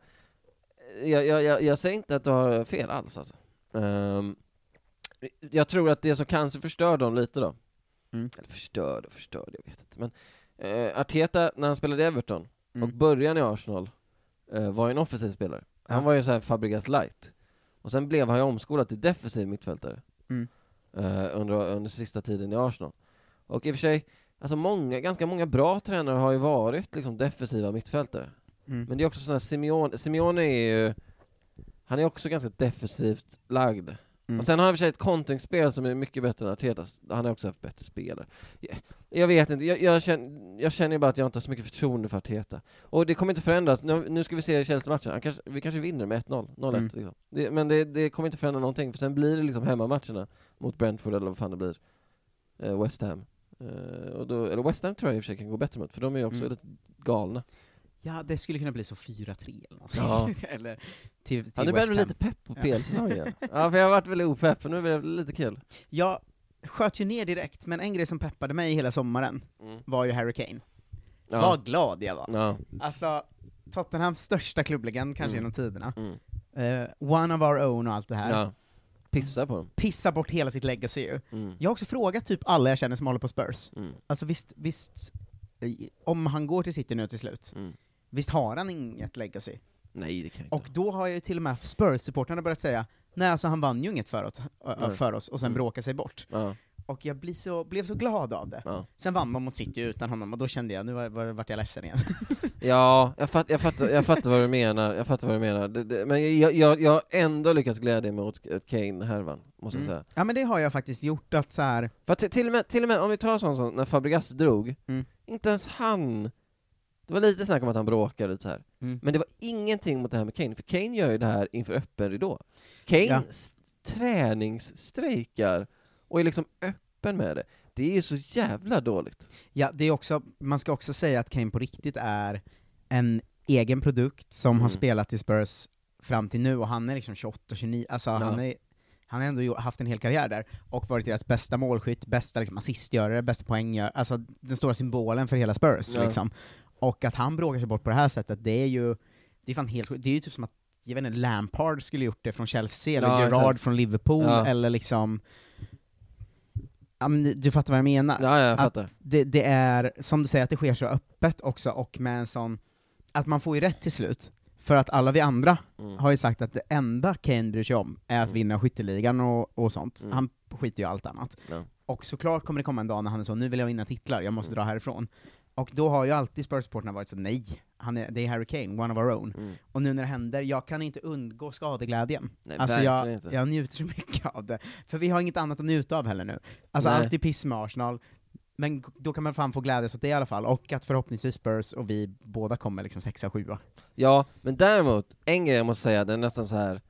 jag, 1.03 1.25
jag, 1.25 1.43
jag, 1.43 1.61
jag 1.61 1.79
säger 1.79 1.95
inte 1.95 2.15
att 2.15 2.23
du 2.23 2.29
har 2.29 2.63
fel 2.65 2.89
alls 2.89 3.17
alltså. 3.17 3.35
Ehm, 3.73 4.35
jag 5.39 5.67
tror 5.67 5.89
att 5.89 6.01
det 6.01 6.15
som 6.15 6.25
kanske 6.25 6.61
förstör 6.61 6.97
dem 6.97 7.15
lite 7.15 7.39
då, 7.39 7.55
Mm. 8.11 8.29
eller 8.37 8.47
förstörde 8.47 9.07
och 9.07 9.13
förstörde, 9.13 9.51
jag 9.63 9.71
vet 9.71 9.79
inte, 9.81 9.99
men 9.99 10.11
eh, 10.57 10.99
Arteta, 10.99 11.51
när 11.55 11.67
han 11.67 11.75
spelade 11.75 12.03
i 12.03 12.05
Everton, 12.05 12.47
Mm. 12.75 12.89
och 12.89 12.95
början 12.95 13.37
i 13.37 13.41
Arsenal, 13.41 13.89
eh, 14.51 14.71
var 14.71 14.87
ju 14.87 14.91
en 14.91 14.97
offensiv 14.97 15.31
spelare. 15.31 15.63
Han 15.83 16.03
var 16.03 16.13
ju 16.13 16.23
så 16.23 16.31
här 16.31 16.39
Fabregas 16.39 16.87
light. 16.87 17.31
Och 17.81 17.91
sen 17.91 18.07
blev 18.07 18.27
han 18.27 18.37
ju 18.37 18.43
omskolad 18.43 18.87
till 18.87 19.01
defensiv 19.01 19.47
mittfältare. 19.47 20.01
Mm. 20.29 20.47
eh, 20.93 21.29
under, 21.33 21.53
under 21.55 21.89
sista 21.89 22.21
tiden 22.21 22.53
i 22.53 22.55
Arsenal. 22.55 22.91
Och 23.47 23.65
i 23.65 23.71
och 23.71 23.75
för 23.75 23.79
sig, 23.79 24.05
alltså 24.39 24.55
många, 24.55 24.99
ganska 24.99 25.25
många 25.25 25.45
bra 25.45 25.79
tränare 25.79 26.15
har 26.17 26.31
ju 26.31 26.37
varit 26.37 26.95
liksom 26.95 27.17
defensiva 27.17 27.71
mittfältare. 27.71 28.29
Mm. 28.67 28.85
Men 28.85 28.97
det 28.97 29.03
är 29.03 29.05
också 29.05 29.19
sådana 29.19 29.39
Simeone, 29.39 29.97
Simeone 29.97 30.41
är 30.41 30.77
ju, 30.87 30.93
han 31.85 31.99
är 31.99 32.05
också 32.05 32.29
ganska 32.29 32.49
defensivt 32.57 33.39
lagd. 33.47 33.89
Mm. 34.27 34.39
Och 34.39 34.45
sen 34.45 34.59
har 34.59 34.65
han 34.65 34.73
i 34.73 34.75
och 34.75 34.77
för 34.77 34.79
sig 34.79 34.89
ett 34.89 34.97
kontringsspel 34.97 35.71
som 35.73 35.85
är 35.85 35.95
mycket 35.95 36.23
bättre 36.23 36.45
än 36.45 36.51
Artetas, 36.51 37.01
han 37.09 37.25
har 37.25 37.31
också 37.31 37.47
haft 37.47 37.61
bättre 37.61 37.85
spelare. 37.85 38.25
Jag, 38.59 38.77
jag 39.09 39.27
vet 39.27 39.49
inte, 39.49 39.65
jag, 39.65 39.81
jag, 39.81 40.03
känner, 40.03 40.61
jag 40.61 40.71
känner 40.71 40.97
bara 40.97 41.09
att 41.09 41.17
jag 41.17 41.25
inte 41.27 41.37
har 41.37 41.41
så 41.41 41.49
mycket 41.49 41.65
förtroende 41.65 42.09
för 42.09 42.17
Arteta. 42.17 42.61
Och 42.81 43.05
det 43.05 43.15
kommer 43.15 43.31
inte 43.31 43.41
förändras, 43.41 43.83
nu, 43.83 44.05
nu 44.09 44.23
ska 44.23 44.35
vi 44.35 44.41
se 44.41 44.65
Chelsea-matchen, 44.65 45.21
kanske, 45.21 45.41
vi 45.45 45.61
kanske 45.61 45.79
vinner 45.79 46.05
med 46.05 46.23
1-0, 46.23 46.47
0-1 46.55 46.67
Mm. 46.67 46.83
liksom. 46.83 47.13
det, 47.29 47.51
Men 47.51 47.67
det, 47.67 47.83
det 47.85 48.09
kommer 48.09 48.27
inte 48.27 48.37
förändra 48.37 48.59
någonting, 48.59 48.91
för 48.93 48.97
sen 48.99 49.15
blir 49.15 49.37
det 49.37 49.43
liksom 49.43 49.63
hemmamatcherna 49.67 50.27
mot 50.57 50.77
Brentford 50.77 51.13
eller 51.13 51.27
vad 51.27 51.37
fan 51.37 51.51
det 51.51 51.57
blir. 51.57 51.77
Eh, 52.59 52.81
West 52.83 53.01
Ham. 53.01 53.25
Eh, 53.59 54.11
och 54.11 54.27
då, 54.27 54.45
eller 54.45 54.63
West 54.63 54.83
Ham 54.83 54.95
tror 54.95 55.09
jag 55.11 55.17
i 55.17 55.19
och 55.19 55.23
för 55.23 55.27
sig 55.27 55.37
kan 55.37 55.49
gå 55.49 55.57
bättre 55.57 55.79
mot, 55.79 55.93
för 55.93 56.01
de 56.01 56.15
är 56.15 56.19
ju 56.19 56.25
också 56.25 56.39
Mm. 56.45 56.49
lite 56.49 56.67
galna. 56.97 57.43
Ja, 58.07 58.23
det 58.23 58.37
skulle 58.37 58.59
kunna 58.59 58.71
bli 58.71 58.83
så 58.83 58.95
4-3 58.95 59.65
eller 59.69 59.79
något 59.79 59.95
Ja. 59.95 60.29
eller 60.49 60.79
till, 61.23 61.43
till 61.43 61.51
Ja, 61.55 61.63
nu 61.63 61.71
West 61.71 61.89
du 61.89 61.95
lite 61.95 62.15
pepp 62.15 62.43
på. 62.43 62.55
PL-säsongen. 62.55 63.33
ja, 63.51 63.71
för 63.71 63.77
jag 63.77 63.85
har 63.85 63.91
varit 63.91 64.07
väldigt 64.07 64.27
opepp, 64.27 64.65
och 64.65 64.71
nu 64.71 64.81
blir 64.81 64.91
det 64.91 65.07
lite 65.07 65.31
kul. 65.33 65.59
Jag 65.89 66.19
sköt 66.63 66.99
ju 66.99 67.05
ner 67.05 67.25
direkt, 67.25 67.65
men 67.65 67.79
en 67.79 67.93
grej 67.93 68.05
som 68.05 68.19
peppade 68.19 68.53
mig 68.53 68.73
hela 68.73 68.91
sommaren 68.91 69.43
Mm. 69.61 69.79
var 69.85 70.05
ju 70.05 70.11
Harry 70.11 70.33
Kane. 70.33 70.59
Ja. 71.27 71.41
Vad 71.41 71.65
glad 71.65 72.03
jag 72.03 72.15
var. 72.15 72.29
Ja. 72.33 72.57
Alltså, 72.79 73.23
Tottenhams 73.71 74.19
största 74.21 74.63
klubblegend 74.63 75.17
kanske 75.17 75.37
Mm. 75.37 75.51
genom 75.51 75.51
tiderna. 75.51 75.93
Mm. 75.97 76.83
Eh, 76.83 76.89
one 76.99 77.33
of 77.35 77.41
our 77.41 77.61
own 77.65 77.87
och 77.87 77.93
allt 77.93 78.07
det 78.07 78.15
här. 78.15 78.31
Ja. 78.41 78.53
Pissa 79.11 79.47
på 79.47 79.57
dem. 79.57 79.69
Pissa 79.75 80.11
bort 80.11 80.31
hela 80.31 80.51
sitt 80.51 80.63
legacy 80.63 81.01
ju. 81.01 81.19
Mm. 81.31 81.55
Jag 81.59 81.69
har 81.69 81.71
också 81.71 81.85
frågat 81.85 82.25
typ 82.25 82.39
alla 82.45 82.69
jag 82.69 82.77
känner 82.77 82.95
som 82.95 83.07
håller 83.07 83.19
på 83.19 83.27
Spurs. 83.27 83.71
Mm. 83.77 83.91
Alltså 84.07 84.25
visst, 84.25 84.51
visst, 84.55 85.11
eh, 85.59 85.71
om 86.05 86.25
han 86.25 86.47
går 86.47 86.63
till 86.63 86.73
City 86.73 86.95
nu 86.95 87.07
till 87.07 87.19
slut, 87.19 87.53
Mm. 87.55 87.73
Visst 88.09 88.29
har 88.29 88.55
han 88.55 88.69
inget 88.69 89.17
legacy? 89.17 89.57
Nej, 89.91 90.23
det 90.23 90.29
kan 90.29 90.39
jag 90.39 90.45
inte. 90.45 90.55
Och 90.55 90.73
då 90.73 90.91
har 90.91 91.07
ju 91.07 91.19
till 91.19 91.37
och 91.37 91.43
med 91.43 91.55
Spurs-supportrarna 91.61 92.41
börjat 92.41 92.59
säga, 92.59 92.85
nej 93.13 93.29
alltså 93.29 93.47
han 93.47 93.61
vann 93.61 93.83
ju 93.83 93.91
inget 93.91 94.09
för 94.09 94.23
oss, 94.23 94.41
ö- 94.65 94.91
för 94.91 95.13
oss 95.13 95.27
och 95.27 95.39
sen 95.39 95.47
Mm. 95.47 95.55
bråkade 95.55 95.83
sig 95.83 95.93
bort. 95.93 96.27
Ja. 96.31 96.55
Och 96.85 97.05
jag 97.05 97.15
blir 97.15 97.33
så, 97.33 97.63
blev 97.63 97.85
så 97.85 97.95
glad 97.95 98.33
av 98.33 98.49
det. 98.49 98.61
Ja. 98.65 98.85
Sen 98.97 99.13
vann 99.13 99.33
de 99.33 99.43
mot 99.43 99.55
City 99.55 99.81
utan 99.81 100.09
honom, 100.09 100.33
och 100.33 100.39
då 100.39 100.47
kände 100.47 100.73
jag, 100.73 100.85
nu 100.85 100.93
var, 100.93 101.09
var, 101.09 101.25
vart 101.25 101.49
jag 101.49 101.57
ledsen 101.57 101.83
igen. 101.83 101.97
Ja, 102.61 103.13
jag, 103.17 103.29
fatt, 103.29 103.49
jag, 103.49 103.61
fattar, 103.61 103.89
jag 103.89 104.05
fattar 104.05 104.29
vad 104.29 104.41
du 104.41 104.47
menar, 104.47 104.93
jag 104.95 105.07
fattar 105.07 105.27
vad 105.27 105.35
du 105.35 105.39
menar. 105.39 105.67
Det, 105.67 105.83
det, 105.83 106.05
men 106.05 106.39
jag, 106.39 106.53
jag, 106.55 106.81
jag 106.81 106.91
har 106.91 107.01
ändå 107.11 107.53
lyckats 107.53 107.79
glädja 107.79 108.11
mig 108.11 108.23
åt 108.25 108.47
åt 108.47 108.65
Kane-härvan, 108.65 109.39
måste 109.61 109.77
jag 109.79 109.85
Mm. 109.87 109.95
säga. 109.97 110.05
Ja 110.15 110.23
men 110.23 110.35
det 110.35 110.43
har 110.43 110.59
jag 110.59 110.73
faktiskt 110.73 111.03
gjort, 111.03 111.33
att 111.33 111.53
så 111.53 111.61
här. 111.61 111.89
Till- 112.17 112.29
till, 112.29 112.45
och 112.45 112.51
med, 112.51 112.67
till 112.67 112.83
och 112.83 112.87
med 112.89 112.99
om 112.99 113.09
vi 113.09 113.17
tar 113.17 113.37
sånt 113.37 113.57
som 113.57 113.75
när 113.75 113.85
Fabregas 113.85 114.29
drog, 114.29 114.75
Mm. 114.87 115.05
inte 115.25 115.49
ens 115.49 115.67
han, 115.67 116.31
det 117.07 117.13
var 117.13 117.21
lite 117.21 117.45
snack 117.45 117.63
om 117.63 117.69
att 117.69 117.75
han 117.75 117.85
bråkade 117.85 118.33
lite 118.33 118.43
så 118.43 118.49
här. 118.49 118.63
Mm. 118.81 118.99
men 119.03 119.13
det 119.13 119.19
var 119.19 119.27
ingenting 119.39 120.01
mot 120.01 120.11
det 120.11 120.17
här 120.17 120.25
med 120.25 120.35
Kane, 120.35 120.55
för 120.55 120.63
Kane 120.63 120.97
gör 120.97 121.11
ju 121.11 121.17
det 121.17 121.25
här 121.25 121.47
inför 121.51 121.73
öppen 121.73 122.11
ridå. 122.11 122.39
Kane 122.85 123.03
Ja. 123.05 123.23
träningsstrejkar 123.85 125.67
och 126.07 126.19
är 126.19 126.23
liksom 126.23 126.45
öppen 126.61 127.17
med 127.17 127.37
det. 127.37 127.43
Det 127.73 127.89
är 127.91 127.93
ju 127.95 128.01
så 128.01 128.15
jävla 128.15 128.81
dåligt. 128.81 129.29
Ja, 129.53 129.71
det 129.73 129.85
är 129.85 129.91
också, 129.91 130.21
man 130.39 130.59
ska 130.59 130.71
också 130.71 130.93
säga 130.93 131.19
att 131.19 131.29
Kane 131.29 131.51
på 131.51 131.59
riktigt 131.59 131.97
är 131.99 132.41
en 132.89 133.21
egen 133.47 133.81
produkt 133.81 134.33
som 134.33 134.51
Mm. 134.51 134.61
har 134.61 134.69
spelat 134.69 135.13
i 135.13 135.17
Spurs 135.17 135.67
fram 135.99 136.29
till 136.29 136.41
nu, 136.41 136.57
och 136.57 136.67
han 136.67 136.89
är 136.89 136.95
liksom 136.95 137.13
28-29, 137.15 137.85
alltså 137.89 138.09
Ja. 138.09 138.15
han 138.17 138.39
är 138.39 138.53
han 139.09 139.21
har 139.21 139.27
ändå 139.27 139.55
haft 139.57 139.79
en 139.81 139.87
hel 139.87 139.99
karriär 139.99 140.27
där, 140.29 140.45
och 140.69 140.89
varit 140.89 141.05
deras 141.05 141.25
bästa 141.27 141.57
målskytt, 141.57 142.05
bästa 142.05 142.39
liksom, 142.39 142.57
assistgörare, 142.57 143.21
bästa 143.21 143.45
poänggörare, 143.45 143.91
alltså 143.95 144.17
den 144.17 144.57
stora 144.57 144.73
symbolen 144.73 145.27
för 145.27 145.37
hela 145.37 145.53
Spurs 145.53 145.95
Ja. 145.95 146.03
liksom. 146.03 146.31
Och 146.79 147.05
att 147.05 147.15
han 147.15 147.35
bråkar 147.35 147.59
sig 147.59 147.67
bort 147.67 147.83
på 147.83 147.89
det 147.89 147.95
här 147.95 148.07
sättet, 148.07 148.39
det 148.43 148.51
är 148.63 148.67
ju, 148.67 148.95
det 149.45 149.51
är 149.51 149.55
fan 149.55 149.67
helt 149.67 149.89
det 149.89 150.09
är 150.09 150.13
ju 150.13 150.19
typ 150.19 150.33
som 150.33 150.43
att, 150.43 150.51
jag 150.83 150.95
vet 150.95 151.05
inte, 151.05 151.17
Lampard 151.19 151.83
skulle 151.83 152.05
gjort 152.05 152.19
det 152.21 152.31
från 152.31 152.47
Chelsea, 152.47 152.97
eller 152.97 153.07
Ja, 153.07 153.19
Gerrard 153.19 153.41
exakt. 153.41 153.61
från 153.61 153.75
Liverpool, 153.75 154.23
Ja. 154.25 154.45
eller 154.45 154.69
liksom 154.69 155.19
Ja, 156.99 157.07
men 157.07 157.41
du 157.41 157.51
fattar 157.51 157.73
vad 157.73 157.77
jag 157.77 157.83
menar? 157.83 158.17
Ja, 158.21 158.39
jag 158.39 158.51
att 158.53 158.59
fattar. 158.59 158.89
det, 158.99 159.23
det 159.23 159.43
är, 159.43 159.91
som 159.99 160.21
du 160.21 160.27
säger, 160.27 160.43
att 160.43 160.49
det 160.49 160.55
sker 160.55 160.73
så 160.73 160.85
öppet 160.85 161.41
också, 161.41 161.69
och 161.69 161.99
med 161.99 162.19
en 162.19 162.27
sån, 162.27 162.59
att 163.11 163.25
man 163.27 163.39
får 163.39 163.55
ju 163.55 163.61
rätt 163.61 163.81
till 163.81 163.91
slut. 163.91 164.31
För 164.59 164.75
att 164.75 164.89
alla 164.89 165.11
vi 165.11 165.19
andra 165.19 165.57
Mm. 165.79 165.97
har 165.97 166.11
ju 166.11 166.17
sagt 166.17 166.41
att 166.41 166.53
det 166.53 166.61
enda 166.69 167.13
Kane 167.13 167.51
bryr 167.51 167.63
sig 167.63 167.75
om 167.75 167.99
är 168.07 168.19
att 168.19 168.25
Mm. 168.29 168.33
vinna 168.33 168.59
skytteligan 168.59 169.19
och, 169.21 169.57
och 169.59 169.71
sånt. 169.71 170.01
Mm. 170.03 170.15
Han 170.15 170.29
skiter 170.59 170.79
ju 170.79 170.87
i 170.87 170.91
allt 170.91 171.05
annat. 171.05 171.37
Ja. 171.49 171.63
Och 171.85 172.05
såklart 172.05 172.43
kommer 172.45 172.59
det 172.59 172.63
komma 172.63 172.81
en 172.81 172.87
dag 172.87 173.03
när 173.03 173.11
han 173.11 173.19
är 173.19 173.23
så, 173.23 173.35
nu 173.35 173.49
vill 173.49 173.59
jag 173.59 173.67
vinna 173.67 173.85
titlar, 173.85 174.21
jag 174.21 174.33
måste 174.33 174.49
Mm. 174.51 174.55
dra 174.55 174.63
härifrån. 174.63 175.07
Och 175.57 175.69
då 175.73 175.89
har 175.89 176.05
ju 176.05 176.11
alltid 176.11 176.45
Spurs-supportrarna 176.45 176.91
varit 176.91 177.07
så, 177.07 177.15
nej, 177.15 177.43
han 177.77 177.97
är, 177.97 178.11
det 178.11 178.25
är 178.25 178.27
Harry 178.27 178.45
Kane, 178.45 178.83
one 178.83 178.93
of 178.93 178.97
our 178.97 179.11
own. 179.11 179.33
Mm. 179.37 179.53
Och 179.71 179.81
nu 179.81 179.93
när 179.93 180.03
det 180.03 180.07
händer, 180.07 180.41
jag 180.41 180.67
kan 180.67 180.81
inte 180.81 180.99
undgå 180.99 181.51
skadeglädjen. 181.51 182.29
Nej, 182.43 182.57
alltså 182.57 182.79
jag, 182.79 183.13
inte. 183.13 183.29
jag 183.31 183.47
njuter 183.47 183.75
så 183.75 183.83
mycket 183.83 184.25
av 184.25 184.45
det. 184.45 184.59
För 184.87 184.97
vi 184.97 185.09
har 185.09 185.21
inget 185.21 185.37
annat 185.37 185.59
att 185.59 185.65
njuta 185.65 185.97
av 185.97 186.07
heller 186.07 186.25
nu. 186.25 186.39
Alltså 186.71 186.89
Nej. 186.89 186.99
alltid 186.99 187.21
piss 187.21 187.45
med 187.45 187.57
Arsenal, 187.57 187.99
men 188.57 188.83
då 188.95 189.13
kan 189.13 189.23
man 189.23 189.33
fan 189.33 189.53
få 189.53 189.61
glädjas 189.61 189.95
åt 189.95 190.01
det 190.01 190.07
i 190.07 190.13
alla 190.13 190.25
fall, 190.25 190.45
och 190.45 190.73
att 190.73 190.85
förhoppningsvis 190.85 191.35
Spurs 191.35 191.73
och 191.73 191.89
vi 191.89 192.07
båda 192.07 192.57
kommer 192.57 192.83
liksom 192.83 193.01
sexa, 193.01 193.29
sjua. 193.29 193.59
Ja, 193.95 194.25
men 194.41 194.55
däremot, 194.55 195.17
en 195.25 195.45
grej 195.45 195.57
jag 195.57 195.65
måste 195.65 195.83
säga, 195.83 196.05
det 196.05 196.13
är 196.13 196.17
nästan 196.17 196.47
så 196.47 196.55
här. 196.55 196.81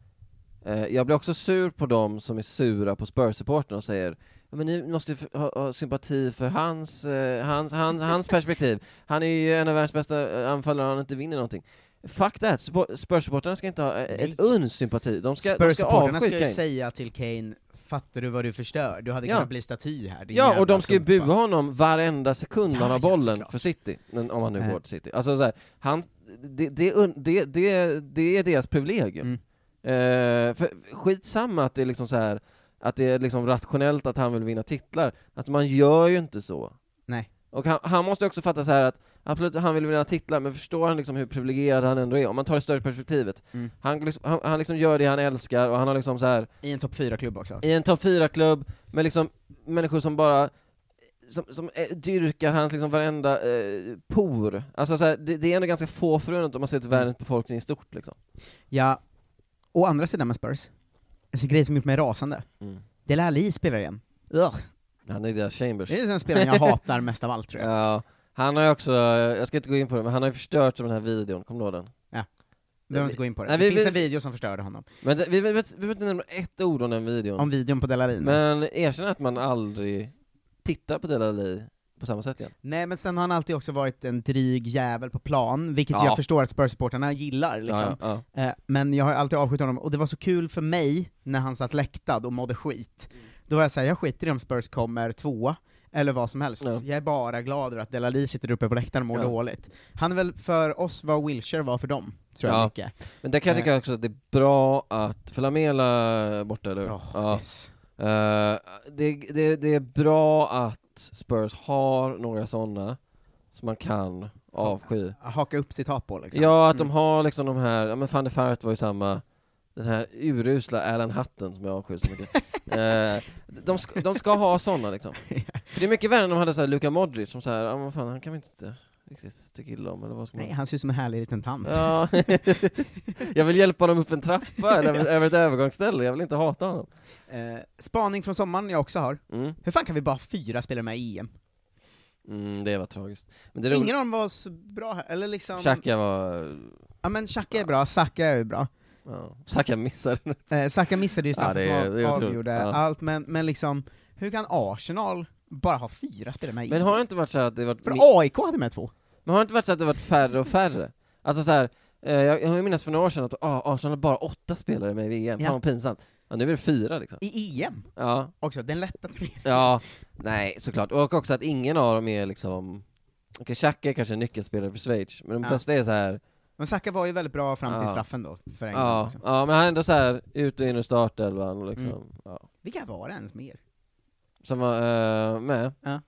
Eh, 0.66 0.86
jag 0.86 1.06
blir 1.06 1.16
också 1.16 1.34
sur 1.34 1.70
på 1.70 1.86
dem 1.86 2.20
som 2.20 2.38
är 2.38 2.42
sura 2.42 2.96
på 2.96 3.06
Spurs-supporten 3.06 3.78
och 3.78 3.84
säger 3.84 4.18
men 4.50 4.66
ni 4.66 4.84
måste 4.84 5.16
ha, 5.34 5.52
ha 5.56 5.74
sympati 5.74 6.32
för 6.32 6.48
hans, 6.48 7.06
eh, 7.06 7.46
hans, 7.46 7.74
hans, 7.74 8.02
hans 8.02 8.28
perspektiv. 8.28 8.84
Han 9.06 9.24
är 9.24 9.28
ju 9.28 9.54
en 9.56 9.68
av 9.68 9.74
världens 9.74 9.94
bästa 9.94 10.42
eh, 10.42 10.52
anfallare 10.52 10.86
och 10.88 10.92
han 10.92 11.00
inte 11.00 11.16
vinner 11.16 11.38
någonting. 11.38 11.64
Fuck 12.04 12.40
that, 12.40 12.60
Suppo- 12.60 12.96
Spurs-supportrarna 12.96 13.56
ska 13.56 13.68
inte 13.68 13.82
ha 13.82 13.96
eh, 13.98 14.24
ett 14.26 14.40
uns 14.40 14.74
sympati. 14.74 15.20
De 15.20 15.36
ska, 15.36 15.58
de 15.58 15.74
ska 15.76 15.86
avsky 15.86 16.18
ska 16.20 16.26
ju 16.30 16.40
Kane. 16.40 16.52
säga 16.52 16.92
till 16.92 17.12
Kane, 17.12 17.56
fattar 17.88 18.22
du 18.22 18.30
vad 18.30 18.46
du 18.46 18.54
förstör? 18.54 19.02
Du 19.02 19.12
hade 19.12 19.28
Ja. 19.28 19.36
kunnat 19.36 19.50
bli 19.50 19.62
staty 19.62 20.08
här, 20.08 20.26
Ja, 20.30 20.60
och 20.60 20.68
de 20.68 20.82
ska 20.82 20.94
ju 20.94 21.00
sumpa." 21.00 21.26
bua 21.26 21.34
honom 21.36 21.74
varenda 21.74 22.34
sekund 22.34 22.74
Ja, 22.76 22.80
han 22.80 22.92
har 22.92 23.00
bollen 23.00 23.44
för 23.52 23.58
City, 23.58 23.98
om 24.14 24.44
han 24.44 24.54
nu 24.54 24.72
går 24.72 24.80
till 24.80 24.90
City. 24.90 25.12
Alltså 25.14 25.38
så 25.38 25.44
här, 25.44 25.52
han, 25.80 26.04
det, 26.44 26.70
det, 26.70 26.94
det, 27.16 27.46
det, 27.46 28.00
det 28.00 28.38
är 28.38 28.44
deras 28.44 28.68
privilegium. 28.68 29.28
Mm. 29.28 30.50
Eh, 30.50 30.56
för 30.56 30.70
skitsamma 30.94 31.66
att 31.66 31.76
det 31.76 31.82
är 31.82 31.86
liksom 31.86 32.08
så 32.08 32.16
här 32.16 32.40
att 32.80 32.96
det 32.96 33.04
är 33.04 33.20
liksom 33.20 33.46
rationellt 33.48 34.06
att 34.06 34.18
han 34.18 34.34
vill 34.34 34.44
vinna 34.44 34.64
titlar, 34.64 35.12
att 35.34 35.48
man 35.48 35.68
gör 35.68 36.08
ju 36.08 36.18
inte 36.18 36.42
så. 36.42 36.74
Nej. 37.06 37.30
Och 37.50 37.66
han, 37.66 37.80
han 37.84 38.06
måste 38.06 38.26
också 38.26 38.42
fatta 38.42 38.66
så 38.66 38.72
här 38.72 38.84
att, 38.84 39.00
absolut, 39.24 39.56
han 39.56 39.76
vill 39.76 39.86
vinna 39.86 40.04
titlar, 40.04 40.40
men 40.40 40.54
förstår 40.54 40.88
han 40.88 40.98
liksom 40.98 41.16
hur 41.16 41.26
privilegierad 41.26 41.84
han 41.84 41.98
ändå 41.98 42.18
är? 42.18 42.28
Om 42.28 42.36
man 42.36 42.46
tar 42.46 42.56
det 42.56 42.62
större 42.62 42.82
perspektivet. 42.82 43.44
Mm. 43.52 43.72
Han, 43.80 44.00
liksom, 44.00 44.22
han, 44.30 44.40
han 44.44 44.60
liksom 44.60 44.78
gör 44.78 45.00
det 45.00 45.06
han 45.06 45.20
älskar, 45.20 45.70
och 45.70 45.78
han 45.78 45.88
har 45.88 45.96
liksom 45.96 46.20
så 46.20 46.26
här 46.26 46.48
I 46.62 46.72
en 46.72 46.80
topp 46.80 46.94
4-klubb 46.94 47.38
också. 47.38 47.60
i 47.64 47.74
en 47.74 47.84
topp 47.84 48.04
4-klubb, 48.04 48.66
med 48.86 49.04
liksom 49.04 49.30
människor 49.66 50.00
som 50.00 50.16
bara 50.16 50.50
som, 51.30 51.44
som 51.50 51.70
eh, 51.74 51.98
dyrkar 51.98 52.52
hans 52.52 52.72
liksom 52.72 52.90
varenda 52.90 53.42
eh, 53.52 53.98
por. 54.08 54.64
Alltså 54.76 54.98
så 54.98 55.04
här, 55.06 55.18
det, 55.18 55.38
det 55.38 55.52
är 55.52 55.56
ändå 55.56 55.68
ganska 55.68 55.88
få 55.88 56.20
förunnat 56.20 56.56
om 56.56 56.62
man 56.62 56.68
ser 56.68 56.80
till 56.80 56.90
världens 56.90 57.18
befolkning 57.18 57.58
i 57.58 57.62
stort 57.62 57.96
liksom. 57.96 58.14
Ja, 58.70 59.02
å 59.72 59.86
andra 59.86 60.08
sidan 60.08 60.28
med 60.28 60.36
Spurs, 60.36 60.70
en 61.44 61.50
grej 61.50 61.66
som 61.66 61.76
gjort 61.76 61.86
mig 61.86 61.96
rasande. 61.98 62.44
Mm. 62.62 62.80
Dele 63.04 63.24
Alli 63.24 63.52
spelar 63.52 63.78
igen. 63.78 64.02
Ugh. 64.30 64.56
Han 65.10 65.26
är 65.26 65.34
deras 65.34 65.54
Chambers. 65.56 65.90
Det 65.90 66.00
är 66.00 66.08
den 66.08 66.20
spelaren 66.20 66.48
jag 66.48 66.60
hatar 66.60 67.02
mest 67.02 67.24
av 67.24 67.32
allt 67.32 67.50
tror 67.50 67.64
jag. 67.64 67.72
Ja, 67.72 68.04
han 68.34 68.56
har 68.56 68.64
ju 68.64 68.70
också, 68.70 68.92
jag 68.92 69.48
ska 69.48 69.58
inte 69.58 69.70
gå 69.70 69.76
in 69.78 69.88
på 69.88 69.96
det, 69.96 70.04
men 70.04 70.14
han 70.14 70.22
har 70.22 70.30
ju 70.30 70.34
förstört 70.34 70.78
den 70.78 70.90
här 70.92 71.00
videon, 71.00 71.44
kommer 71.44 71.60
du 71.60 71.66
ihåg 71.66 71.74
den? 71.74 71.90
Ja. 72.10 72.26
Behöver 72.88 73.10
inte 73.10 73.18
gå 73.18 73.26
in 73.26 73.36
på 73.36 73.44
det. 73.44 73.50
Nej, 73.50 73.58
det 73.58 73.66
vi- 73.70 73.72
finns 73.72 73.96
vi- 73.96 74.00
en 74.00 74.04
video 74.04 74.20
som 74.22 74.32
förstörde 74.32 74.64
honom. 74.64 74.84
Men 75.02 75.18
det, 75.18 75.26
vi, 75.30 75.42
behöver 75.42 75.90
inte 75.92 76.06
nämna 76.06 76.24
ett 76.24 76.62
ord 76.62 76.82
om 76.82 76.90
den 76.90 77.06
videon. 77.06 77.40
Om 77.40 77.50
videon 77.50 77.80
på 77.80 77.88
Dele 77.88 78.04
Alli. 78.04 78.20
Men 78.20 78.64
erkänn 78.64 79.06
att 79.08 79.20
man 79.20 79.38
aldrig 79.38 80.12
tittar 80.64 81.00
på 81.00 81.08
Dele 81.08 81.28
Alli 81.30 81.64
på 82.00 82.06
samma 82.06 82.22
sätt 82.22 82.40
igen. 82.40 82.52
Nej 82.62 82.86
men 82.88 82.98
sen 82.98 83.18
har 83.18 83.22
han 83.22 83.32
alltid 83.32 83.56
också 83.56 83.72
varit 83.72 84.06
en 84.06 84.22
dryg 84.22 84.68
jävel 84.68 85.10
på 85.10 85.20
plan, 85.20 85.74
vilket 85.74 85.96
Ja. 85.98 86.06
jag 86.06 86.16
förstår 86.16 86.44
att 86.44 86.50
Spurs-supportrarna 86.50 87.12
gillar 87.14 87.62
liksom. 87.62 87.96
Ja, 88.00 88.22
ja, 88.34 88.42
Eh, 88.44 88.54
Men 88.68 88.94
jag 88.94 89.06
har 89.06 89.14
alltid 89.14 89.40
avskytt 89.40 89.60
honom, 89.60 89.78
och 89.80 89.92
det 89.92 89.98
var 89.98 90.08
så 90.08 90.18
kul 90.18 90.50
för 90.50 90.62
mig 90.62 91.12
när 91.24 91.40
han 91.40 91.56
satt 91.56 91.74
läktad 91.74 92.18
och 92.18 92.34
mådde 92.34 92.56
skit. 92.56 93.10
Då 93.48 93.56
var 93.56 93.64
jag 93.64 93.72
såhär, 93.72 93.88
jag 93.88 93.98
skiter 94.00 94.28
i 94.28 94.32
om 94.32 94.40
Spurs 94.40 94.70
kommer 94.70 95.12
tvåa, 95.12 95.56
eller 95.92 96.12
vad 96.14 96.30
som 96.30 96.42
helst. 96.42 96.64
Ja. 96.66 96.72
Jag 96.84 96.98
är 96.98 97.02
bara 97.02 97.42
glad 97.42 97.74
över 97.74 97.82
att 97.84 97.92
Delali 97.92 98.28
sitter 98.28 98.52
uppe 98.52 98.70
på 98.70 98.76
läktaren 98.76 99.02
och 99.12 99.18
mår 99.18 99.24
dåligt. 99.24 99.70
Han 99.94 100.12
är 100.12 100.16
väl 100.16 100.34
för 100.34 100.80
oss 100.80 101.04
vad 101.04 101.26
Wilshire 101.26 101.62
var 101.64 101.78
för 101.78 101.88
dem, 101.88 102.14
tror 102.38 102.52
jag 102.54 102.60
Ja. 102.62 102.66
mycket. 102.66 102.94
Men 103.22 103.32
där 103.32 103.40
kan 103.40 103.50
jag 103.50 103.58
Eh. 103.60 103.64
tycka 103.64 103.78
också 103.78 103.94
att 103.94 104.02
det 104.02 104.08
är 104.08 104.18
bra 104.32 104.86
att, 104.90 105.30
för 105.30 105.42
Lamela 105.42 106.46
borta 106.46 106.72
eller 106.72 106.82
hur? 106.82 106.90
Oh, 106.92 107.36
yes. 107.38 107.72
Eh, 108.00 108.06
det, 108.98 109.16
det, 109.34 109.56
det 109.56 109.74
är 109.74 109.80
bra 109.80 110.50
att 110.50 110.80
Spurs 111.00 111.54
har 111.54 112.18
några 112.18 112.48
sådana 112.48 112.98
som 113.52 113.66
man 113.66 113.76
kan 113.76 114.30
avsky. 114.54 115.14
Haka 115.22 115.58
upp 115.58 115.74
sitt 115.74 115.88
hat 115.88 116.08
på 116.08 116.20
liksom. 116.20 116.44
Ja, 116.44 116.70
att 116.70 116.78
de 116.78 116.84
Mm. 116.84 116.94
har 116.94 117.24
liksom 117.24 117.46
de 117.46 117.58
här, 117.58 117.88
ja 117.88 117.96
men 117.96 118.08
van 118.12 118.24
der 118.24 118.32
Fart 118.32 118.64
var 118.64 118.72
ju 118.72 118.76
samma, 118.76 119.22
den 119.74 119.86
här 119.86 120.06
urusla 120.14 120.82
Alan 120.82 121.12
Hutton 121.12 121.56
som 121.56 121.66
jag 121.66 121.76
avskyr 121.78 121.98
så 121.98 122.10
mycket. 122.12 122.30
Eh, 122.72 123.24
de, 123.48 123.78
ska, 123.80 124.02
de 124.02 124.16
ska 124.16 124.36
ha 124.36 124.60
sådana 124.60 124.90
liksom. 124.90 125.14
För 125.66 125.80
det 125.80 125.86
är 125.86 125.90
mycket 125.90 126.10
värre 126.12 126.24
än 126.24 126.30
de 126.30 126.40
hade 126.40 126.54
såhär 126.54 126.68
Luka 126.68 126.90
Modric 126.90 127.30
som 127.32 127.42
såhär, 127.42 127.64
ja 127.64 127.78
men 127.78 127.92
fan 127.92 128.08
han 128.08 128.22
kan 128.22 128.34
vi 128.34 128.38
inte 128.38 128.74
riktigt 129.10 129.54
tycka 129.54 129.72
illa 129.72 129.92
om 129.92 130.04
eller 130.04 130.16
vad 130.16 130.28
ska 130.28 130.38
man... 130.38 130.46
Nej, 130.46 130.54
han 130.56 130.68
ser 130.68 130.76
ut 130.76 130.82
som 130.82 130.90
en 130.90 130.96
härlig 130.96 131.20
liten 131.20 131.42
tant. 131.44 131.68
Ja, 131.72 132.08
jag 133.36 133.46
vill 133.46 133.56
hjälpa 133.56 133.88
dem 133.88 133.98
upp 133.98 134.12
en 134.12 134.22
trappa 134.22 134.78
eller 134.80 134.94
över, 135.06 135.28
ett 135.28 135.34
övergångsställe, 135.34 136.04
jag 136.04 136.12
vill 136.12 136.22
inte 136.22 136.36
hata 136.36 136.66
honom. 136.66 136.88
Eh, 137.28 137.56
spaning 137.80 138.24
från 138.24 138.36
sommaren 138.36 138.70
jag 138.70 138.80
också 138.82 139.00
har. 139.00 139.18
Mm. 139.32 139.54
Hur 139.64 139.72
fan 139.72 139.86
kan 139.86 139.96
vi 139.96 140.02
bara 140.02 140.12
ha 140.12 140.20
fyra 140.20 140.62
spelare 140.62 140.84
med 140.84 140.98
i 140.98 141.20
EM? 141.20 141.30
Mm, 142.28 142.64
det 142.64 142.78
var 142.78 142.86
tragiskt. 142.86 143.30
Men 143.54 143.64
det 143.64 143.76
Ingen 143.76 143.96
av 143.96 144.02
dem 144.02 144.12
var 144.12 144.50
bra 144.74 144.94
här, 144.94 145.06
eller 145.08 145.28
liksom... 145.28 145.60
Xhaka 145.60 145.98
var... 145.98 146.58
Ja 147.02 147.10
men 147.10 147.28
Xhaka 147.28 147.60
är 147.60 147.66
bra, 147.66 147.86
Saka 147.86 148.26
är 148.26 148.38
ju 148.38 148.44
bra. 148.44 148.68
Ja. 149.06 149.38
Xhaka 149.46 149.76
missade 149.76 150.20
Eh, 150.52 150.70
Saka 150.70 150.98
missade 150.98 151.28
ju 151.30 151.34
Ja, 151.38 151.42
straffen 151.44 151.68
som 151.68 151.76
är 151.76 151.90
otroligt. 151.90 152.08
avgjorde 152.28 152.52
Ja. 152.52 152.74
allt, 152.74 153.02
men, 153.02 153.24
men 153.28 153.46
liksom, 153.46 153.84
hur 154.16 154.32
kan 154.32 154.46
Arsenal 154.50 155.26
bara 155.50 155.78
ha 155.78 155.90
fyra 155.90 156.34
spelare 156.34 156.56
med 156.56 156.66
i 156.68 156.70
Men 156.70 156.82
EM? 156.82 156.88
har 156.88 156.96
det 156.96 157.02
inte 157.02 157.16
varit 157.16 157.30
så 157.30 157.40
att 157.40 157.56
det 157.56 157.66
varit... 157.66 157.84
För 157.84 158.20
AIK 158.20 158.38
hade 158.38 158.58
med 158.58 158.72
två. 158.72 158.92
Men 159.28 159.34
har 159.34 159.40
det 159.40 159.42
inte 159.42 159.54
varit 159.54 159.66
så 159.66 159.72
att 159.72 159.80
det 159.80 159.86
varit 159.86 160.02
färre 160.02 160.40
och 160.40 160.48
färre? 160.48 160.92
Alltså 161.22 161.44
så 161.44 161.52
här, 161.52 161.70
eh, 162.02 162.14
jag, 162.14 162.42
jag 162.44 162.64
minns 162.64 162.84
för 162.84 162.92
några 162.92 163.06
år 163.06 163.10
sedan 163.10 163.24
att 163.24 163.34
ah, 163.42 163.74
Arsenal 163.74 163.92
har 163.92 163.98
bara 163.98 164.16
åtta 164.18 164.56
spelare 164.56 164.94
med 164.94 165.06
i 165.06 165.10
VM, 165.10 165.40
Ja. 165.40 165.46
fan 165.46 165.54
vad 165.54 165.64
pinsamt. 165.64 166.00
Ja, 166.30 166.36
nu 166.36 166.44
är 166.44 166.48
det 166.48 166.58
fyra 166.58 167.00
liksom. 167.00 167.18
I 167.22 167.64
EM? 167.64 167.84
Ja, 167.96 168.32
Också, 168.40 168.64
den 168.64 168.80
lätta 168.80 169.08
turneringen. 169.08 169.40
ja, 169.44 169.82
nej 170.12 170.56
såklart. 170.60 170.92
Och 170.92 171.14
också 171.14 171.34
att 171.34 171.42
ingen 171.42 171.78
av 171.78 171.96
dem 171.96 172.08
är 172.08 172.26
liksom, 172.26 172.84
okej 173.40 173.56
Xhaka 173.56 173.90
är 173.90 173.94
kanske 173.94 174.14
en 174.14 174.20
nyckelspelare 174.20 174.72
för 174.72 174.78
Schweiz, 174.80 175.24
men 175.24 175.34
de 175.34 175.44
Ja. 175.44 175.50
flesta 175.50 175.74
är 175.74 175.84
så 175.84 175.92
här. 175.92 176.20
Men 176.56 176.68
Saka 176.68 176.92
var 176.92 177.06
ju 177.06 177.12
väldigt 177.12 177.34
bra 177.34 177.56
fram 177.56 177.72
till 177.74 177.82
Ja. 177.88 177.92
straffen 177.92 178.24
då, 178.24 178.38
för 178.58 178.68
England 178.68 178.88
Ja, 178.88 179.06
också. 179.06 179.20
ja, 179.24 179.46
men 179.46 179.56
han 179.56 179.64
är 179.64 179.68
ändå 179.68 179.84
så 179.84 179.94
här 179.94 180.22
ut 180.34 180.60
och 180.60 180.68
in 180.68 180.76
ur 180.76 180.82
startelvan 180.82 181.58
och 181.62 181.68
liksom, 181.70 181.86
Mm. 181.90 182.04
ja. 182.26 182.40
Vilka 182.62 182.86
var 182.86 183.08
det 183.10 183.14
ens 183.16 183.34
mer? 183.34 183.56
Som 184.44 184.60
var 184.60 184.74
eh, 184.76 185.40
med. 185.40 185.74
Ja. 185.82 186.02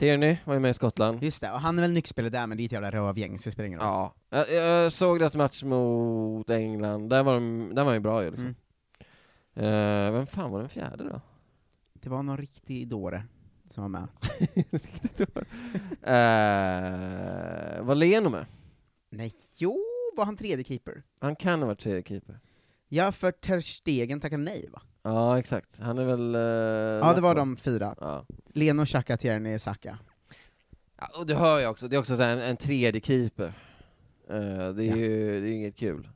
Tierney 0.00 0.36
var 0.44 0.54
ju 0.54 0.60
med 0.60 0.70
i 0.70 0.74
Skottland. 0.74 1.22
Just 1.22 1.40
det, 1.40 1.52
och 1.52 1.60
han 1.60 1.78
är 1.78 1.82
väl 1.82 1.92
nyckelspelare 1.92 2.30
där, 2.30 2.46
men 2.46 2.56
det 2.56 2.62
är 2.62 2.64
ett 2.64 2.72
jävla 2.72 2.90
rövgäng, 2.90 3.38
så 3.38 3.48
det 3.48 3.52
spelar 3.52 3.66
ingen 3.66 3.80
roll. 3.80 3.88
Ja, 3.88 4.14
jag, 4.30 4.52
jag 4.52 4.92
såg 4.92 5.18
deras 5.18 5.34
match 5.34 5.62
mot 5.62 6.50
England, 6.50 7.10
där 7.10 7.22
var 7.22 7.34
de, 7.34 7.72
där 7.74 7.84
var 7.84 7.92
ju 7.92 8.00
bra 8.00 8.24
ju 8.24 8.30
liksom. 8.30 8.54
Mm. 9.54 10.06
Eh, 10.06 10.12
vem 10.12 10.26
fan 10.26 10.50
var 10.50 10.60
den 10.60 10.68
fjärde 10.68 11.04
då? 11.04 11.20
Det 11.92 12.08
var 12.08 12.22
någon 12.22 12.36
riktig 12.36 12.88
dåre 12.88 13.24
som 13.70 13.82
var 13.82 13.88
med. 13.88 14.08
Eh, 16.02 17.82
var 17.84 17.94
Leno 17.94 18.30
med? 18.30 18.46
Nej, 19.10 19.34
jo, 19.56 19.84
var 20.16 20.24
han 20.24 20.36
tredje 20.36 20.64
keeper? 20.64 21.02
Han 21.20 21.36
kan 21.36 21.60
ha 21.60 21.66
varit 21.66 21.80
tredje 21.80 22.02
keeper. 22.02 22.40
Ja, 22.92 23.12
för 23.12 23.32
Ter 23.32 23.60
Stegen 23.60 24.20
tackade 24.20 24.42
nej 24.42 24.68
va? 24.72 24.82
Ja, 25.02 25.38
exakt. 25.38 25.78
Han 25.80 25.98
är 25.98 26.04
väl... 26.04 26.34
eh, 26.34 26.40
Ja, 27.08 27.12
det 27.14 27.20
var 27.20 27.34
de 27.34 27.56
fyra. 27.56 27.94
Ja. 28.00 28.26
Leno, 28.54 28.86
Xhaka, 28.86 29.16
Tierney, 29.16 29.58
Saka. 29.58 29.98
ja, 30.98 31.08
och 31.18 31.26
det 31.26 31.34
hör 31.34 31.58
jag 31.60 31.70
också, 31.70 31.88
det 31.88 31.96
är 31.96 32.00
också 32.00 32.14
en, 32.22 32.40
en 32.40 32.56
tredje 32.56 33.00
keeper. 33.00 33.52
Eh, 34.30 34.68
det 34.74 34.84
är 34.84 34.90
Ja. 34.90 34.96
ju 34.96 35.40
det 35.40 35.48
är 35.48 35.52
inget 35.52 35.76
kul. 35.76 36.08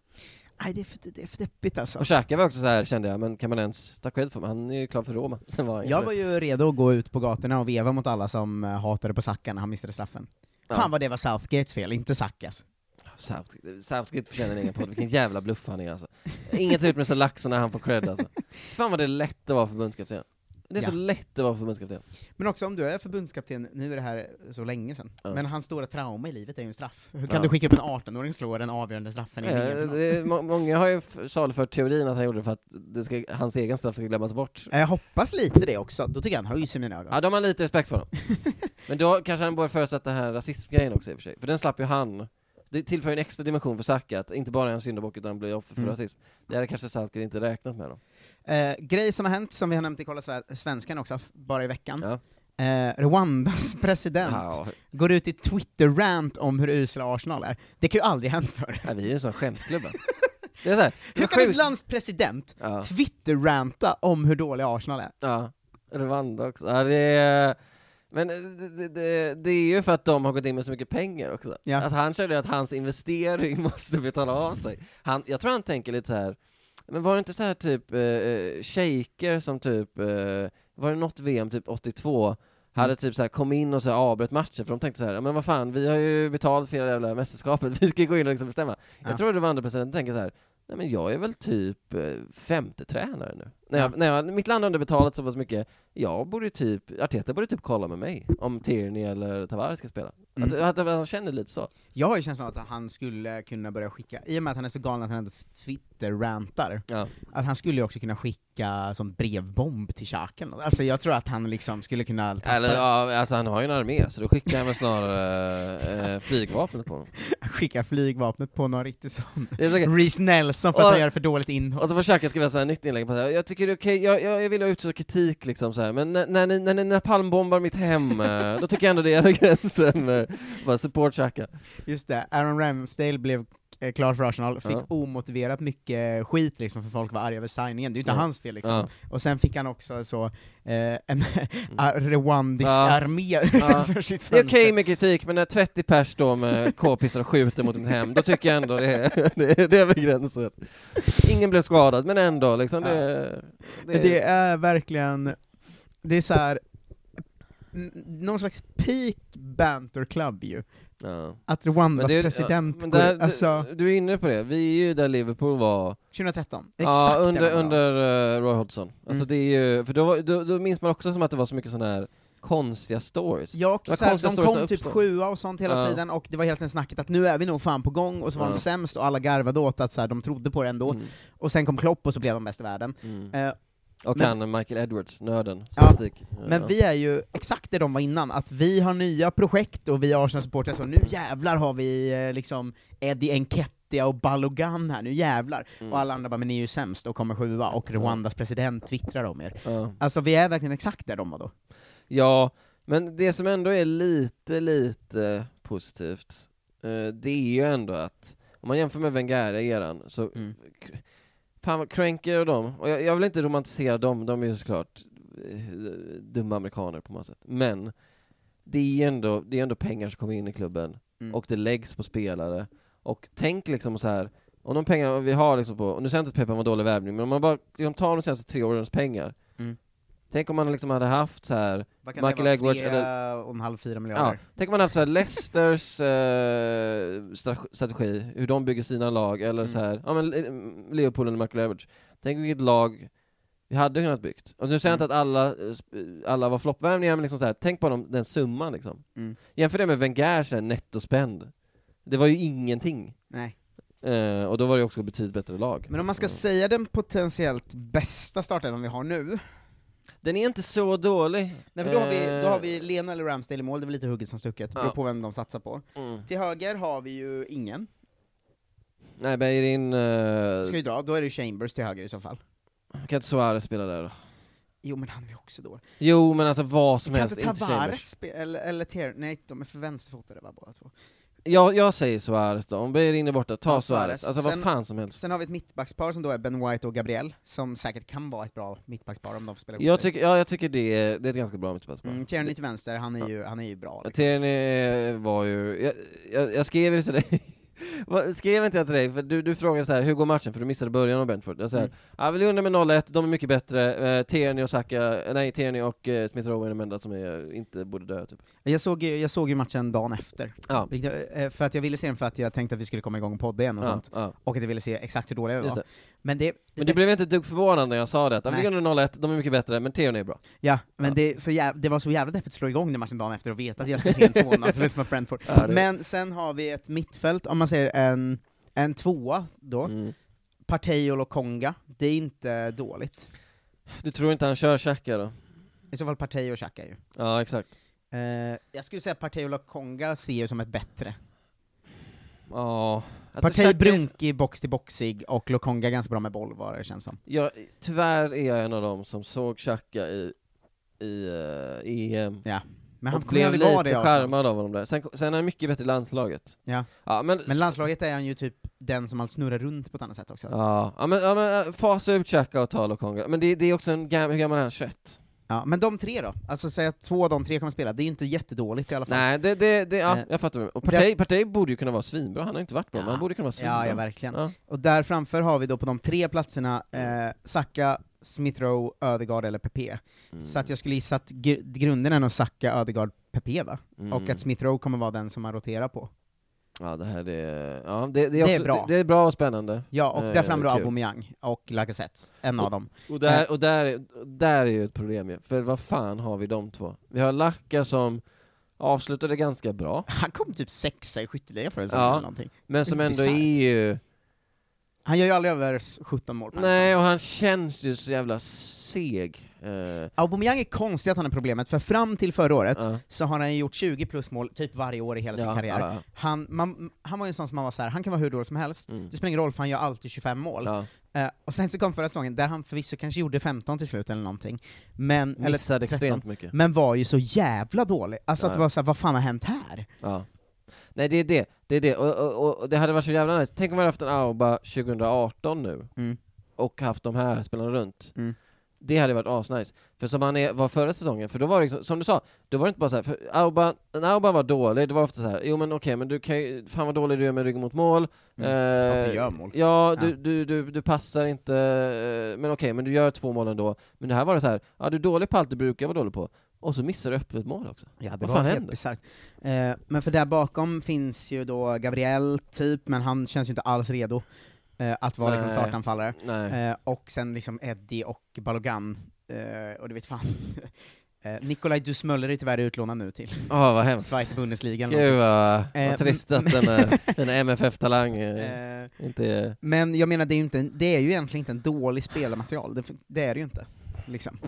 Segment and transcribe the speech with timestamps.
[0.63, 1.99] Nej, det är för, det är för deppigt alltså.
[1.99, 4.41] Och Xhaka var också så här kände jag, men kan man ens ta cred för
[4.41, 4.49] mig?
[4.49, 5.39] Han är ju klar för Roma.
[5.49, 8.29] Sen var Jag var ju redo att gå ut på gatorna och veva mot alla
[8.29, 10.27] som eh, hatade på Saka när han missade straffen.
[10.69, 10.75] Ja.
[10.75, 12.65] Fan vad det var Southgates fel, inte Sakas.
[13.17, 16.07] Southgate, Southgate förtjänar en egen podd, vilken jävla bluff han är alltså.
[16.51, 18.27] Inget ut med så lax när han får cred alltså.
[18.51, 20.23] Fan vad det är lätt att vara förbundskapten.
[20.69, 20.95] Det är så Ja.
[20.95, 22.03] lätt att vara förbundskapten.
[22.37, 25.35] Men också om du är förbundskapten, nu är det här så länge sedan, Ja.
[25.35, 27.09] men hans stora trauma i livet är ju en straff.
[27.13, 27.43] Hur kan Ja.
[27.43, 30.79] du skicka upp en 18-åring och slå den avgörande straffen i det är, må- många
[30.79, 33.95] har ju salufört teorin att han gjorde det för att det ska, hans egen straff
[33.97, 34.67] ska glömmas bort.
[34.73, 37.13] Jag hoppas lite det också, då tycker jag han höjs i mina ögon.
[37.15, 38.09] Ja, de har lite respekt för honom.
[38.89, 41.47] Men då kanske han borde förutsätta den här rasismgrejen också i och för sig, för
[41.47, 42.29] den slapp ju han.
[42.75, 45.55] Det tillför en extra dimension för Saka, att inte bara är en syndabock utan blir
[45.55, 45.91] offer för Mm.
[45.91, 46.19] rasism.
[46.47, 47.99] Det hade kanske Southgate inte räknat med då.
[48.53, 51.65] Eh, grej som har hänt, som vi har nämnt i Kolla Sve- Svenskan också, bara
[51.65, 52.01] i veckan.
[52.03, 52.19] Ja.
[52.65, 57.57] Eh, Rwandas president Ja, går ut i Twitter-rant om hur usla Arsenal är.
[57.79, 58.81] Det kan ju aldrig hänt förr.
[58.87, 60.01] ja, vi är ju en sån skämtklubb alltså.
[60.65, 62.83] Det är så här, Hur kan ett lands president Ja.
[62.85, 65.11] Twitter-ranta om hur dålig Arsenal är?
[65.21, 65.53] Ja,
[65.93, 66.67] Rwanda också.
[66.69, 67.55] Ja, det är,
[68.15, 70.71] men det, det, det, det är ju för att de har gått in med så
[70.71, 71.57] mycket pengar också.
[71.65, 71.79] Ja.
[71.79, 74.79] Att han känner att hans investering måste betala av sig.
[75.03, 76.37] Han, jag tror han tänker lite så här.
[76.87, 80.07] men var det inte så här typ eh, eh, shejker som typ, eh,
[80.75, 82.37] var det något VM typ 82,
[82.73, 82.97] hade Mm.
[82.97, 85.21] typ så här kom in och så avbröt matchen för de tänkte så här, "Ja,
[85.21, 88.27] men vad fan, vi har ju betalt för hela jävla mästerskapet, vi ska gå in
[88.27, 88.77] och liksom bestämma.
[88.99, 89.09] Ja.
[89.09, 90.33] Jag tror det var andra presidenten tänker så här,
[90.67, 93.51] nej men jag är väl typ eh, femte tränare nu.
[93.75, 93.97] När jag, Ja.
[93.97, 97.89] när jag, mitt land underbetalat så pass mycket, jag borde typ, Arteta borde typ kolla
[97.89, 100.13] med mig om Tierney eller Tavares ska spela.
[100.37, 100.49] Mm.
[100.49, 101.69] Att, att, att han känner lite så.
[101.93, 104.65] Jag har ju känslan att han skulle kunna börja skicka, i och med att han
[104.65, 105.31] är så galen att han ändå
[105.65, 107.07] Twitter-rantar, Ja.
[107.33, 110.07] att han skulle ju också kunna skicka som brevbomb till
[110.41, 110.63] något.
[110.63, 113.65] Alltså jag tror att han liksom skulle kunna tappa, Eller ja, alltså han har ju
[113.65, 117.09] en armé, så då skickar han väl snarare eh, flygvapnet på honom.
[117.51, 119.47] skicka flygvapnet på någon riktig sån
[119.97, 121.83] Reece Nelson för att Och- han gör för dåligt innehåll.
[121.83, 123.77] Och så får Xhaka skriva så här nytt inlägg på det jag tycker det är
[123.77, 125.93] okej, jag, jag, jag vill ha ut kritik liksom så här.
[125.93, 129.15] men när, när, ni, när ni napalmbombar mitt hem, eh, då tycker jag ändå det
[129.15, 130.09] är över gränsen.
[130.09, 130.25] Eh,
[130.67, 131.47] bara support Xhaka.
[131.85, 133.45] Just det, Aaron Ramsdale blev
[133.81, 134.85] eh, klar för Arsenal, fick Ja.
[134.89, 138.17] omotiverat mycket skit liksom för folk var arga över signingen, det är ju inte Ja.
[138.17, 138.75] hans fel liksom.
[138.75, 138.89] Ja.
[139.11, 140.25] Och sen fick han också så,
[140.65, 141.25] eh, en
[141.77, 144.59] a- rwandisk armé utanför sitt Det är fönster.
[144.59, 148.15] okej med kritik, men när 30 pers då med k-pistar och skjuter mot mitt hem,
[148.15, 150.51] då tycker jag ändå det är, det är, det är gränsen.
[151.31, 153.43] Ingen blev skadad, men ändå liksom det, det,
[153.87, 155.35] Men det är verkligen,
[156.03, 156.59] det är så här
[158.07, 160.63] någon slags peak banter club ju.
[161.03, 161.37] Ja.
[161.45, 164.95] Att Rwandas det president går, där, alltså, du, är inne på det, vi är ju
[164.95, 167.65] där Liverpool var 2013, Ja, exakt under, den dagen.
[167.65, 168.89] under uh, Roy Hodgson.
[168.89, 169.27] Alltså Mm.
[169.29, 171.55] det är ju, för då, då, då minns man också som att det var så
[171.55, 172.07] mycket sådana här
[172.41, 173.55] konstiga stories.
[173.55, 175.87] Ja, och Det var så här, konstiga de kom typ sjua och sånt hela Ja.
[175.89, 178.23] tiden, och det var helt en snacket att nu är vi nog fan på gång,
[178.23, 178.53] och så var Ja.
[178.53, 181.03] de sämst och alla garvade åt att så här, de trodde på det ändå, Mm.
[181.39, 182.95] och sen kom Klopp och så blev de bäst i världen.
[183.03, 183.35] Mm.
[183.49, 183.55] Eh,
[184.07, 186.25] Och men- han Michael Edwards, nörden, Ja, statistik.
[186.49, 186.67] Men Ja.
[186.67, 190.15] vi är ju exakt det de var innan, att vi har nya projekt och vi
[190.15, 195.69] Arsenal-supportrar så nu jävlar har vi eh, liksom Eddie Enketia och Balogan här, nu jävlar!
[195.81, 195.93] Mm.
[195.93, 198.87] Och alla andra bara 'men ni är ju sämst' och kommer sjua, och Rwandas president
[198.87, 199.61] twittrar om er.
[199.65, 199.93] Ja.
[199.99, 201.51] Alltså vi är verkligen exakt där de var då.
[202.09, 202.51] ja,
[202.85, 206.49] men det som ändå är lite, lite positivt,
[206.83, 210.55] eh, det är ju ändå att, om man jämför med Wenger-eran, så Mm.
[211.65, 214.57] Fan vad Kränker och dem, och jag, jag vill inte romantisera dem, de är ju
[214.57, 215.05] såklart
[215.51, 215.59] eh,
[216.21, 217.93] dumma amerikaner på många sätt, men
[218.65, 221.35] det är ju ändå, det är ändå pengar som kommer in i klubben, Mm.
[221.35, 222.67] och det läggs på spelare,
[223.03, 224.31] och tänk liksom så här
[224.63, 226.65] om de pengar vi har liksom på, och nu säger jag inte att Peppa var
[226.65, 229.77] dålig värvning, men om man bara liksom tar de senaste tre årens pengar, Mm.
[230.35, 233.35] Tänk om man liksom hade haft så här Vad kan Michael det Edwards vara, eller
[233.35, 234.39] tre och en halv, fyra Ja, miljarder?
[234.57, 236.07] tänk om man haft så här Leicesters eh,
[237.35, 239.69] stra- strategi, hur de bygger sina lag, eller Mm.
[239.69, 240.51] så här, ja men Le-
[240.95, 241.89] Leopold eller Michael Edwards.
[242.23, 243.09] Tänk vilket lag
[243.69, 244.55] vi hade kunnat byggt.
[244.59, 245.05] Och nu säger jag Mm.
[245.05, 248.25] inte att alla, eh, alla var floppvärvningar, men liksom så här, tänk på dem, den
[248.25, 249.05] summan liksom.
[249.17, 249.37] Mm.
[249.55, 251.53] Jämför det med Wenger så här, nettospend.
[252.05, 253.15] Det var ju ingenting.
[253.29, 253.57] Nej.
[254.03, 255.87] Eh, och då var det också betydligt bättre lag.
[255.91, 259.39] Men om man ska säga den potentiellt bästa startelvan vi har nu,
[260.25, 261.55] Den är inte så dålig.
[261.73, 263.85] Nej, för då, har vi, då har Eh, vi Lena eller Ramsdale i mål, det
[263.85, 264.81] är väl lite hugget som stucket, Ja.
[264.83, 265.81] beror på vem de satsar på.
[265.95, 266.27] Mm.
[266.27, 267.87] Till höger har vi ju ingen,
[269.19, 269.93] Nej, Beirin...
[269.93, 272.39] Uh, ska vi dra, då är det Chambers till höger i så fall.
[272.93, 274.11] kan inte Suarez spela där då?
[274.83, 275.81] Jo men han är också då.
[275.99, 277.79] Jo, men alltså vad som kan helst, inte inte Chambers.
[277.81, 280.91] Tavares spe- eller, eller Tier, nej de är för vänsterfotade va båda två.
[281.47, 284.25] Jag, jag säger Suarez då, om Beirin är borta, ta Ja, Suarez.
[284.25, 285.19] Alltså vad Sen- fan som helst.
[285.21, 288.31] Sen har vi ett mittbackspar som då är Ben White och Gabriel, som säkert kan
[288.31, 291.19] vara ett bra mittbackspar om de får spela Jag tycker, ja, jag tycker det är,
[291.19, 292.11] det är ett ganska bra mittbackspar.
[292.11, 294.03] Mm, Tierney till vänster, han är ju, han är ju bra.
[294.05, 294.13] Liksom.
[294.23, 295.95] Tierney var ju, jag,
[296.33, 297.23] jag, jag skrev ju Vad-
[298.35, 300.53] skrev inte jag till dig, för du, du frågade så här, hur går matchen?
[300.53, 301.61] För du missade början av Brentford.
[301.61, 301.97] Jag säger, Mm.
[302.19, 305.35] ja vi ligger under med 0-1, de är mycket bättre, eh, Tierney och Saka, eh,
[305.35, 308.39] nej Tierney och eh, Smith Rowe är de enda som är, inte borde dö typ.
[308.63, 310.89] Jag såg, ju- jag såg ju matchen dagen efter, Ja.
[311.35, 313.19] Eh, för att jag ville se den för att jag tänkte att vi skulle komma
[313.19, 314.33] igång och podda igen och Ja, sånt, ja.
[314.45, 315.83] och att jag ville se exakt hur dåliga vi var.
[316.27, 318.71] Men det, Men du blev inte ett dugg förvånad när jag sa det, att under
[318.71, 320.41] 0-1, de är mycket bättre, men Tierney är bra.
[320.61, 321.15] Ja, men Ja.
[321.15, 323.51] Det, så jäv, det var så jävla deppigt att slå igång den matchen dagen efter
[323.51, 325.43] och veta att jag ska se en 2-0 förlust mot Brentford.
[325.47, 328.39] Ja, Men sen har vi ett mittfält, om man säger en,
[328.75, 330.13] en tvåa då, Mm.
[330.67, 333.31] Partey och Lokonga, det är inte dåligt.
[334.03, 335.33] Du tror inte han kör Xhaka då?
[335.91, 336.97] I så fall Partey och Xhaka ju.
[337.17, 337.81] Ja, exakt.
[338.13, 338.19] Eh,
[338.73, 341.15] jag skulle säga Partey och Lokonga ser jag som ett bättre.
[342.51, 342.95] Ja.
[342.97, 343.11] Alltså,
[343.43, 347.19] Partey brunkig, box till boxig, och Lokonga ganska bra med boll vad det känns som.
[347.25, 350.33] Jag, tyvärr är jag en av dem som såg Xhaka i,
[351.01, 352.41] i uh, EM.
[352.45, 352.61] Ja.
[353.05, 354.05] Men han och blev det lite Arsenal.
[354.05, 354.85] charmad av honom där.
[354.85, 356.59] Sen, sen är han mycket bättre i landslaget.
[356.65, 356.85] Ja.
[357.05, 360.03] Ja, men, Men landslaget är han ju typ den som allt snurrar runt på ett
[360.03, 360.49] annat sätt också.
[360.51, 363.29] Ja, ja men, ja, men äh, fasa ut Xhaka och ta Lokonga.
[363.29, 364.71] Men det, det är också en gam, hur gammal är han?
[364.71, 365.23] 21?
[365.47, 366.33] Ja, men de tre då?
[366.49, 368.95] Alltså säg att två av de tre kommer spela, det är ju inte jättedåligt i
[368.95, 369.17] alla fall.
[369.19, 370.77] Nej, det, det, det ja, Eh, jag fattar.
[370.77, 373.05] Och Partey, Partey borde ju kunna vara svinbra, han har inte varit bra, Ja.
[373.05, 373.75] men han borde kunna vara svinbra.
[373.75, 374.35] Ja, ja verkligen.
[374.35, 374.51] Ja.
[374.69, 379.45] Och där framför har vi då på de tre platserna eh, Saka, Smith Rowe, Ödegaard
[379.45, 379.99] eller Pepe.
[380.33, 380.43] Mm.
[380.43, 383.79] Så att jag skulle gissa att gr- grunden är nog Saka, Ödegaard, Pepe va?
[383.99, 384.13] Mm.
[384.13, 386.09] Och att Smith Rowe kommer vara den som man roterar på.
[386.81, 388.85] Ja, det här är, ja, det, det, är, Det är också, bra.
[388.89, 389.83] Det, det är bra och spännande.
[389.91, 390.71] Ja, och Eh, där framme då.
[390.71, 392.89] Aubameyang och Lacazette, en av dem.
[393.09, 396.37] Och där, Eh, och där, där är ju ett problem ju, för vad fan har
[396.37, 396.97] vi de två?
[397.09, 398.21] Vi har Lacka som
[398.77, 402.51] avslutade ganska bra, Han kom typ sexa i skytteligan förra säsongen Ja, eller någonting.
[402.67, 403.99] men som ändå är ju
[405.07, 409.51] Han gör ju aldrig över 17 mål Nej, och han känns ju så jävla seg.
[409.63, 409.71] Eh,
[410.15, 412.99] Aubameyang är konstig att han är problemet, för fram till förra året Ja.
[413.09, 415.81] så har han gjort 20 plus mål typ varje år i hela sin Ja, karriär.
[415.81, 416.03] ja, ja.
[416.15, 418.21] Han, man, han var ju en sån som man var så här, han kan vara
[418.21, 420.67] hur dålig som helst, det spelar ingen roll för han gör alltid 25 mål.
[420.67, 420.85] Mm.
[421.17, 424.11] Eh, och sen så kom förra säsongen, där han förvisso kanske gjorde 15 till slut
[424.11, 424.59] eller någonting,
[424.95, 426.53] men, eller Missade 13, extremt mycket.
[426.53, 428.19] men var ju så jävla dålig.
[428.25, 429.87] Alltså att det var så här, vad fan har hänt här?
[430.95, 431.01] Ja.
[431.01, 433.39] Nej det är det, det är det, och, och, och det hade varit så jävla
[433.39, 433.55] nice.
[433.57, 436.17] Tänk om vi hade haft en Auba 2018 nu, Mm.
[436.57, 438.13] och haft de här spelarna runt.
[438.17, 438.35] Mm.
[438.87, 439.75] Det hade varit asnice.
[440.01, 442.21] För som han är, var förra säsongen, för då var det liksom, som du sa,
[442.49, 445.03] då var det inte bara så här, för Auba, när Auba var dålig, det var
[445.03, 447.33] ofta så här, jo men okej, men du kan ju, fan vad dålig du är
[447.33, 448.07] med ryggen mot mål.
[448.37, 448.51] Mm.
[448.51, 449.51] Eh, du gör mål.
[449.55, 450.17] Ja, du, Ja.
[450.17, 453.75] Du, du, du passar inte, eh, men okej, men du gör två mål ändå.
[453.99, 455.87] Men det här var det så här, ja du är dålig på allt du brukar
[455.87, 456.29] vara dålig på,
[456.65, 457.87] och så missar du öppet mål också.
[457.99, 459.71] Ja, det vad var fan helt händer?
[459.71, 463.63] Eh, men för där bakom finns ju då Gabriel, typ, men han känns ju inte
[463.63, 464.23] alls redo
[464.79, 466.15] eh, att vara liksom startanfallare.
[466.71, 468.97] Eh, och sen liksom Eddie och Balogan,
[469.29, 470.27] eh, och du vet fan.
[471.23, 474.09] eh, Nikolaj Dusmöller är tyvärr utlånad nu till vad hemskt.
[474.09, 478.17] Zweite Bundesliga eller Gud vad, vad Eh, trist att men- den, eh, den MFF-talang
[478.99, 479.57] inte är...
[479.61, 482.75] Men jag menar, det är ju, inte, det är ju egentligen inte en dålig spelarmaterial,
[482.75, 483.67] det, det är det ju inte.
[484.07, 484.39] Liksom.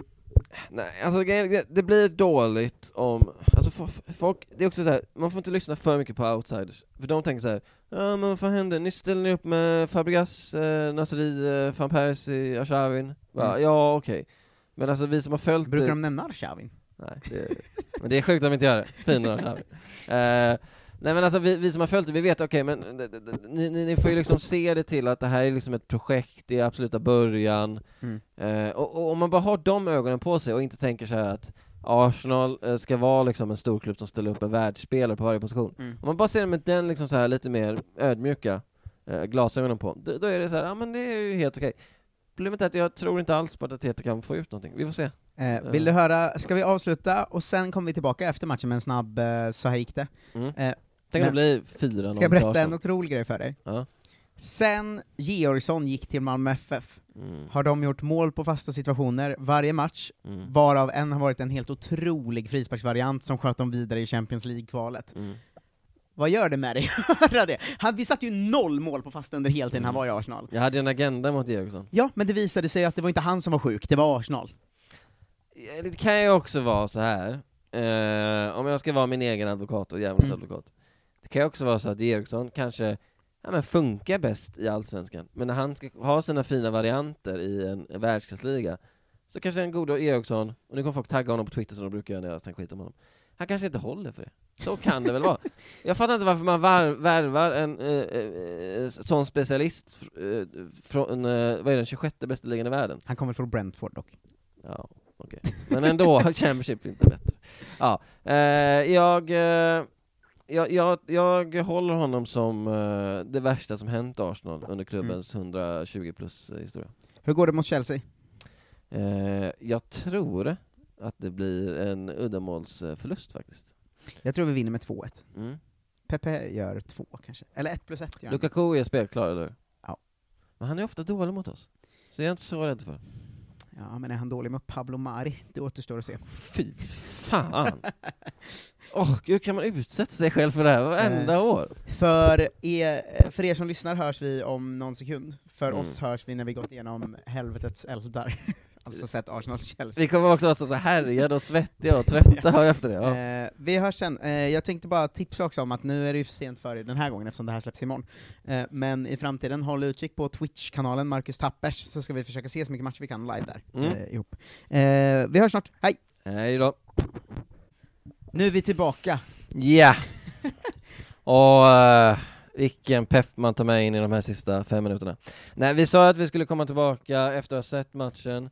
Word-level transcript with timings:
Nej, 0.71 0.91
alltså 1.05 1.25
det, 1.69 1.83
blir 1.83 2.09
dåligt 2.09 2.91
om, 2.95 3.33
alltså 3.57 3.71
folk, 4.19 4.47
det 4.57 4.65
är 4.65 4.69
också 4.69 4.85
så 4.85 4.91
här, 4.91 5.03
man 5.15 5.31
får 5.31 5.39
inte 5.39 5.51
lyssna 5.51 5.77
för 5.77 5.99
mycket 5.99 6.17
på 6.17 6.25
outsiders, 6.25 6.85
för 7.01 7.07
de 7.07 7.23
tänker 7.23 7.41
så 7.43 7.49
här. 7.49 7.61
ja 7.89 8.17
men 8.17 8.21
vad 8.29 8.41
fan 8.41 8.53
hände, 8.53 8.79
nyss 8.79 8.95
ställde 8.97 9.23
ni 9.23 9.33
upp 9.33 9.45
med 9.45 9.91
Fabregas, 9.91 10.55
eh, 10.55 10.95
Nasri, 10.95 11.49
eh, 11.67 11.73
van 11.79 11.91
Persie, 11.91 12.61
Arshavin, 12.61 13.15
Mm. 13.35 13.63
ja 13.63 13.95
okej. 13.97 14.27
Men 14.75 14.91
alltså 14.91 15.07
vi 15.07 15.23
som 15.23 15.33
har 15.33 15.39
följt 15.39 15.69
Brukar 15.69 15.85
det- 15.87 15.91
de 15.93 16.03
nämna 16.03 16.23
Arshavin? 16.25 16.71
Nej, 16.97 17.21
det, 17.31 17.49
men 18.01 18.11
det 18.11 18.19
är 18.19 18.23
sjukt 18.23 18.45
om 18.45 18.51
de 18.51 18.55
inte 18.55 18.65
gör 18.67 18.77
det. 18.77 18.87
Fin 19.13 19.27
Arshavin. 19.29 19.65
Eh, 20.09 20.57
nej 21.01 21.15
men 21.15 21.25
alltså 21.25 21.39
vi, 21.39 21.57
vi 21.57 21.73
som 21.73 21.81
har 21.81 21.87
följt 21.87 22.07
det, 22.07 22.13
vi 22.13 22.21
vet, 22.21 22.41
okej 22.41 22.63
men 22.65 22.81
det- 22.97 23.09
det- 23.09 23.49
ni, 23.49 23.71
ni, 23.71 23.87
ni 23.87 23.97
får 23.97 24.11
ju 24.11 24.17
liksom 24.17 24.39
se 24.39 24.75
det 24.75 24.83
till 24.83 25.09
att 25.09 25.21
det 25.21 25.27
här 25.27 25.43
är 25.45 25.51
liksom 25.53 25.75
ett 25.75 25.89
projekt, 25.89 26.45
det 26.47 26.59
är 26.59 26.65
absoluta 26.65 26.99
början. 26.99 27.81
Mm. 28.01 28.21
Eh, 28.37 28.71
och, 28.77 28.97
och 28.97 29.11
om 29.13 29.19
man 29.19 29.31
bara 29.31 29.41
har 29.41 29.57
de 29.57 29.89
ögonen 29.89 30.19
på 30.19 30.39
sig 30.39 30.55
och 30.55 30.63
inte 30.63 30.77
tänker 30.77 31.07
så 31.07 31.17
att 31.17 31.53
Arsenal 31.83 32.59
eh, 32.63 32.77
ska 32.77 32.97
vara 32.97 33.23
liksom 33.23 33.51
en 33.51 33.57
stor 33.57 33.79
klubb 33.79 33.99
som 33.99 34.07
ställer 34.07 34.31
upp 34.31 34.43
en 34.43 34.51
världsspelare 34.51 35.17
på 35.17 35.25
varje 35.25 35.41
position. 35.41 35.75
Mm. 35.79 35.93
Om 36.03 36.07
man 36.07 36.17
bara 36.17 36.29
ser 36.29 36.41
det 36.41 36.47
med 36.47 36.63
den 36.65 36.89
liksom 36.89 37.09
så 37.09 37.17
här 37.17 37.29
lite 37.29 37.51
mer 37.51 37.79
ödmjuka 37.99 38.61
eh, 39.07 39.23
glasögonen 39.25 39.79
på, 39.79 39.95
då, 40.05 40.19
då 40.19 40.27
är 40.27 40.39
det 40.39 40.49
så 40.49 40.55
här, 40.57 40.65
ja 40.65 40.75
men 40.75 40.93
det 40.93 40.99
är 40.99 41.19
ju 41.19 41.37
helt 41.37 41.57
okej. 41.57 41.73
Problemet 42.37 42.63
är 42.63 42.67
att 42.67 42.75
jag 42.75 42.95
tror 42.95 43.21
inte 43.21 43.37
alls 43.37 43.57
på 43.57 43.65
att 43.65 43.73
Arteta 43.73 44.03
kan 44.03 44.23
få 44.23 44.37
ut 44.37 44.53
någonting, 44.53 44.73
vi 44.77 44.85
får 44.85 44.93
se. 44.93 45.11
Eh, 45.37 45.71
vill 45.71 45.85
du 45.85 45.93
höra, 45.93 46.39
ska 46.39 46.55
vi 46.55 46.63
avsluta, 46.63 47.25
och 47.25 47.43
sen 47.43 47.73
kommer 47.73 47.87
vi 47.87 47.93
tillbaka 47.93 48.29
efter 48.29 48.47
matchen 48.47 48.69
med 48.69 48.75
en 48.77 48.81
snabb 48.81 49.19
eh, 49.19 49.51
så 49.53 49.69
här 49.69 49.77
gick 49.77 49.95
det. 49.95 50.07
Mm. 50.35 50.53
Eh, 50.57 50.75
Tänk 51.11 51.23
om 51.29 51.35
det 51.35 51.63
blir 51.79 51.89
4-0 51.91 52.15
Ska 52.15 52.25
jag 52.25 52.31
berätta 52.31 52.61
en 52.61 52.75
otrolig 52.75 53.11
grej 53.11 53.25
för 53.25 53.39
dig? 53.39 53.57
Ja. 53.65 53.87
Sen 54.39 55.03
Georgsson 55.17 55.89
gick 55.89 56.07
till 56.07 56.21
Malmö 56.21 56.51
FF, 56.51 57.01
Mm. 57.17 57.49
har 57.51 57.63
de 57.63 57.83
gjort 57.83 58.03
mål 58.03 58.33
på 58.33 58.45
fasta 58.45 58.73
situationer 58.73 59.37
varje 59.39 59.73
match, 59.73 60.11
Mm. 60.25 60.53
varav 60.53 60.91
en 60.95 61.13
har 61.13 61.21
varit 61.21 61.41
en 61.41 61.51
helt 61.51 61.71
otrolig 61.71 62.51
frisparksvariant 62.51 63.23
som 63.23 63.39
sköt 63.39 63.59
dem 63.59 63.71
vidare 63.71 64.01
i 64.01 64.07
Champions 64.07 64.45
League-kvalet. 64.45 65.15
Mm. 65.17 65.35
Vad 66.15 66.31
gör 66.31 66.49
det 66.49 66.57
med 66.57 66.77
dig 66.77 66.89
höra 67.31 67.47
det? 67.47 67.59
Han, 67.79 67.97
vi 67.97 68.05
satte 68.05 68.27
ju 68.27 68.33
noll 68.33 68.81
mål 68.81 69.03
på 69.03 69.11
fasta 69.11 69.37
under 69.37 69.51
hela 69.51 69.71
tiden 69.71 69.85
han 69.85 69.95
var 69.95 70.07
i 70.07 70.11
Arsenal. 70.11 70.49
Jag 70.53 70.61
hade 70.61 70.79
en 70.79 70.87
agenda 70.87 71.33
mot 71.33 71.49
Eriksson. 71.49 71.87
Ja, 71.91 72.11
men 72.15 72.27
det 72.27 72.33
visade 72.33 72.69
sig 72.69 72.85
att 72.85 72.95
det 72.97 73.03
var 73.03 73.09
inte 73.09 73.21
han 73.21 73.43
som 73.43 73.51
var 73.51 73.59
sjuk, 73.59 73.89
det 73.89 73.97
var 73.97 74.21
Arsenal. 74.21 74.51
Det 75.83 75.99
kan 75.99 76.21
ju 76.23 76.31
också 76.31 76.61
vara 76.61 76.89
så 76.89 77.01
här. 77.01 77.29
Eh, 77.73 78.59
om 78.59 78.67
jag 78.67 78.81
ska 78.81 78.93
vara 78.93 79.07
min 79.07 79.23
egen 79.23 79.49
advokat 79.49 79.93
och 79.93 80.01
djävulens 80.01 80.31
Mm. 80.31 80.43
advokat. 80.43 80.73
Det 81.27 81.31
kan 81.31 81.43
ju 81.43 81.47
också 81.47 81.65
vara 81.65 81.79
så 81.79 81.89
att 81.89 82.01
Eriksson 82.01 82.51
kanske 82.51 82.97
ja, 83.43 83.51
men 83.51 83.63
funkar 83.63 84.19
bäst 84.19 84.59
i 84.59 84.69
Allsvenskan, 84.69 85.29
men 85.33 85.47
när 85.47 85.55
han 85.55 85.77
ska 85.77 85.89
ha 85.95 86.23
sina 86.23 86.45
fina 86.45 86.71
varianter 86.71 87.39
i 87.39 87.69
en, 87.69 87.87
en 87.91 88.01
världsklassliga, 88.01 88.79
så 89.29 89.41
kanske 89.41 89.63
en 89.63 89.71
god 89.71 89.91
Eriksson, 89.91 90.55
och 90.69 90.77
nu 90.77 90.83
kommer 90.83 90.93
folk 90.93 91.09
tagga 91.09 91.33
honom 91.33 91.47
på 91.47 91.53
Twitter 91.53 91.75
som 91.75 91.85
de 91.85 91.91
brukar 91.91 92.15
göra 92.15 92.23
när 92.23 92.31
jag 92.31 92.43
snackar 92.43 92.63
skit 92.63 92.73
om 92.73 92.79
honom, 92.79 92.93
han 93.37 93.47
kanske 93.47 93.67
inte 93.67 93.79
håller 93.79 94.13
för 94.13 94.23
det. 94.23 94.31
Så 94.57 94.77
kan 94.77 95.03
det 95.03 95.13
väl 95.13 95.23
vara. 95.23 95.39
Jag 95.83 95.97
fattar 95.97 96.15
inte 96.15 96.27
varför 96.27 96.45
man 96.45 96.61
var, 96.61 96.87
värvar 96.87 97.51
en 97.51 97.81
eh, 97.81 97.87
eh, 97.87 98.83
eh, 98.83 98.89
sån 98.89 99.27
specialist 99.27 99.99
eh, 100.17 100.63
från, 100.83 101.25
eh, 101.25 101.57
vad 101.63 101.73
är 101.73 101.77
den, 101.77 101.87
26 101.87 102.19
bästa 102.19 102.49
ligan 102.49 102.67
i 102.67 102.71
världen? 102.71 103.01
Han 103.05 103.17
kommer 103.17 103.33
från 103.33 103.51
Brentford 103.51 103.95
dock. 103.95 104.19
Ja, 104.63 104.89
okej. 105.17 105.41
Men 105.69 105.85
ändå, 105.85 106.21
Championship 106.35 106.85
är 106.85 106.89
inte 106.89 107.05
bättre. 107.05 107.33
Ja, 107.79 108.01
eh, 108.25 108.35
jag, 108.93 109.31
jag, 110.47 110.73
jag, 110.73 110.99
jag 111.07 111.65
håller 111.65 111.95
honom 111.95 112.27
som 112.27 112.67
eh, 112.67 113.33
det 113.33 113.41
värsta 113.41 113.77
som 113.77 113.89
hänt 113.89 114.21
Arsenal 114.21 114.65
under 114.69 114.85
klubbens 114.85 115.35
120 115.35 116.13
plus 116.17 116.51
eh, 116.51 116.59
historia. 116.59 116.89
Hur 117.23 117.33
går 117.33 117.47
det 117.47 117.53
mot 117.53 117.67
Chelsea? 117.67 118.01
Eh, 118.91 119.51
jag 119.61 119.91
tror 119.91 120.57
att 121.01 121.15
det 121.19 121.31
blir 121.31 121.79
en 121.79 122.11
uddamålsförlust 122.11 123.33
faktiskt. 123.33 123.75
Jag 124.23 124.35
tror 124.35 124.47
vi 124.47 124.53
vinner 124.53 124.71
med 124.71 124.81
2-1. 124.81 125.25
Mm. 125.37 125.57
Pepe 126.09 126.49
gör 126.49 126.81
två 126.81 127.07
kanske, 127.25 127.45
eller 127.55 127.71
1 127.71 127.87
plus 127.87 128.03
1 128.03 128.23
gör 128.23 128.29
han. 128.29 128.35
Lukaku 128.35 128.79
är 128.79 128.85
spelklar 128.85 129.31
eller? 129.31 129.55
Ja. 129.83 129.97
Men 130.59 130.69
han 130.69 130.79
är 130.79 130.85
ofta 130.85 131.03
dålig 131.03 131.35
mot 131.35 131.49
oss. 131.49 131.69
Så 132.11 132.23
jag 132.23 132.27
är 132.27 132.31
inte 132.31 132.43
så 132.43 132.67
rädd 132.67 132.81
för. 132.81 133.01
Ja, 133.79 133.99
men 133.99 134.11
är 134.11 134.15
han 134.15 134.29
dålig 134.29 134.51
med 134.51 134.67
Pablo 134.67 134.99
Mari? 134.99 135.43
Det 135.53 135.61
återstår 135.61 135.99
att 135.99 136.05
se. 136.05 136.19
Fy 136.27 136.73
fan! 137.01 137.81
Åh 138.93 139.19
gud, 139.25 139.43
kan 139.43 139.55
man 139.55 139.65
utsätta 139.65 140.13
sig 140.13 140.31
själv 140.31 140.51
för 140.51 140.65
det 140.65 140.71
här 140.71 140.85
varenda 140.85 141.33
Eh, 141.35 141.43
år? 141.45 141.73
För 141.87 142.49
er, 142.63 143.03
för 143.31 143.45
er 143.45 143.55
som 143.55 143.69
lyssnar 143.69 143.95
hörs 143.95 144.23
vi 144.23 144.43
om 144.43 144.79
någon 144.79 144.95
sekund, 144.95 145.37
för 145.47 145.69
Mm. 145.69 145.81
oss 145.81 145.99
hörs 145.99 146.29
vi 146.29 146.35
när 146.35 146.45
vi 146.45 146.53
gått 146.53 146.73
igenom 146.73 147.17
helvetets 147.27 147.85
eldar. 147.85 148.41
alltså 148.87 149.07
sett 149.07 149.29
Arsenal-Chelsea. 149.29 150.03
Vi 150.03 150.09
kommer 150.09 150.33
också 150.33 150.47
vara 150.47 150.55
så 150.55 150.75
härjade 150.75 151.35
och 151.35 151.43
svettiga 151.43 151.99
och 151.99 152.07
trötta 152.07 152.67
efter 152.67 152.89
det. 152.89 152.95
Ja. 152.95 153.17
Eh, 153.45 153.51
vi 153.57 153.77
hörs 153.77 153.95
sen. 153.95 154.19
Eh, 154.19 154.31
jag 154.31 154.65
tänkte 154.65 154.89
bara 154.89 155.09
tipsa 155.09 155.45
också 155.45 155.63
om 155.63 155.73
att 155.73 155.83
nu 155.83 156.09
är 156.09 156.13
det 156.13 156.19
ju 156.19 156.25
för 156.25 156.33
sent 156.33 156.61
för 156.61 156.77
er 156.77 156.85
den 156.85 156.97
här 156.97 157.11
gången 157.11 157.27
eftersom 157.27 157.47
det 157.47 157.53
här 157.53 157.61
släpps 157.61 157.83
imorgon. 157.83 158.07
Eh, 158.49 158.63
men 158.71 159.07
i 159.07 159.17
framtiden, 159.17 159.63
håll 159.63 159.85
utkik 159.85 160.17
på 160.17 160.29
Twitch-kanalen 160.29 161.09
Marcus 161.09 161.39
Tappers, 161.39 161.87
så 161.93 162.03
ska 162.03 162.13
vi 162.15 162.25
försöka 162.25 162.49
se 162.49 162.65
så 162.67 162.73
mycket 162.73 162.85
matcher 162.85 163.01
vi 163.01 163.07
kan 163.07 163.23
live 163.27 163.45
där, 163.47 163.63
Mm. 163.75 163.93
eh, 163.97 164.15
ihop. 164.15 164.37
Eh, 164.71 164.79
vi 165.33 165.39
hörs 165.39 165.51
snart, 165.51 165.71
hej! 165.81 165.95
Hej 166.25 166.59
då. 166.59 166.75
Nu 168.33 168.47
är 168.47 168.51
vi 168.51 168.63
tillbaka. 168.63 169.21
Ja! 169.49 169.95
Och 171.25 171.67
eh, 171.69 172.19
vilken 172.55 173.07
pepp 173.07 173.29
man 173.37 173.55
tar 173.55 173.65
med 173.65 173.87
in 173.87 173.95
i 173.95 173.99
de 174.01 174.13
här 174.13 174.21
sista 174.21 174.65
fem 174.65 174.85
minuterna. 174.85 175.17
Nej, 175.55 175.75
vi 175.75 175.87
sa 175.87 176.09
att 176.09 176.19
vi 176.19 176.29
skulle 176.29 176.45
komma 176.45 176.67
tillbaka 176.67 177.33
efter 177.33 177.57
att 177.57 177.65
ha 177.65 177.69
sett 177.69 177.95
matchen. 177.95 178.51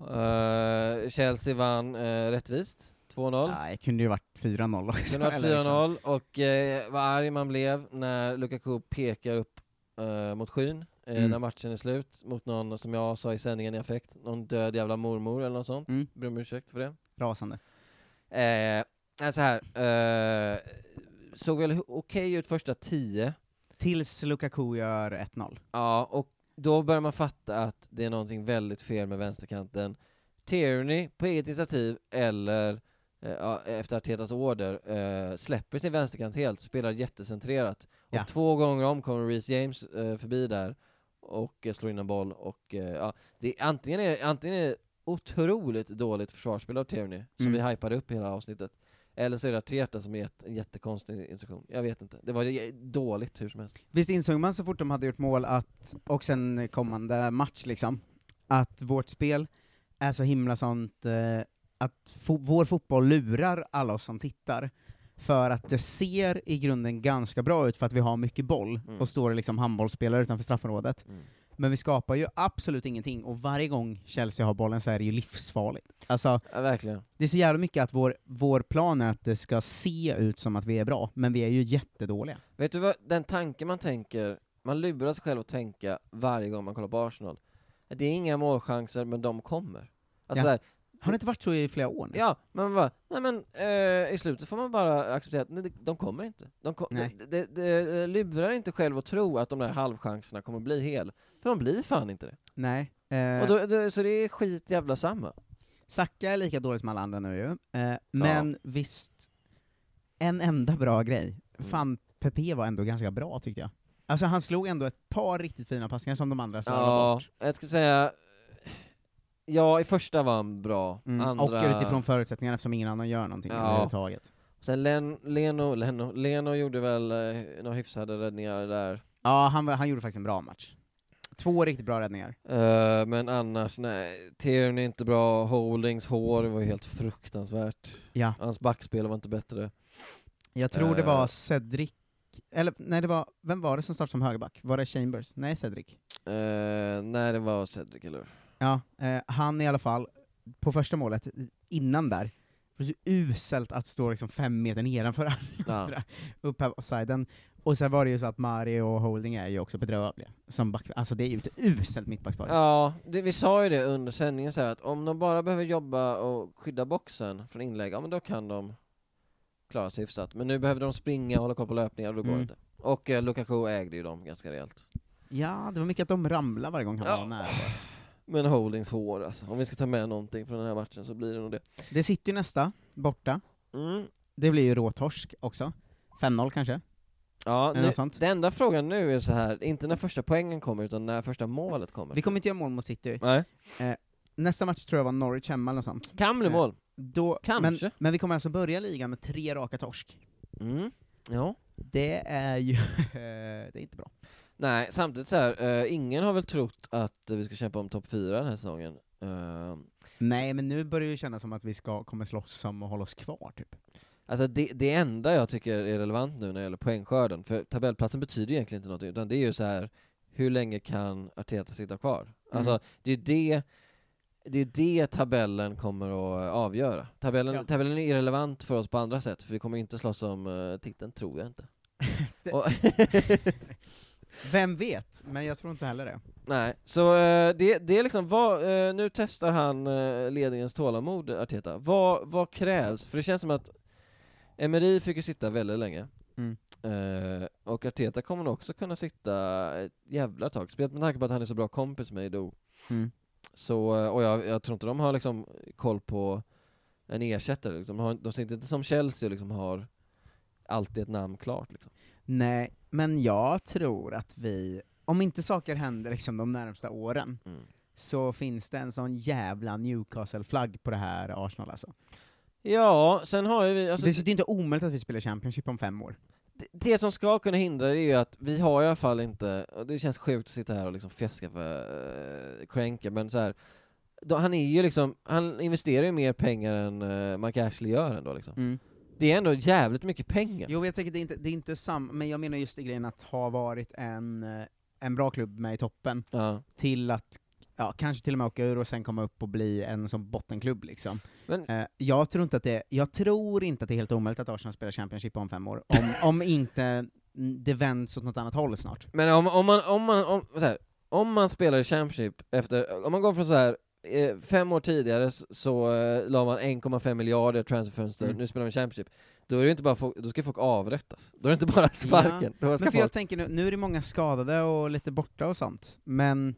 Eh, 0.00 1.08
Chelsea 1.10 1.54
vann 1.54 1.94
uh, 1.94 2.30
rättvist, 2.30 2.94
2-0. 3.14 3.50
Nej, 3.58 3.76
kunde 3.78 4.02
ju 4.02 4.08
varit 4.08 4.38
4-0 4.40 4.88
också. 4.88 5.02
Det 5.02 5.10
kunde 5.10 5.26
varit 5.26 5.36
eller 5.44 5.56
liksom. 5.56 5.72
4-0 5.72 5.96
och 6.02 6.38
uh, 6.86 6.92
vad 6.92 7.02
arg 7.02 7.30
man 7.30 7.48
blev 7.48 7.86
när 7.90 8.36
Lukaku 8.36 8.80
pekar 8.80 9.32
upp 9.34 9.60
eh, 10.00 10.34
mot 10.34 10.50
skyn 10.50 10.84
Mm. 11.06 11.30
när 11.30 11.38
matchen 11.38 11.72
är 11.72 11.76
slut 11.76 12.22
mot 12.24 12.46
någon, 12.46 12.78
som 12.78 12.94
jag 12.94 13.18
sa 13.18 13.34
i 13.34 13.38
sändningen 13.38 13.74
i 13.74 13.78
affekt, 13.78 14.14
någon 14.24 14.46
död 14.46 14.76
jävla 14.76 14.96
mormor 14.96 15.40
eller 15.42 15.56
något 15.56 15.66
sånt. 15.66 15.88
Mm. 15.88 16.06
Ber 16.12 16.26
om 16.26 16.38
ursäkt 16.38 16.70
för 16.70 16.78
det. 16.78 16.94
Rasande. 17.16 17.58
Nej, 18.30 18.84
så 19.32 19.40
här. 19.40 19.60
Såg 21.34 21.58
väl 21.58 21.80
okej 21.88 22.32
ut 22.34 22.46
första 22.46 22.74
tio, 22.74 23.34
Tills 23.76 24.22
Lukaku 24.22 24.76
gör 24.76 25.10
1-0. 25.10 25.58
ja, 25.72 26.04
och 26.10 26.28
då 26.62 26.82
börjar 26.82 27.00
man 27.00 27.12
fatta 27.12 27.58
att 27.58 27.86
det 27.90 28.04
är 28.04 28.10
någonting 28.10 28.44
väldigt 28.44 28.82
fel 28.82 29.08
med 29.08 29.18
vänsterkanten. 29.18 29.96
Tierney 30.44 31.08
på 31.08 31.26
eget 31.26 31.46
initiativ 31.46 31.98
eller 32.10 32.80
eh, 33.20 33.56
efter 33.66 33.96
Artetas 33.96 34.30
order 34.30 34.80
eh, 34.96 35.36
släpper 35.36 35.78
sin 35.78 35.92
vänsterkant 35.92 36.36
helt, 36.36 36.60
spelar 36.60 36.90
jättecentrerat. 36.90 37.88
Ja. 38.10 38.20
Och 38.20 38.28
två 38.28 38.56
gånger 38.56 38.84
om 38.84 39.02
kommer 39.02 39.26
Reece 39.28 39.48
James 39.48 39.82
eh, 39.82 40.16
förbi 40.16 40.46
där 40.46 40.76
och 41.20 41.66
eh, 41.66 41.72
slår 41.72 41.90
in 41.90 41.98
en 41.98 42.06
boll 42.06 42.32
och 42.32 42.74
eh, 42.74 42.90
ja, 42.94 43.12
det 43.38 43.48
är, 43.48 43.64
antingen 43.64 44.00
är 44.00 44.24
antingen 44.24 44.56
är 44.56 44.76
otroligt 45.04 45.88
dåligt 45.88 46.30
försvarsspel 46.30 46.76
av 46.78 46.84
Tierney, 46.84 47.22
som 47.36 47.46
Mm. 47.46 47.64
vi 47.64 47.70
hypade 47.70 47.96
upp 47.96 48.10
hela 48.12 48.30
avsnittet, 48.30 48.70
eller 49.18 49.36
så 49.36 49.48
är 49.48 49.52
det 49.52 49.58
Arteta 49.58 50.00
som 50.02 50.14
gett 50.14 50.42
en 50.42 50.54
jättekonstig 50.54 51.26
instruktion. 51.30 51.64
Jag 51.68 51.82
vet 51.82 52.02
inte. 52.02 52.18
Det 52.22 52.32
var 52.32 52.72
dåligt 52.90 53.40
hur 53.42 53.48
som 53.48 53.60
helst. 53.60 53.76
Visst 53.90 54.10
insåg 54.10 54.40
man 54.40 54.54
så 54.54 54.64
fort 54.64 54.78
de 54.78 54.90
hade 54.90 55.06
gjort 55.06 55.18
mål 55.18 55.44
att, 55.44 55.94
och 56.06 56.24
sen 56.24 56.68
kommande 56.68 57.30
match 57.30 57.66
liksom, 57.66 58.00
att 58.46 58.82
vårt 58.82 59.08
spel 59.08 59.46
är 59.98 60.12
så 60.12 60.22
himla 60.22 60.56
sånt, 60.56 61.04
eh, 61.04 61.40
att 61.78 61.94
fo- 62.24 62.38
vår 62.40 62.64
fotboll 62.64 63.06
lurar 63.08 63.64
alla 63.70 63.94
oss 63.94 64.04
som 64.04 64.18
tittar, 64.18 64.70
för 65.16 65.50
att 65.50 65.68
det 65.70 65.78
ser 65.78 66.48
i 66.48 66.58
grunden 66.58 67.02
ganska 67.02 67.42
bra 67.42 67.68
ut 67.68 67.76
för 67.76 67.86
att 67.86 67.92
vi 67.92 68.00
har 68.00 68.16
mycket 68.16 68.44
boll, 68.44 68.80
Mm. 68.88 69.00
och 69.00 69.08
står 69.08 69.34
liksom 69.34 69.58
handbollsspelare 69.58 70.22
utanför 70.22 70.44
straffområdet. 70.44 71.04
Mm. 71.08 71.20
Men 71.56 71.70
vi 71.70 71.76
skapar 71.76 72.14
ju 72.14 72.26
absolut 72.34 72.86
ingenting, 72.86 73.24
och 73.24 73.42
varje 73.42 73.68
gång 73.68 74.02
Chelsea 74.04 74.46
har 74.46 74.54
bollen 74.54 74.80
så 74.80 74.90
är 74.90 74.98
det 74.98 75.04
ju 75.04 75.12
livsfarligt. 75.12 75.97
Alltså, 76.10 76.40
Ja, 76.52 76.60
verkligen. 76.60 77.02
det 77.16 77.24
är 77.24 77.28
så 77.28 77.36
jävla 77.36 77.58
mycket 77.58 77.82
att 77.84 77.94
vår, 77.94 78.16
vår 78.24 78.60
plan 78.60 79.00
är 79.00 79.10
att 79.10 79.24
det 79.24 79.36
ska 79.36 79.60
se 79.60 80.14
ut 80.18 80.38
som 80.38 80.56
att 80.56 80.64
vi 80.64 80.78
är 80.78 80.84
bra, 80.84 81.10
men 81.14 81.32
vi 81.32 81.40
är 81.40 81.48
ju 81.48 81.62
jättedåliga. 81.62 82.38
Vet 82.56 82.72
du 82.72 82.78
vad, 82.78 82.94
den 83.06 83.24
tanken 83.24 83.68
man 83.68 83.78
tänker, 83.78 84.38
man 84.62 84.80
lurar 84.80 85.12
sig 85.12 85.22
själv 85.22 85.40
att 85.40 85.48
tänka 85.48 85.98
varje 86.10 86.50
gång 86.50 86.64
man 86.64 86.74
kollar 86.74 86.88
på 86.88 86.98
Arsenal. 87.00 87.38
Det 87.88 88.04
är 88.04 88.10
inga 88.10 88.36
målchanser, 88.36 89.04
men 89.04 89.22
de 89.22 89.42
kommer. 89.42 89.90
Alltså 90.26 90.44
Ja. 90.44 90.50
här, 90.50 90.58
Har 91.00 91.12
det 91.12 91.16
inte 91.16 91.26
varit 91.26 91.42
så 91.42 91.54
i 91.54 91.68
flera 91.68 91.88
år 91.88 92.06
nu? 92.06 92.18
Ja, 92.18 92.36
men 92.52 92.64
man 92.64 92.74
bara, 92.74 92.90
nej 93.10 93.20
men 93.20 93.44
eh, 93.52 94.14
i 94.14 94.18
slutet 94.20 94.48
får 94.48 94.56
man 94.56 94.72
bara 94.72 95.14
acceptera 95.14 95.42
att 95.42 95.48
nej, 95.48 95.72
de 95.80 95.96
kommer 95.96 96.24
inte. 96.24 96.50
De 96.62 96.74
kom, 96.74 96.86
Nej. 96.90 97.16
det, 97.18 97.26
det, 97.26 97.46
det 97.54 98.06
lurar 98.06 98.50
inte 98.50 98.72
själv 98.72 98.98
att 98.98 99.04
tro 99.04 99.38
att 99.38 99.48
de 99.48 99.58
där 99.58 99.68
halvchanserna 99.68 100.42
kommer 100.42 100.60
bli 100.60 100.80
hel, 100.80 101.12
för 101.42 101.50
de 101.50 101.58
blir 101.58 101.82
fan 101.82 102.10
inte 102.10 102.26
det. 102.26 102.36
Nej. 102.54 102.92
Eh, 103.08 103.40
Och 103.40 103.46
då, 103.48 103.66
då, 103.66 103.90
så 103.90 104.02
det 104.02 104.08
är 104.08 104.28
skit 104.28 104.70
jävla 104.70 104.96
samma. 104.96 105.32
Sacka 105.88 106.30
är 106.32 106.36
lika 106.36 106.60
dålig 106.60 106.80
som 106.80 106.88
alla 106.88 107.00
andra 107.00 107.20
nu 107.20 107.36
ju, 107.36 107.80
eh, 107.80 107.96
men 108.10 108.56
visst, 108.62 109.12
en 110.18 110.40
enda 110.40 110.76
bra 110.76 111.02
grej. 111.02 111.36
Fan, 111.58 111.98
Pepe 112.20 112.54
var 112.54 112.66
ändå 112.66 112.82
ganska 112.84 113.10
bra 113.10 113.38
tyckte 113.38 113.60
jag. 113.60 113.70
Alltså 114.06 114.26
han 114.26 114.42
slog 114.42 114.66
ändå 114.66 114.86
ett 114.86 115.08
par 115.08 115.38
riktigt 115.38 115.68
fina 115.68 115.88
passningar 115.88 116.14
som 116.16 116.28
de 116.28 116.40
andra 116.40 116.62
slarvade 116.62 116.86
Ja, 116.86 117.14
bort. 117.14 117.30
jag 117.38 117.54
ska 117.54 117.66
säga, 117.66 118.12
ja 119.46 119.80
i 119.80 119.84
första 119.84 120.22
var 120.22 120.36
han 120.36 120.62
bra, 120.62 121.00
Mm, 121.06 121.20
andra... 121.26 121.44
Och 121.44 121.76
utifrån 121.76 122.02
förutsättningarna 122.02 122.54
eftersom 122.54 122.72
ingen 122.74 122.88
annan 122.88 123.08
gör 123.08 123.28
någonting 123.28 123.52
Ja. 123.52 123.58
överhuvudtaget. 123.58 124.32
Sen 124.60 124.82
Len, 124.82 125.18
Leno, 125.24 125.74
Leno, 125.74 126.12
Leno 126.12 126.54
gjorde 126.54 126.80
väl 126.80 127.10
eh, 127.12 127.42
några 127.62 127.76
hyfsade 127.76 128.18
räddningar 128.18 128.66
där. 128.66 129.02
Ja, 129.22 129.48
han, 129.52 129.68
han 129.68 129.88
gjorde 129.88 130.00
faktiskt 130.00 130.16
en 130.16 130.22
bra 130.22 130.40
match. 130.40 130.74
Två 131.38 131.64
riktigt 131.64 131.86
bra 131.86 132.00
räddningar. 132.00 132.34
Eh, 132.48 133.06
men 133.06 133.28
annars, 133.28 133.78
nej. 133.78 134.30
Tierney 134.38 134.84
inte 134.84 135.04
bra, 135.04 135.44
Holdings 135.44 136.06
hår 136.06 136.44
var 136.44 136.60
ju 136.60 136.66
helt 136.66 136.84
fruktansvärt. 136.84 137.88
Ja. 138.12 138.34
Hans 138.38 138.60
backspel 138.60 139.06
var 139.06 139.14
inte 139.14 139.28
bättre. 139.28 139.70
Jag 140.52 140.70
tror 140.70 140.94
det 140.94 141.00
Eh. 141.00 141.06
var 141.06 141.26
Cedric, 141.26 141.90
eller 142.54 142.72
nej 142.76 143.00
det 143.00 143.06
var, 143.08 143.26
vem 143.42 143.60
var 143.60 143.76
det 143.76 143.82
som 143.82 143.94
startade 143.94 144.10
som 144.10 144.22
högerback? 144.22 144.60
Var 144.62 144.76
det 144.76 144.86
Chambers? 144.86 145.36
Nej, 145.36 145.56
Cedric. 145.56 145.86
Uh, 146.28 147.02
nej, 147.02 147.32
det 147.32 147.38
var 147.38 147.66
Cedric, 147.66 148.04
eller? 148.04 148.26
Ja, 148.58 148.80
eh, 148.98 149.20
han 149.26 149.60
i 149.60 149.68
alla 149.68 149.78
fall, 149.78 150.06
på 150.60 150.72
första 150.72 150.96
målet, 150.96 151.26
innan 151.68 152.10
där, 152.10 152.30
det 152.78 152.84
var 152.84 152.86
så 152.86 152.94
uselt 153.04 153.72
att 153.72 153.86
stå 153.86 154.10
liksom 154.10 154.28
fem 154.28 154.62
meter 154.62 154.82
nedanför 154.82 155.32
Ja. 155.66 155.74
andra, 155.74 156.02
upp 156.40 156.60
här 156.60 156.78
offsiden. 156.78 157.26
Och 157.62 157.78
sen 157.78 157.90
var 157.90 158.04
det 158.04 158.10
ju 158.10 158.18
så 158.18 158.26
att 158.26 158.38
Mario 158.38 158.82
och 158.82 159.00
Holding 159.00 159.34
är 159.34 159.48
ju 159.48 159.58
också 159.60 159.78
bedrövliga, 159.78 160.28
som 160.48 160.72
back, 160.72 160.90
alltså 160.96 161.14
det 161.14 161.24
är 161.24 161.28
ju 161.28 161.36
ett 161.36 161.48
uselt 161.56 162.06
mittbackspar. 162.06 162.48
Ja, 162.48 162.92
det, 163.06 163.22
vi 163.22 163.32
sa 163.32 163.62
ju 163.64 163.68
det 163.70 163.84
under 163.84 164.12
sändningen 164.12 164.52
så 164.52 164.60
att 164.60 164.80
om 164.80 165.04
de 165.04 165.18
bara 165.18 165.42
behöver 165.42 165.64
jobba 165.64 166.16
och 166.16 166.52
skydda 166.58 166.84
boxen 166.84 167.48
från 167.50 167.62
inlägg, 167.62 167.92
ja 167.92 168.00
men 168.00 168.10
då 168.10 168.20
kan 168.20 168.48
de 168.48 168.74
klara 169.70 169.90
sig 169.90 170.02
hyfsat. 170.04 170.34
Men 170.34 170.46
nu 170.46 170.58
behöver 170.58 170.80
de 170.80 170.92
springa 170.92 171.36
och 171.36 171.42
hålla 171.42 171.54
koll 171.54 171.66
på 171.68 171.74
löpningar 171.74 172.08
och 172.10 172.16
då 172.16 172.22
går 172.22 172.28
Mm. 172.28 172.38
det 172.38 172.42
inte. 172.42 172.56
Och 172.76 173.10
eh, 173.10 173.22
Lukaku 173.22 173.66
ägde 173.68 173.96
ju 173.96 174.02
dem 174.02 174.24
ganska 174.24 174.50
rejält. 174.52 174.88
Ja, 175.28 175.70
det 175.74 175.80
var 175.80 175.86
mycket 175.86 176.02
att 176.02 176.08
de 176.08 176.28
ramlade 176.28 176.72
varje 176.72 176.84
gång 176.84 176.98
han 176.98 177.06
Ja. 177.08 177.16
var 177.16 177.26
nära. 177.26 177.46
Men 178.28 178.46
Holdings 178.46 178.88
hår 178.88 179.24
alltså, 179.24 179.46
om 179.46 179.58
vi 179.58 179.66
ska 179.66 179.76
ta 179.76 179.86
med 179.86 180.08
någonting 180.08 180.46
från 180.46 180.58
den 180.58 180.66
här 180.66 180.74
matchen 180.74 181.04
så 181.04 181.14
blir 181.14 181.34
det 181.34 181.40
nog 181.40 181.50
det. 181.50 181.60
Det 181.90 182.02
sitter 182.02 182.32
ju 182.32 182.34
nästa, 182.34 182.72
borta. 182.94 183.40
Mm. 183.74 184.06
Det 184.34 184.50
blir 184.50 184.62
ju 184.62 184.74
råtorsk 184.74 185.34
också. 185.40 185.72
5-0 186.20 186.50
kanske? 186.50 186.80
Ja, 187.44 187.72
nu, 187.72 187.92
den 188.18 188.30
enda 188.30 188.50
frågan 188.50 188.88
nu 188.88 189.14
är 189.14 189.20
så 189.20 189.32
här, 189.32 189.64
inte 189.64 189.86
när 189.86 189.96
första 189.96 190.22
poängen 190.22 190.60
kommer 190.60 190.84
utan 190.84 191.06
när 191.06 191.22
första 191.22 191.46
målet 191.46 191.92
kommer. 191.92 192.14
Vi 192.14 192.22
kommer 192.22 192.36
inte 192.38 192.48
göra 192.48 192.58
mål 192.58 192.70
mot 192.70 192.86
City. 192.86 193.18
Nej. 193.22 193.44
Eh, 193.80 193.94
nästa 194.34 194.66
match 194.66 194.84
tror 194.84 194.98
jag 194.98 195.04
var 195.04 195.12
Norwich 195.12 195.48
hemma 195.48 195.70
eller 195.70 195.82
sånt. 195.82 196.18
Kan 196.18 196.38
bli 196.38 196.48
Eh, 196.48 196.52
mål. 196.52 196.74
Då, 196.96 197.38
Kanske. 197.42 197.84
Men, 197.84 197.90
men 197.98 198.12
vi 198.12 198.18
kommer 198.18 198.34
alltså 198.34 198.48
börja 198.48 198.80
ligan 198.80 199.10
med 199.10 199.20
tre 199.20 199.54
raka 199.54 199.78
torsk. 199.78 200.18
Mm. 200.60 200.90
Ja. 201.30 201.54
Det 201.76 202.22
är 202.26 202.56
ju, 202.56 202.72
det 203.12 203.74
är 203.74 203.78
inte 203.78 203.96
bra. 203.96 204.10
Nej, 204.60 204.88
samtidigt 204.90 205.28
så 205.28 205.36
här, 205.36 205.62
eh, 205.62 205.92
ingen 205.94 206.24
har 206.24 206.32
väl 206.32 206.44
trott 206.44 206.86
att 206.90 207.30
eh, 207.30 207.36
vi 207.36 207.44
ska 207.44 207.54
kämpa 207.56 207.78
om 207.78 207.88
topp 207.88 208.06
fyra 208.06 208.36
den 208.36 208.46
här 208.46 208.56
säsongen. 208.56 208.98
Eh, 209.20 209.76
Nej, 210.18 210.54
men 210.54 210.68
nu 210.68 210.84
börjar 210.84 211.06
det 211.06 211.10
ju 211.10 211.16
kännas 211.16 211.42
som 211.42 211.52
att 211.52 211.64
vi 211.64 211.74
ska, 211.74 212.04
kommer 212.04 212.24
slåss 212.24 212.64
om 212.64 212.82
att 212.82 212.90
hålla 212.90 213.02
oss 213.02 213.14
kvar, 213.14 213.52
typ. 213.56 213.76
Alltså 214.26 214.46
det, 214.46 214.70
det 214.74 214.92
enda 214.92 215.34
jag 215.34 215.48
tycker 215.48 215.78
är 215.78 215.98
relevant 215.98 216.40
nu 216.40 216.46
när 216.46 216.54
det 216.54 216.62
gäller 216.62 216.76
poängskörden, 216.76 217.44
för 217.44 217.64
tabellplatsen 217.64 218.20
betyder 218.20 218.54
egentligen 218.54 218.80
inte 218.82 218.88
något, 218.90 219.02
utan 219.02 219.28
det 219.28 219.36
är 219.36 219.46
ju 219.46 219.52
så 219.52 219.64
här 219.64 219.90
hur 220.30 220.50
länge 220.50 220.80
kan 220.80 221.30
Arteta 221.36 221.72
sitta 221.74 221.98
kvar? 221.98 222.32
Alltså 222.52 222.70
Mm. 222.70 222.80
det 223.02 223.12
är 223.12 223.16
det 223.16 223.62
det 224.44 224.58
är 224.58 224.64
det 224.64 225.06
tabellen 225.06 225.76
kommer 225.76 226.10
att 226.10 226.52
avgöra. 226.52 227.06
Tabellen, 227.18 227.54
Ja. 227.54 227.64
tabellen 227.64 227.98
är 227.98 228.02
irrelevant 228.06 228.62
för 228.64 228.74
oss 228.78 228.88
på 228.88 228.98
andra 228.98 229.20
sätt, 229.20 229.42
för 229.42 229.52
vi 229.52 229.58
kommer 229.58 229.78
inte 229.78 229.98
slåss 229.98 230.22
om 230.22 230.46
uh, 230.46 230.78
titeln, 230.78 231.12
tror 231.12 231.38
jag 231.38 231.46
inte. 231.46 231.66
Det- 232.42 232.52
Vem 234.52 234.76
vet? 234.76 235.24
Men 235.26 235.44
jag 235.44 235.58
tror 235.58 235.70
inte 235.70 235.86
heller 235.86 236.04
det. 236.04 236.20
Nej, 236.46 236.74
så 236.84 237.16
eh, 237.16 237.56
det, 237.56 237.78
det 237.78 237.98
är 237.98 238.02
liksom, 238.02 238.28
vad, 238.28 238.62
eh, 238.62 238.94
nu 238.94 239.10
testar 239.14 239.50
han 239.50 239.86
uh, 239.86 240.30
ledningens 240.30 240.74
tålamod, 240.74 241.30
Arteta. 241.30 241.78
Vad, 241.78 242.28
vad 242.28 242.50
krävs? 242.50 243.04
För 243.04 243.16
det 243.16 243.22
känns 243.22 243.40
som 243.40 243.50
att 243.50 243.70
Emery 244.56 245.00
fick 245.00 245.16
ju 245.16 245.22
sitta 245.22 245.50
väldigt 245.50 245.78
länge, 245.78 246.06
Mm. 246.38 246.56
Eh, 246.82 247.48
och 247.64 247.86
Arteta 247.86 248.22
kommer 248.22 248.44
nog 248.44 248.52
också 248.52 248.72
kunna 248.72 248.96
sitta 248.96 249.74
ett 249.78 249.92
jävla 250.04 250.50
tag, 250.50 250.72
speciellt 250.72 250.92
med 250.92 251.02
tanke 251.02 251.18
på 251.18 251.24
att 251.24 251.30
han 251.30 251.42
är 251.42 251.46
så 251.46 251.54
bra 251.54 251.68
kompis 251.68 252.12
med 252.12 252.26
Edo. 252.26 252.52
Mm. 252.90 253.10
Så, 253.54 253.96
eh, 253.96 254.08
och 254.08 254.22
jag, 254.22 254.46
jag 254.46 254.62
tror 254.62 254.74
inte 254.74 254.86
de 254.86 255.00
har 255.00 255.12
liksom 255.12 255.46
koll 255.76 256.00
på 256.00 256.42
en 257.06 257.22
ersättare, 257.22 257.78
liksom. 257.78 257.96
de, 257.96 258.02
har, 258.02 258.14
de 258.14 258.32
sitter 258.32 258.54
inte 258.54 258.66
som 258.66 258.82
Chelsea 258.82 259.26
och 259.26 259.30
liksom 259.30 259.50
har 259.50 259.86
alltid 260.68 261.02
ett 261.02 261.08
namn 261.08 261.36
klart 261.36 261.72
liksom. 261.72 261.92
Nej, 262.30 262.70
men 262.90 263.22
jag 263.22 263.64
tror 263.64 264.14
att 264.14 264.32
vi, 264.36 264.82
om 265.04 265.22
inte 265.22 265.42
saker 265.42 265.74
händer 265.76 266.10
liksom 266.10 266.36
de 266.36 266.52
närmsta 266.52 266.90
åren, 266.90 267.38
Mm. 267.44 267.60
så 267.94 268.32
finns 268.32 268.70
det 268.70 268.78
en 268.78 268.92
sån 268.92 269.16
jävla 269.16 269.76
Newcastle-flagg 269.76 270.82
på 270.82 270.90
det 270.90 270.96
här 270.96 271.46
Arsenal 271.46 271.70
alltså. 271.70 271.92
Ja, 272.62 273.20
sen 273.24 273.46
har 273.46 273.64
ju 273.64 273.74
vi, 273.74 273.90
alltså, 273.90 274.06
det 274.06 274.28
är 274.28 274.30
inte 274.30 274.44
omöjligt 274.44 274.82
att 274.86 274.92
vi 274.92 275.00
spelar 275.00 275.20
Championship 275.20 275.68
om 275.68 275.78
fem 275.78 276.02
år. 276.02 276.16
det, 276.54 276.66
det 276.72 276.98
som 276.98 277.12
ska 277.12 277.38
kunna 277.38 277.56
hindra 277.56 277.86
det 277.86 277.98
är 277.98 278.02
ju 278.02 278.12
att 278.14 278.36
vi 278.38 278.60
har 278.60 278.82
i 278.82 278.86
alla 278.86 278.96
fall 278.96 279.20
inte, 279.20 279.64
och 279.64 279.86
det 279.86 279.98
känns 279.98 280.18
sjukt 280.18 280.48
att 280.48 280.52
sitta 280.54 280.74
här 280.74 280.86
och 280.86 280.92
liksom 280.92 281.10
fjäska 281.10 281.50
för 281.50 281.80
uh, 282.60 282.66
Kränke, 282.66 283.10
men 283.10 283.30
så 283.30 283.38
här, 283.38 283.54
då, 284.22 284.36
han 284.36 284.54
är 284.54 284.66
ju 284.66 284.82
liksom, 284.82 285.14
han 285.22 285.60
investerar 285.60 286.06
ju 286.06 286.12
mer 286.12 286.32
pengar 286.32 286.72
än 286.72 287.02
uh, 287.02 287.38
Mike 287.38 287.66
Ashley 287.66 287.90
gör 287.92 288.14
ändå 288.14 288.32
liksom. 288.34 288.78
Det 289.18 289.32
är 289.32 289.38
ändå 289.38 289.52
jävligt 289.54 290.02
mycket 290.02 290.26
pengar. 290.26 290.66
Jo, 290.70 290.84
jag 290.86 290.94
tänker 290.94 291.12
det 291.12 291.18
är 291.18 291.20
inte, 291.20 291.36
det 291.36 291.48
är 291.48 291.52
inte 291.52 291.76
sam, 291.76 292.06
men 292.12 292.28
jag 292.28 292.40
menar 292.40 292.58
just 292.58 292.78
i 292.78 292.82
grejen 292.82 293.04
att 293.04 293.22
ha 293.22 293.50
varit 293.50 293.92
en, 293.94 294.42
eh, 294.42 294.66
en 295.00 295.14
bra 295.14 295.30
klubb 295.30 295.58
med 295.58 295.74
i 295.74 295.76
toppen, 295.76 296.24
Ja. 296.30 296.62
till 296.76 297.10
att 297.10 297.38
ja, 297.76 297.92
kanske 297.96 298.24
till 298.24 298.34
och 298.34 298.38
med 298.38 298.46
åka 298.46 298.64
ur 298.64 298.78
och 298.78 298.88
sen 298.88 299.04
komma 299.04 299.22
upp 299.22 299.42
och 299.42 299.48
bli 299.48 299.82
en 299.84 300.08
som 300.08 300.30
bottenklubb 300.30 300.84
liksom. 300.84 301.20
Men- 301.46 301.64
Eh, 301.68 301.86
jag, 301.96 302.30
tror 302.30 302.42
inte 302.44 302.56
att 302.56 302.62
det, 302.62 302.82
jag 302.88 303.12
tror 303.12 303.64
inte 303.64 303.84
att 303.84 303.88
det 303.88 303.94
är 303.94 303.96
helt 303.96 304.12
omöjligt 304.12 304.40
att 304.40 304.48
Arsenal 304.48 304.72
spelar 304.74 304.92
Championship 304.92 305.36
om 305.36 305.48
fem 305.48 305.68
år, 305.68 305.82
om, 305.86 306.12
om 306.28 306.42
inte 306.42 307.06
det 307.58 307.74
vänds 307.74 308.16
åt 308.16 308.24
något 308.24 308.36
annat 308.36 308.54
håll 308.54 308.76
snart. 308.76 309.06
Men 309.12 309.34
om, 309.34 309.46
om 309.46 309.66
man, 309.66 309.80
om 309.86 310.02
man, 310.02 310.24
om, 310.24 310.46
här, 310.60 310.78
om 311.08 311.32
man 311.32 311.48
spelar 311.48 311.82
Championship 311.82 312.42
efter, 312.50 313.04
om 313.06 313.12
man 313.12 313.22
går 313.22 313.34
från 313.34 313.46
så 313.46 313.52
här 313.54 313.76
eh, 314.10 314.36
fem 314.40 314.72
år 314.72 314.80
tidigare 314.80 315.30
så, 315.30 315.46
så 315.50 315.94
eh, 315.94 316.28
la 316.30 316.44
man 316.44 316.58
1,5 316.58 317.14
miljarder 317.14 317.62
transferfönster, 317.62 318.26
Mm. 318.26 318.36
nu 318.38 318.46
spelar 318.46 318.66
i 318.66 318.70
Championship. 318.70 319.08
då 319.46 319.58
är 319.58 319.64
det 319.64 319.70
inte 319.70 319.82
bara 319.82 319.96
folk, 319.96 320.16
då 320.16 320.30
ska 320.30 320.42
folk 320.42 320.58
avrättas. 320.58 321.34
Då 321.40 321.48
är 321.48 321.50
det 321.56 321.62
inte 321.62 321.74
bara 321.74 321.88
sparken. 321.92 322.54
Ja. 322.58 322.66
Men 322.68 322.78
för 322.78 322.84
jag 322.84 322.92
folk... 322.94 323.12
tänker 323.12 323.36
nu, 323.36 323.48
nu 323.48 323.66
är 323.66 323.70
det 323.70 323.76
många 323.76 324.02
skadade 324.02 324.60
och 324.60 324.90
lite 324.90 325.10
borta 325.10 325.46
och 325.46 325.56
sånt, 325.56 325.98
men 326.04 326.54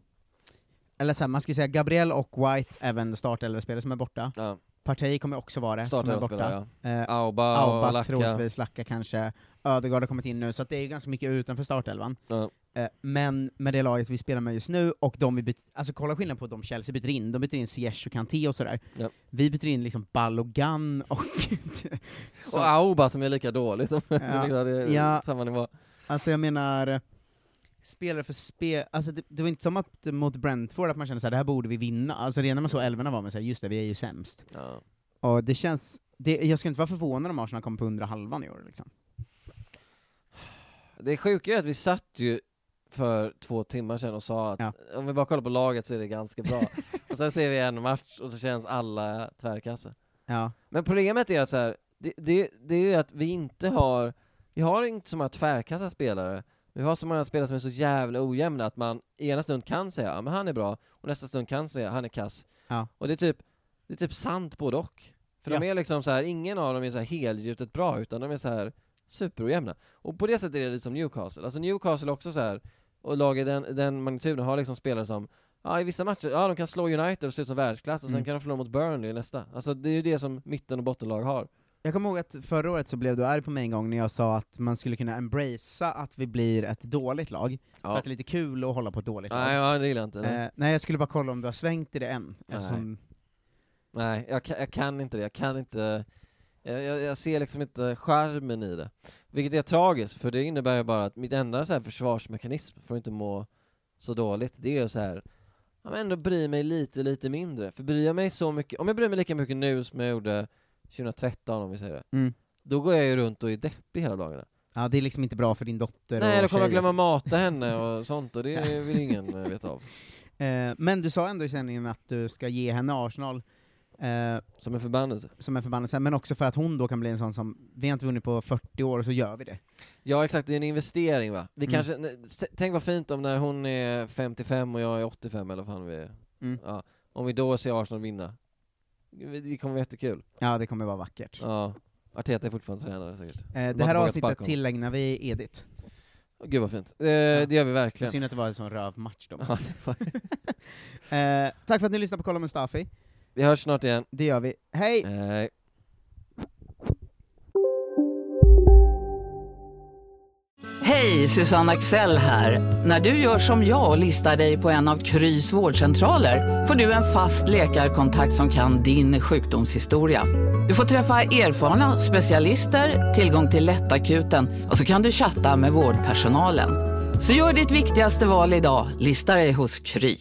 eller 0.98 1.14
så 1.14 1.24
här, 1.24 1.28
man 1.28 1.40
ska 1.40 1.55
säga 1.55 1.66
Gabriel 1.66 2.12
och 2.12 2.28
White, 2.57 2.74
även 2.80 3.16
startelvespelare 3.16 3.82
som 3.82 3.92
är 3.92 3.96
borta. 3.96 4.32
Ja. 4.36 4.59
Partey 4.84 5.18
kommer 5.18 5.36
också 5.36 5.61
vara 5.61 5.76
det, 5.82 5.88
som 5.88 5.98
är 5.98 6.03
borta. 6.03 6.26
Startelvespelare, 6.26 7.01
Eh, 7.03 7.11
Auba 7.14 7.64
och 7.66 7.74
Auba 7.74 7.90
Lacka. 7.90 8.07
troligtvis, 8.07 8.59
Lacka 8.59 8.84
kanske, 8.84 9.32
Ödegaard 9.64 10.03
har 10.03 10.07
kommit 10.07 10.26
in 10.26 10.40
nu, 10.40 10.53
så 10.53 10.62
att 10.62 10.68
det 10.68 10.76
är 10.76 10.88
ganska 10.88 11.11
mycket 11.11 11.30
utanför 11.30 11.64
startelvan. 11.64 12.16
Ja. 12.26 12.51
Eh, 12.75 12.89
men 13.01 13.51
med 13.57 13.75
det 13.75 13.83
laget 13.83 14.11
vi 14.11 14.18
spelar 14.18 14.41
med 14.41 14.55
just 14.55 14.68
nu, 14.68 14.93
och 15.01 15.16
de 15.18 15.37
vi 15.37 15.43
byter, 15.43 15.57
alltså 15.73 15.93
kolla 15.93 16.16
skillnaden 16.16 16.39
på 16.39 16.47
de 16.47 16.62
Chelsea 16.62 16.93
byter 16.93 17.09
in, 17.09 17.33
de 17.33 17.39
byter 17.39 17.55
in 17.55 17.66
Ziyech 17.66 18.07
och 18.07 18.12
Kanté 18.12 18.49
och 18.49 18.55
sådär. 18.55 18.81
Ja. 18.97 19.11
Vi 19.31 19.51
byter 19.51 19.66
in 19.66 19.83
liksom 19.83 20.07
Balogan 20.12 21.03
och... 21.09 21.25
Och 22.53 22.66
Auba 22.68 23.09
som 23.11 23.23
är 23.23 23.29
lika 23.29 23.51
dålig 23.51 23.89
som 23.89 24.01
Ja. 24.09 24.18
som 24.49 24.57
är 24.57 24.89
Ja. 24.91 25.23
samma 25.27 25.45
nivå. 25.45 25.68
Alltså 26.07 26.31
jag 26.31 26.41
menar, 26.41 27.01
spelare 27.83 28.25
för 28.25 28.33
spel, 28.33 28.85
alltså 28.93 29.12
det, 29.12 29.23
det 29.29 29.43
var 29.43 29.49
inte 29.49 29.62
som 29.62 29.77
att 29.77 30.05
mot 30.05 30.37
Brentford 30.37 30.91
att 30.91 30.97
man 30.97 31.07
kände 31.07 31.21
såhär, 31.21 31.31
det 31.31 31.37
här 31.37 31.45
borde 31.45 31.68
vi 31.68 31.77
vinna, 31.77 32.14
alltså 32.14 32.41
redan 32.41 32.57
när 32.57 32.62
man 32.62 32.68
såg 32.68 32.83
älvorna 32.83 33.11
var 33.11 33.23
man 33.23 33.31
såhär, 33.31 33.45
just 33.45 33.61
det, 33.62 33.68
vi 33.68 33.79
är 33.79 33.83
ju 33.85 33.95
sämst. 33.95 34.45
Ja. 34.55 34.83
Och 35.21 35.45
det 35.45 35.55
känns, 35.55 36.01
det, 36.18 36.37
jag 36.47 36.59
skulle 36.59 36.71
inte 36.71 36.79
vara 36.79 36.87
förvånad 36.89 37.31
om 37.31 37.39
Arsenal 37.39 37.62
kommer 37.62 37.79
på 37.79 37.85
undre 37.85 38.05
halvan 38.05 38.45
i 38.45 38.51
år 38.51 38.62
liksom. 38.66 38.91
Det 40.99 41.16
sjuka 41.16 41.55
är 41.55 41.59
att 41.59 41.64
vi 41.64 41.75
satt 41.75 42.05
ju 42.16 42.41
för 42.91 43.34
två 43.41 43.64
timmar 43.64 43.99
sedan 43.99 44.14
och 44.14 44.22
sa 44.22 44.53
att 44.53 44.76
om 44.95 45.07
vi 45.07 45.12
bara 45.12 45.26
kollar 45.26 45.43
på 45.43 45.49
laget 45.49 45.86
så 45.86 45.95
är 45.95 45.99
det 45.99 46.09
ganska 46.09 46.43
bra. 46.43 46.62
och 47.11 47.16
sen 47.16 47.32
ser 47.32 47.49
vi 47.51 47.59
en 47.59 47.82
match 47.82 48.18
och 48.20 48.32
så 48.32 48.38
känns 48.38 48.64
alla 48.64 49.30
tvärkassa. 49.41 49.95
Ja. 50.26 50.53
Men 50.68 50.84
problemet 50.84 51.30
är 51.30 51.41
att 51.41 51.49
så 51.51 51.57
här, 51.57 51.76
det, 51.99 52.12
det, 52.16 52.51
det 52.61 52.74
är 52.74 52.80
ju 52.80 52.95
att 52.95 53.12
vi 53.12 53.26
inte 53.30 53.68
har, 53.68 54.12
vi 54.55 54.62
har 54.62 54.82
inte 54.82 55.11
så 55.11 55.16
många 55.16 55.28
tvärkassa 55.28 55.91
spelare. 55.91 56.43
Vi 56.72 56.82
har 56.82 56.95
så 56.95 57.07
många 57.07 57.24
spelare 57.24 57.47
som 57.47 57.57
är 57.57 57.61
så 57.61 57.68
jävla 57.68 58.22
ojämna 58.22 58.66
att 58.66 58.76
man 58.76 59.01
i 59.16 59.28
ena 59.30 59.43
stund 59.43 59.64
kan 59.64 59.91
säga 59.91 60.09
ja 60.14 60.22
men 60.22 60.32
han 60.32 60.49
är 60.49 60.53
bra, 60.53 60.76
och 60.88 61.09
nästa 61.09 61.28
stund 61.28 61.49
kan 61.49 61.68
säga 61.68 61.91
han 61.91 62.05
är 62.05 62.09
kass. 62.09 62.47
Ja. 62.68 62.88
Och 62.99 63.09
det 63.09 63.14
är 63.14 63.16
typ, 63.16 63.36
det 63.86 63.95
är 63.95 63.99
typ 63.99 64.14
sant 64.14 64.59
både 64.59 64.76
och. 64.76 65.05
För 65.43 65.51
de 65.51 65.57
Ja. 65.66 65.70
är 65.70 65.74
liksom 65.74 66.03
så 66.03 66.11
här, 66.11 66.22
ingen 66.22 66.59
av 66.59 66.74
dem 66.74 66.82
är 66.84 66.91
så 66.91 66.99
här 66.99 67.05
helgjutet 67.05 67.72
bra, 67.72 68.01
utan 68.01 68.20
de 68.20 68.30
är 68.30 68.36
så 68.36 68.49
här 68.49 68.72
superojämna. 69.09 69.74
Och 69.93 70.18
på 70.18 70.26
det 70.26 70.38
sättet 70.38 70.57
är 70.57 70.61
det 70.61 70.68
lite 70.70 70.82
som 70.82 70.95
Newcastle. 70.95 71.45
Alltså 71.45 71.61
Newcastle 71.61 72.09
är 72.09 72.12
också 72.12 72.32
så 72.32 72.41
här 72.41 72.61
och 73.03 73.16
laget 73.16 73.46
den, 73.46 73.76
den 73.76 74.03
magnituden 74.03 74.44
har 74.44 74.57
liksom 74.57 74.76
spelare 74.76 75.07
som 75.07 75.28
Ja 75.62 75.80
i 75.80 75.84
vissa 75.84 76.05
matcher, 76.05 76.28
ja 76.28 76.46
de 76.48 76.57
kan 76.57 76.66
slå 76.66 76.88
United 76.88 77.26
och 77.26 77.34
se 77.34 77.42
ut 77.42 77.48
som 77.48 77.57
världsklass 77.57 78.03
och 78.05 78.09
sen 78.11 78.16
Mm. 78.16 78.24
kan 78.24 78.34
de 78.34 78.40
förlora 78.40 78.57
mot 78.57 78.68
Burnley 78.68 79.11
i 79.11 79.12
nästa. 79.12 79.44
Alltså 79.55 79.74
det 79.74 79.88
är 79.88 79.92
ju 79.92 80.03
det 80.03 80.18
som 80.18 80.40
mitten 80.44 80.78
och 80.78 80.84
bottenlag 80.84 81.22
har. 81.22 81.48
Jag 81.82 81.92
kommer 81.92 82.09
ihåg 82.09 82.18
att 82.18 82.36
förra 82.42 82.70
året 82.70 82.88
så 82.88 82.96
blev 82.96 83.16
du 83.16 83.26
arg 83.26 83.42
på 83.42 83.51
mig 83.51 83.62
en 83.64 83.70
gång 83.70 83.90
när 83.90 83.96
jag 83.96 84.11
sa 84.11 84.36
att 84.36 84.59
man 84.59 84.76
skulle 84.76 84.96
kunna 84.96 85.16
embracea 85.16 85.90
att 85.92 86.18
vi 86.18 86.26
blir 86.26 86.64
ett 86.64 86.82
dåligt 86.82 87.30
lag, 87.30 87.59
Ja. 87.82 87.90
för 87.90 87.98
att 87.98 88.05
det 88.05 88.09
är 88.09 88.11
lite 88.11 88.22
kul 88.22 88.64
att 88.64 88.74
hålla 88.74 88.90
på 88.90 88.98
ett 89.01 89.07
dåligt 89.07 89.32
Nej, 89.32 89.59
lag. 89.59 89.74
ja, 89.74 89.78
det 89.78 89.88
gillar 89.88 90.01
jag 90.01 90.07
inte. 90.07 90.20
Nej. 90.20 90.44
Eh, 90.44 90.51
nej, 90.55 90.72
jag 90.72 90.80
skulle 90.80 90.98
bara 90.98 91.07
kolla 91.09 91.32
om 91.32 91.40
du 91.40 91.46
har 91.48 91.53
svängt 91.53 91.96
i 91.96 91.98
det 91.98 92.09
än, 92.09 92.34
Nej. 92.48 92.59
eftersom 92.59 92.98
Nej, 93.92 94.26
jag 94.28 94.42
kan, 94.44 94.57
jag 94.59 94.70
kan 94.70 95.01
inte 95.01 95.16
det. 95.16 95.22
Jag 95.22 95.32
kan 95.32 95.59
inte 95.59 96.05
jag, 96.62 96.82
jag, 96.82 97.01
jag 97.03 97.18
ser 97.18 97.40
liksom 97.40 97.62
inte 97.62 97.96
charmen 97.96 98.62
i 98.62 98.76
det. 98.76 98.90
Vilket 99.31 99.55
är 99.55 99.62
tragiskt, 99.62 100.20
för 100.20 100.31
det 100.31 100.43
innebär 100.45 100.76
ju 100.76 100.83
bara 100.83 101.05
att 101.05 101.16
mitt 101.16 101.33
enda 101.33 101.64
så 101.64 101.72
här 101.72 101.81
försvarsmekanism 101.81 102.81
för 102.87 102.95
att 102.95 102.99
inte 102.99 103.11
må 103.11 103.47
så 103.99 104.14
dåligt, 104.14 104.53
det 104.57 104.78
är 104.78 104.83
ju 104.83 104.89
så 104.89 105.01
här 105.01 105.22
Ja 105.83 105.91
men 105.91 106.01
ändå 106.01 106.16
bry 106.16 106.49
mig 106.49 106.62
lite, 106.62 107.03
lite 107.03 107.28
mindre. 107.28 107.72
För 107.72 107.83
bryr 107.83 108.07
jag 108.07 108.16
mig 108.16 108.31
så 108.31 108.53
mycket, 108.53 108.81
om 108.81 108.87
jag 108.89 108.97
bryr 108.97 109.09
mig 109.09 109.16
lika 109.18 109.35
mycket 109.35 109.57
nu 109.57 109.85
som 109.85 110.01
jag 110.01 110.11
gjorde 110.11 110.47
2013 110.97 111.62
om 111.62 111.70
vi 111.70 111.78
säger 111.78 111.93
det, 111.95 112.03
Mm. 112.12 112.35
då 112.62 112.81
går 112.81 112.95
jag 112.95 113.05
ju 113.07 113.16
runt 113.16 113.43
och 113.43 113.51
är 113.51 113.57
deppig 113.57 114.01
hela 114.03 114.16
dagarna. 114.16 114.45
ja, 114.74 114.89
det 114.89 114.99
är 114.99 115.03
liksom 115.03 115.22
inte 115.22 115.37
bra 115.37 115.55
för 115.55 115.64
din 115.64 115.78
dotter 115.78 116.20
Nej, 116.20 116.37
och 116.37 116.43
då 116.43 116.49
kommer 116.49 116.62
jag 116.62 116.70
glömma 116.70 116.89
sånt. 116.89 116.97
mata 116.97 117.37
henne 117.37 117.76
och 117.76 118.07
sånt 118.07 118.37
och 118.37 118.43
det 118.43 118.81
vill 118.81 118.99
ingen 119.01 119.35
eh, 119.35 119.49
veta 119.51 119.68
av. 119.68 119.83
Eh, 120.47 120.74
men 120.78 121.03
du 121.03 121.11
sa 121.11 121.28
ändå 121.28 121.45
i 121.45 121.49
sändningen 121.49 121.87
att 121.87 122.09
du 122.09 122.28
ska 122.28 122.49
ge 122.49 122.72
henne 122.72 122.93
Arsenal 122.95 123.43
eh, 124.01 124.40
Som 124.59 124.74
en 124.74 124.80
förbannelse. 124.80 125.28
som 125.38 125.57
en 125.57 125.62
förbannelse, 125.62 125.98
men 126.01 126.14
också 126.14 126.34
för 126.34 126.44
att 126.44 126.55
hon 126.55 126.78
då 126.78 126.88
kan 126.88 127.01
bli 127.01 127.11
en 127.11 127.18
sån 127.18 127.32
som, 127.32 127.59
vi 127.74 127.88
har 127.88 127.92
inte 127.92 128.07
vunnit 128.07 128.24
på 128.24 128.42
40 128.42 128.82
år, 128.82 129.03
så 129.03 129.12
gör 129.12 129.36
vi 129.36 129.44
det. 129.44 129.59
Ja 130.03 130.24
exakt, 130.24 130.46
det 130.46 130.55
är 130.55 130.57
en 130.57 130.62
investering 130.62 131.32
va? 131.32 131.48
Vi 131.55 131.66
Mm. 131.66 131.72
kanske, 131.72 132.16
tänk 132.57 132.72
vad 132.72 132.82
fint 132.82 133.11
om 133.11 133.22
när 133.22 133.38
hon 133.38 133.66
är 133.66 134.07
55 134.07 134.74
och 134.74 134.80
jag 134.80 135.01
är 135.01 135.05
85 135.05 135.51
eller 135.51 135.62
vad 135.62 135.74
fan 135.74 135.86
vi 135.86 135.94
är. 135.96 136.11
Mm. 136.42 136.59
Ja, 136.64 136.82
om 137.12 137.26
vi 137.26 137.32
då 137.32 137.59
ser 137.59 137.82
Arsenal 137.82 138.01
vinna. 138.03 138.34
Det 139.42 139.57
kommer 139.57 139.72
vara 139.72 139.80
jättekul. 139.80 140.22
Ja, 140.38 140.59
det 140.59 140.66
kommer 140.66 140.84
vara 140.84 140.96
vackert. 140.96 141.38
Ja. 141.42 141.74
Arteta 142.12 142.46
är 142.46 142.51
fortfarande 142.51 142.84
tränare 142.84 143.16
säkert. 143.16 143.36
Eh, 143.36 143.53
De 143.55 143.72
det 143.72 143.84
här 143.84 143.94
avsnittet 143.94 144.38
tillägnar 144.38 144.90
vi 144.90 145.28
Edith. 145.30 145.64
Gud 146.44 146.61
vad 146.61 146.70
fint. 146.70 146.94
Eh, 146.98 147.05
Det 147.07 147.53
gör 147.53 147.64
vi 147.64 147.72
verkligen. 147.72 148.11
Synd 148.12 148.24
att 148.24 148.30
det 148.30 148.36
var 148.36 148.46
en 148.46 148.55
sån 148.55 148.70
röv 148.70 148.98
match 148.98 149.28
då. 149.30 149.38
Ja, 149.48 149.53
eh, 151.16 151.53
tack 151.66 151.80
för 151.80 151.86
att 151.86 151.92
ni 151.92 151.98
lyssnade 151.98 152.18
på 152.22 152.24
Kolla 152.24 152.38
Mustafi. 152.38 152.88
Vi 153.35 153.43
hörs 153.43 153.62
snart 153.62 153.85
igen. 153.85 154.05
Det 154.11 154.24
gör 154.24 154.41
vi. 154.41 154.55
Hej! 154.72 155.05
Hej. 155.07 155.49
Hej, 160.83 161.28
Susanne 161.28 161.72
Axel 161.72 162.16
här. 162.16 162.83
När 162.87 163.01
du 163.01 163.11
gör 163.11 163.39
som 163.39 163.64
jag 163.64 163.91
och 163.91 163.99
listar 163.99 164.37
dig 164.37 164.59
på 164.59 164.70
en 164.70 164.89
av 164.89 164.97
Krys 164.97 165.53
vårdcentraler 165.53 166.66
får 166.66 166.74
du 166.74 166.93
en 166.93 167.12
fast 167.12 167.49
läkarkontakt 167.49 168.33
som 168.33 168.51
kan 168.51 168.83
din 168.83 169.20
sjukdomshistoria. 169.20 170.24
Du 170.68 170.74
får 170.74 170.85
träffa 170.85 171.22
erfarna 171.22 171.99
specialister, 171.99 173.14
tillgång 173.14 173.51
till 173.51 173.66
lättakuten 173.66 174.49
och 174.70 174.78
så 174.78 174.85
kan 174.85 175.03
du 175.03 175.12
chatta 175.12 175.57
med 175.57 175.72
vårdpersonalen. 175.72 176.70
Så 177.20 177.33
gör 177.33 177.53
ditt 177.53 177.70
viktigaste 177.70 178.26
val 178.26 178.55
idag, 178.55 178.89
listar 178.99 179.37
dig 179.37 179.53
hos 179.53 179.78
Kry. 179.78 180.16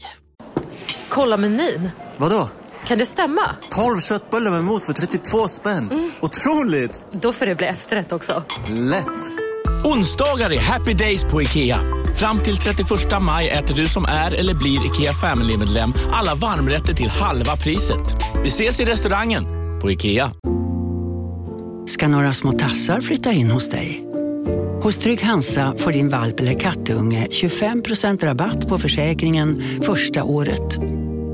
Kolla 1.10 1.38
menyn. 1.38 1.90
Vadå? 2.18 2.50
Kan 2.90 2.98
det 2.98 3.06
stämma? 3.06 3.42
12 3.70 4.00
köttbullar 4.00 4.52
med 4.52 4.64
mos 4.64 4.86
för 4.86 4.94
32 4.94 5.48
spänn. 5.48 6.12
Otroligt! 6.22 7.04
Då 7.22 7.34
får 7.34 7.46
det 7.46 7.56
bli 7.56 7.68
efterrätt 7.68 8.12
också. 8.12 8.44
Lätt! 8.68 9.32
Onsdagar 9.86 10.54
är 10.54 10.60
happy 10.60 10.94
days 10.94 11.24
på 11.24 11.42
IKEA. 11.42 11.80
Fram 12.16 12.40
till 12.40 12.58
31 12.58 12.90
maj 13.22 13.50
äter 13.50 13.76
du 13.76 13.88
som 13.88 14.06
är 14.06 14.32
eller 14.32 14.54
blir 14.54 14.86
IKEA 14.86 15.14
Family-medlem 15.14 15.94
alla 16.12 16.36
varmrätter 16.36 16.94
till 16.94 17.10
halva 17.10 17.56
priset. 17.56 18.16
Vi 18.44 18.48
ses 18.48 18.80
i 18.80 18.86
restaurangen 18.86 19.46
på 19.82 19.92
IKEA. 19.92 20.32
Ska 21.88 22.08
några 22.08 22.34
små 22.34 22.52
tassar 22.52 23.02
flytta 23.02 23.32
in 23.32 23.52
hos 23.52 23.70
dig? 23.70 24.06
Hos 24.84 24.98
Trygg 24.98 25.22
Hansa 25.24 25.76
får 25.78 25.92
din 25.92 26.10
valp 26.10 26.40
eller 26.40 26.60
kattunge 26.60 27.28
25% 27.32 28.26
rabatt 28.26 28.68
på 28.68 28.78
försäkringen 28.78 29.64
första 29.84 30.24
året. 30.24 30.78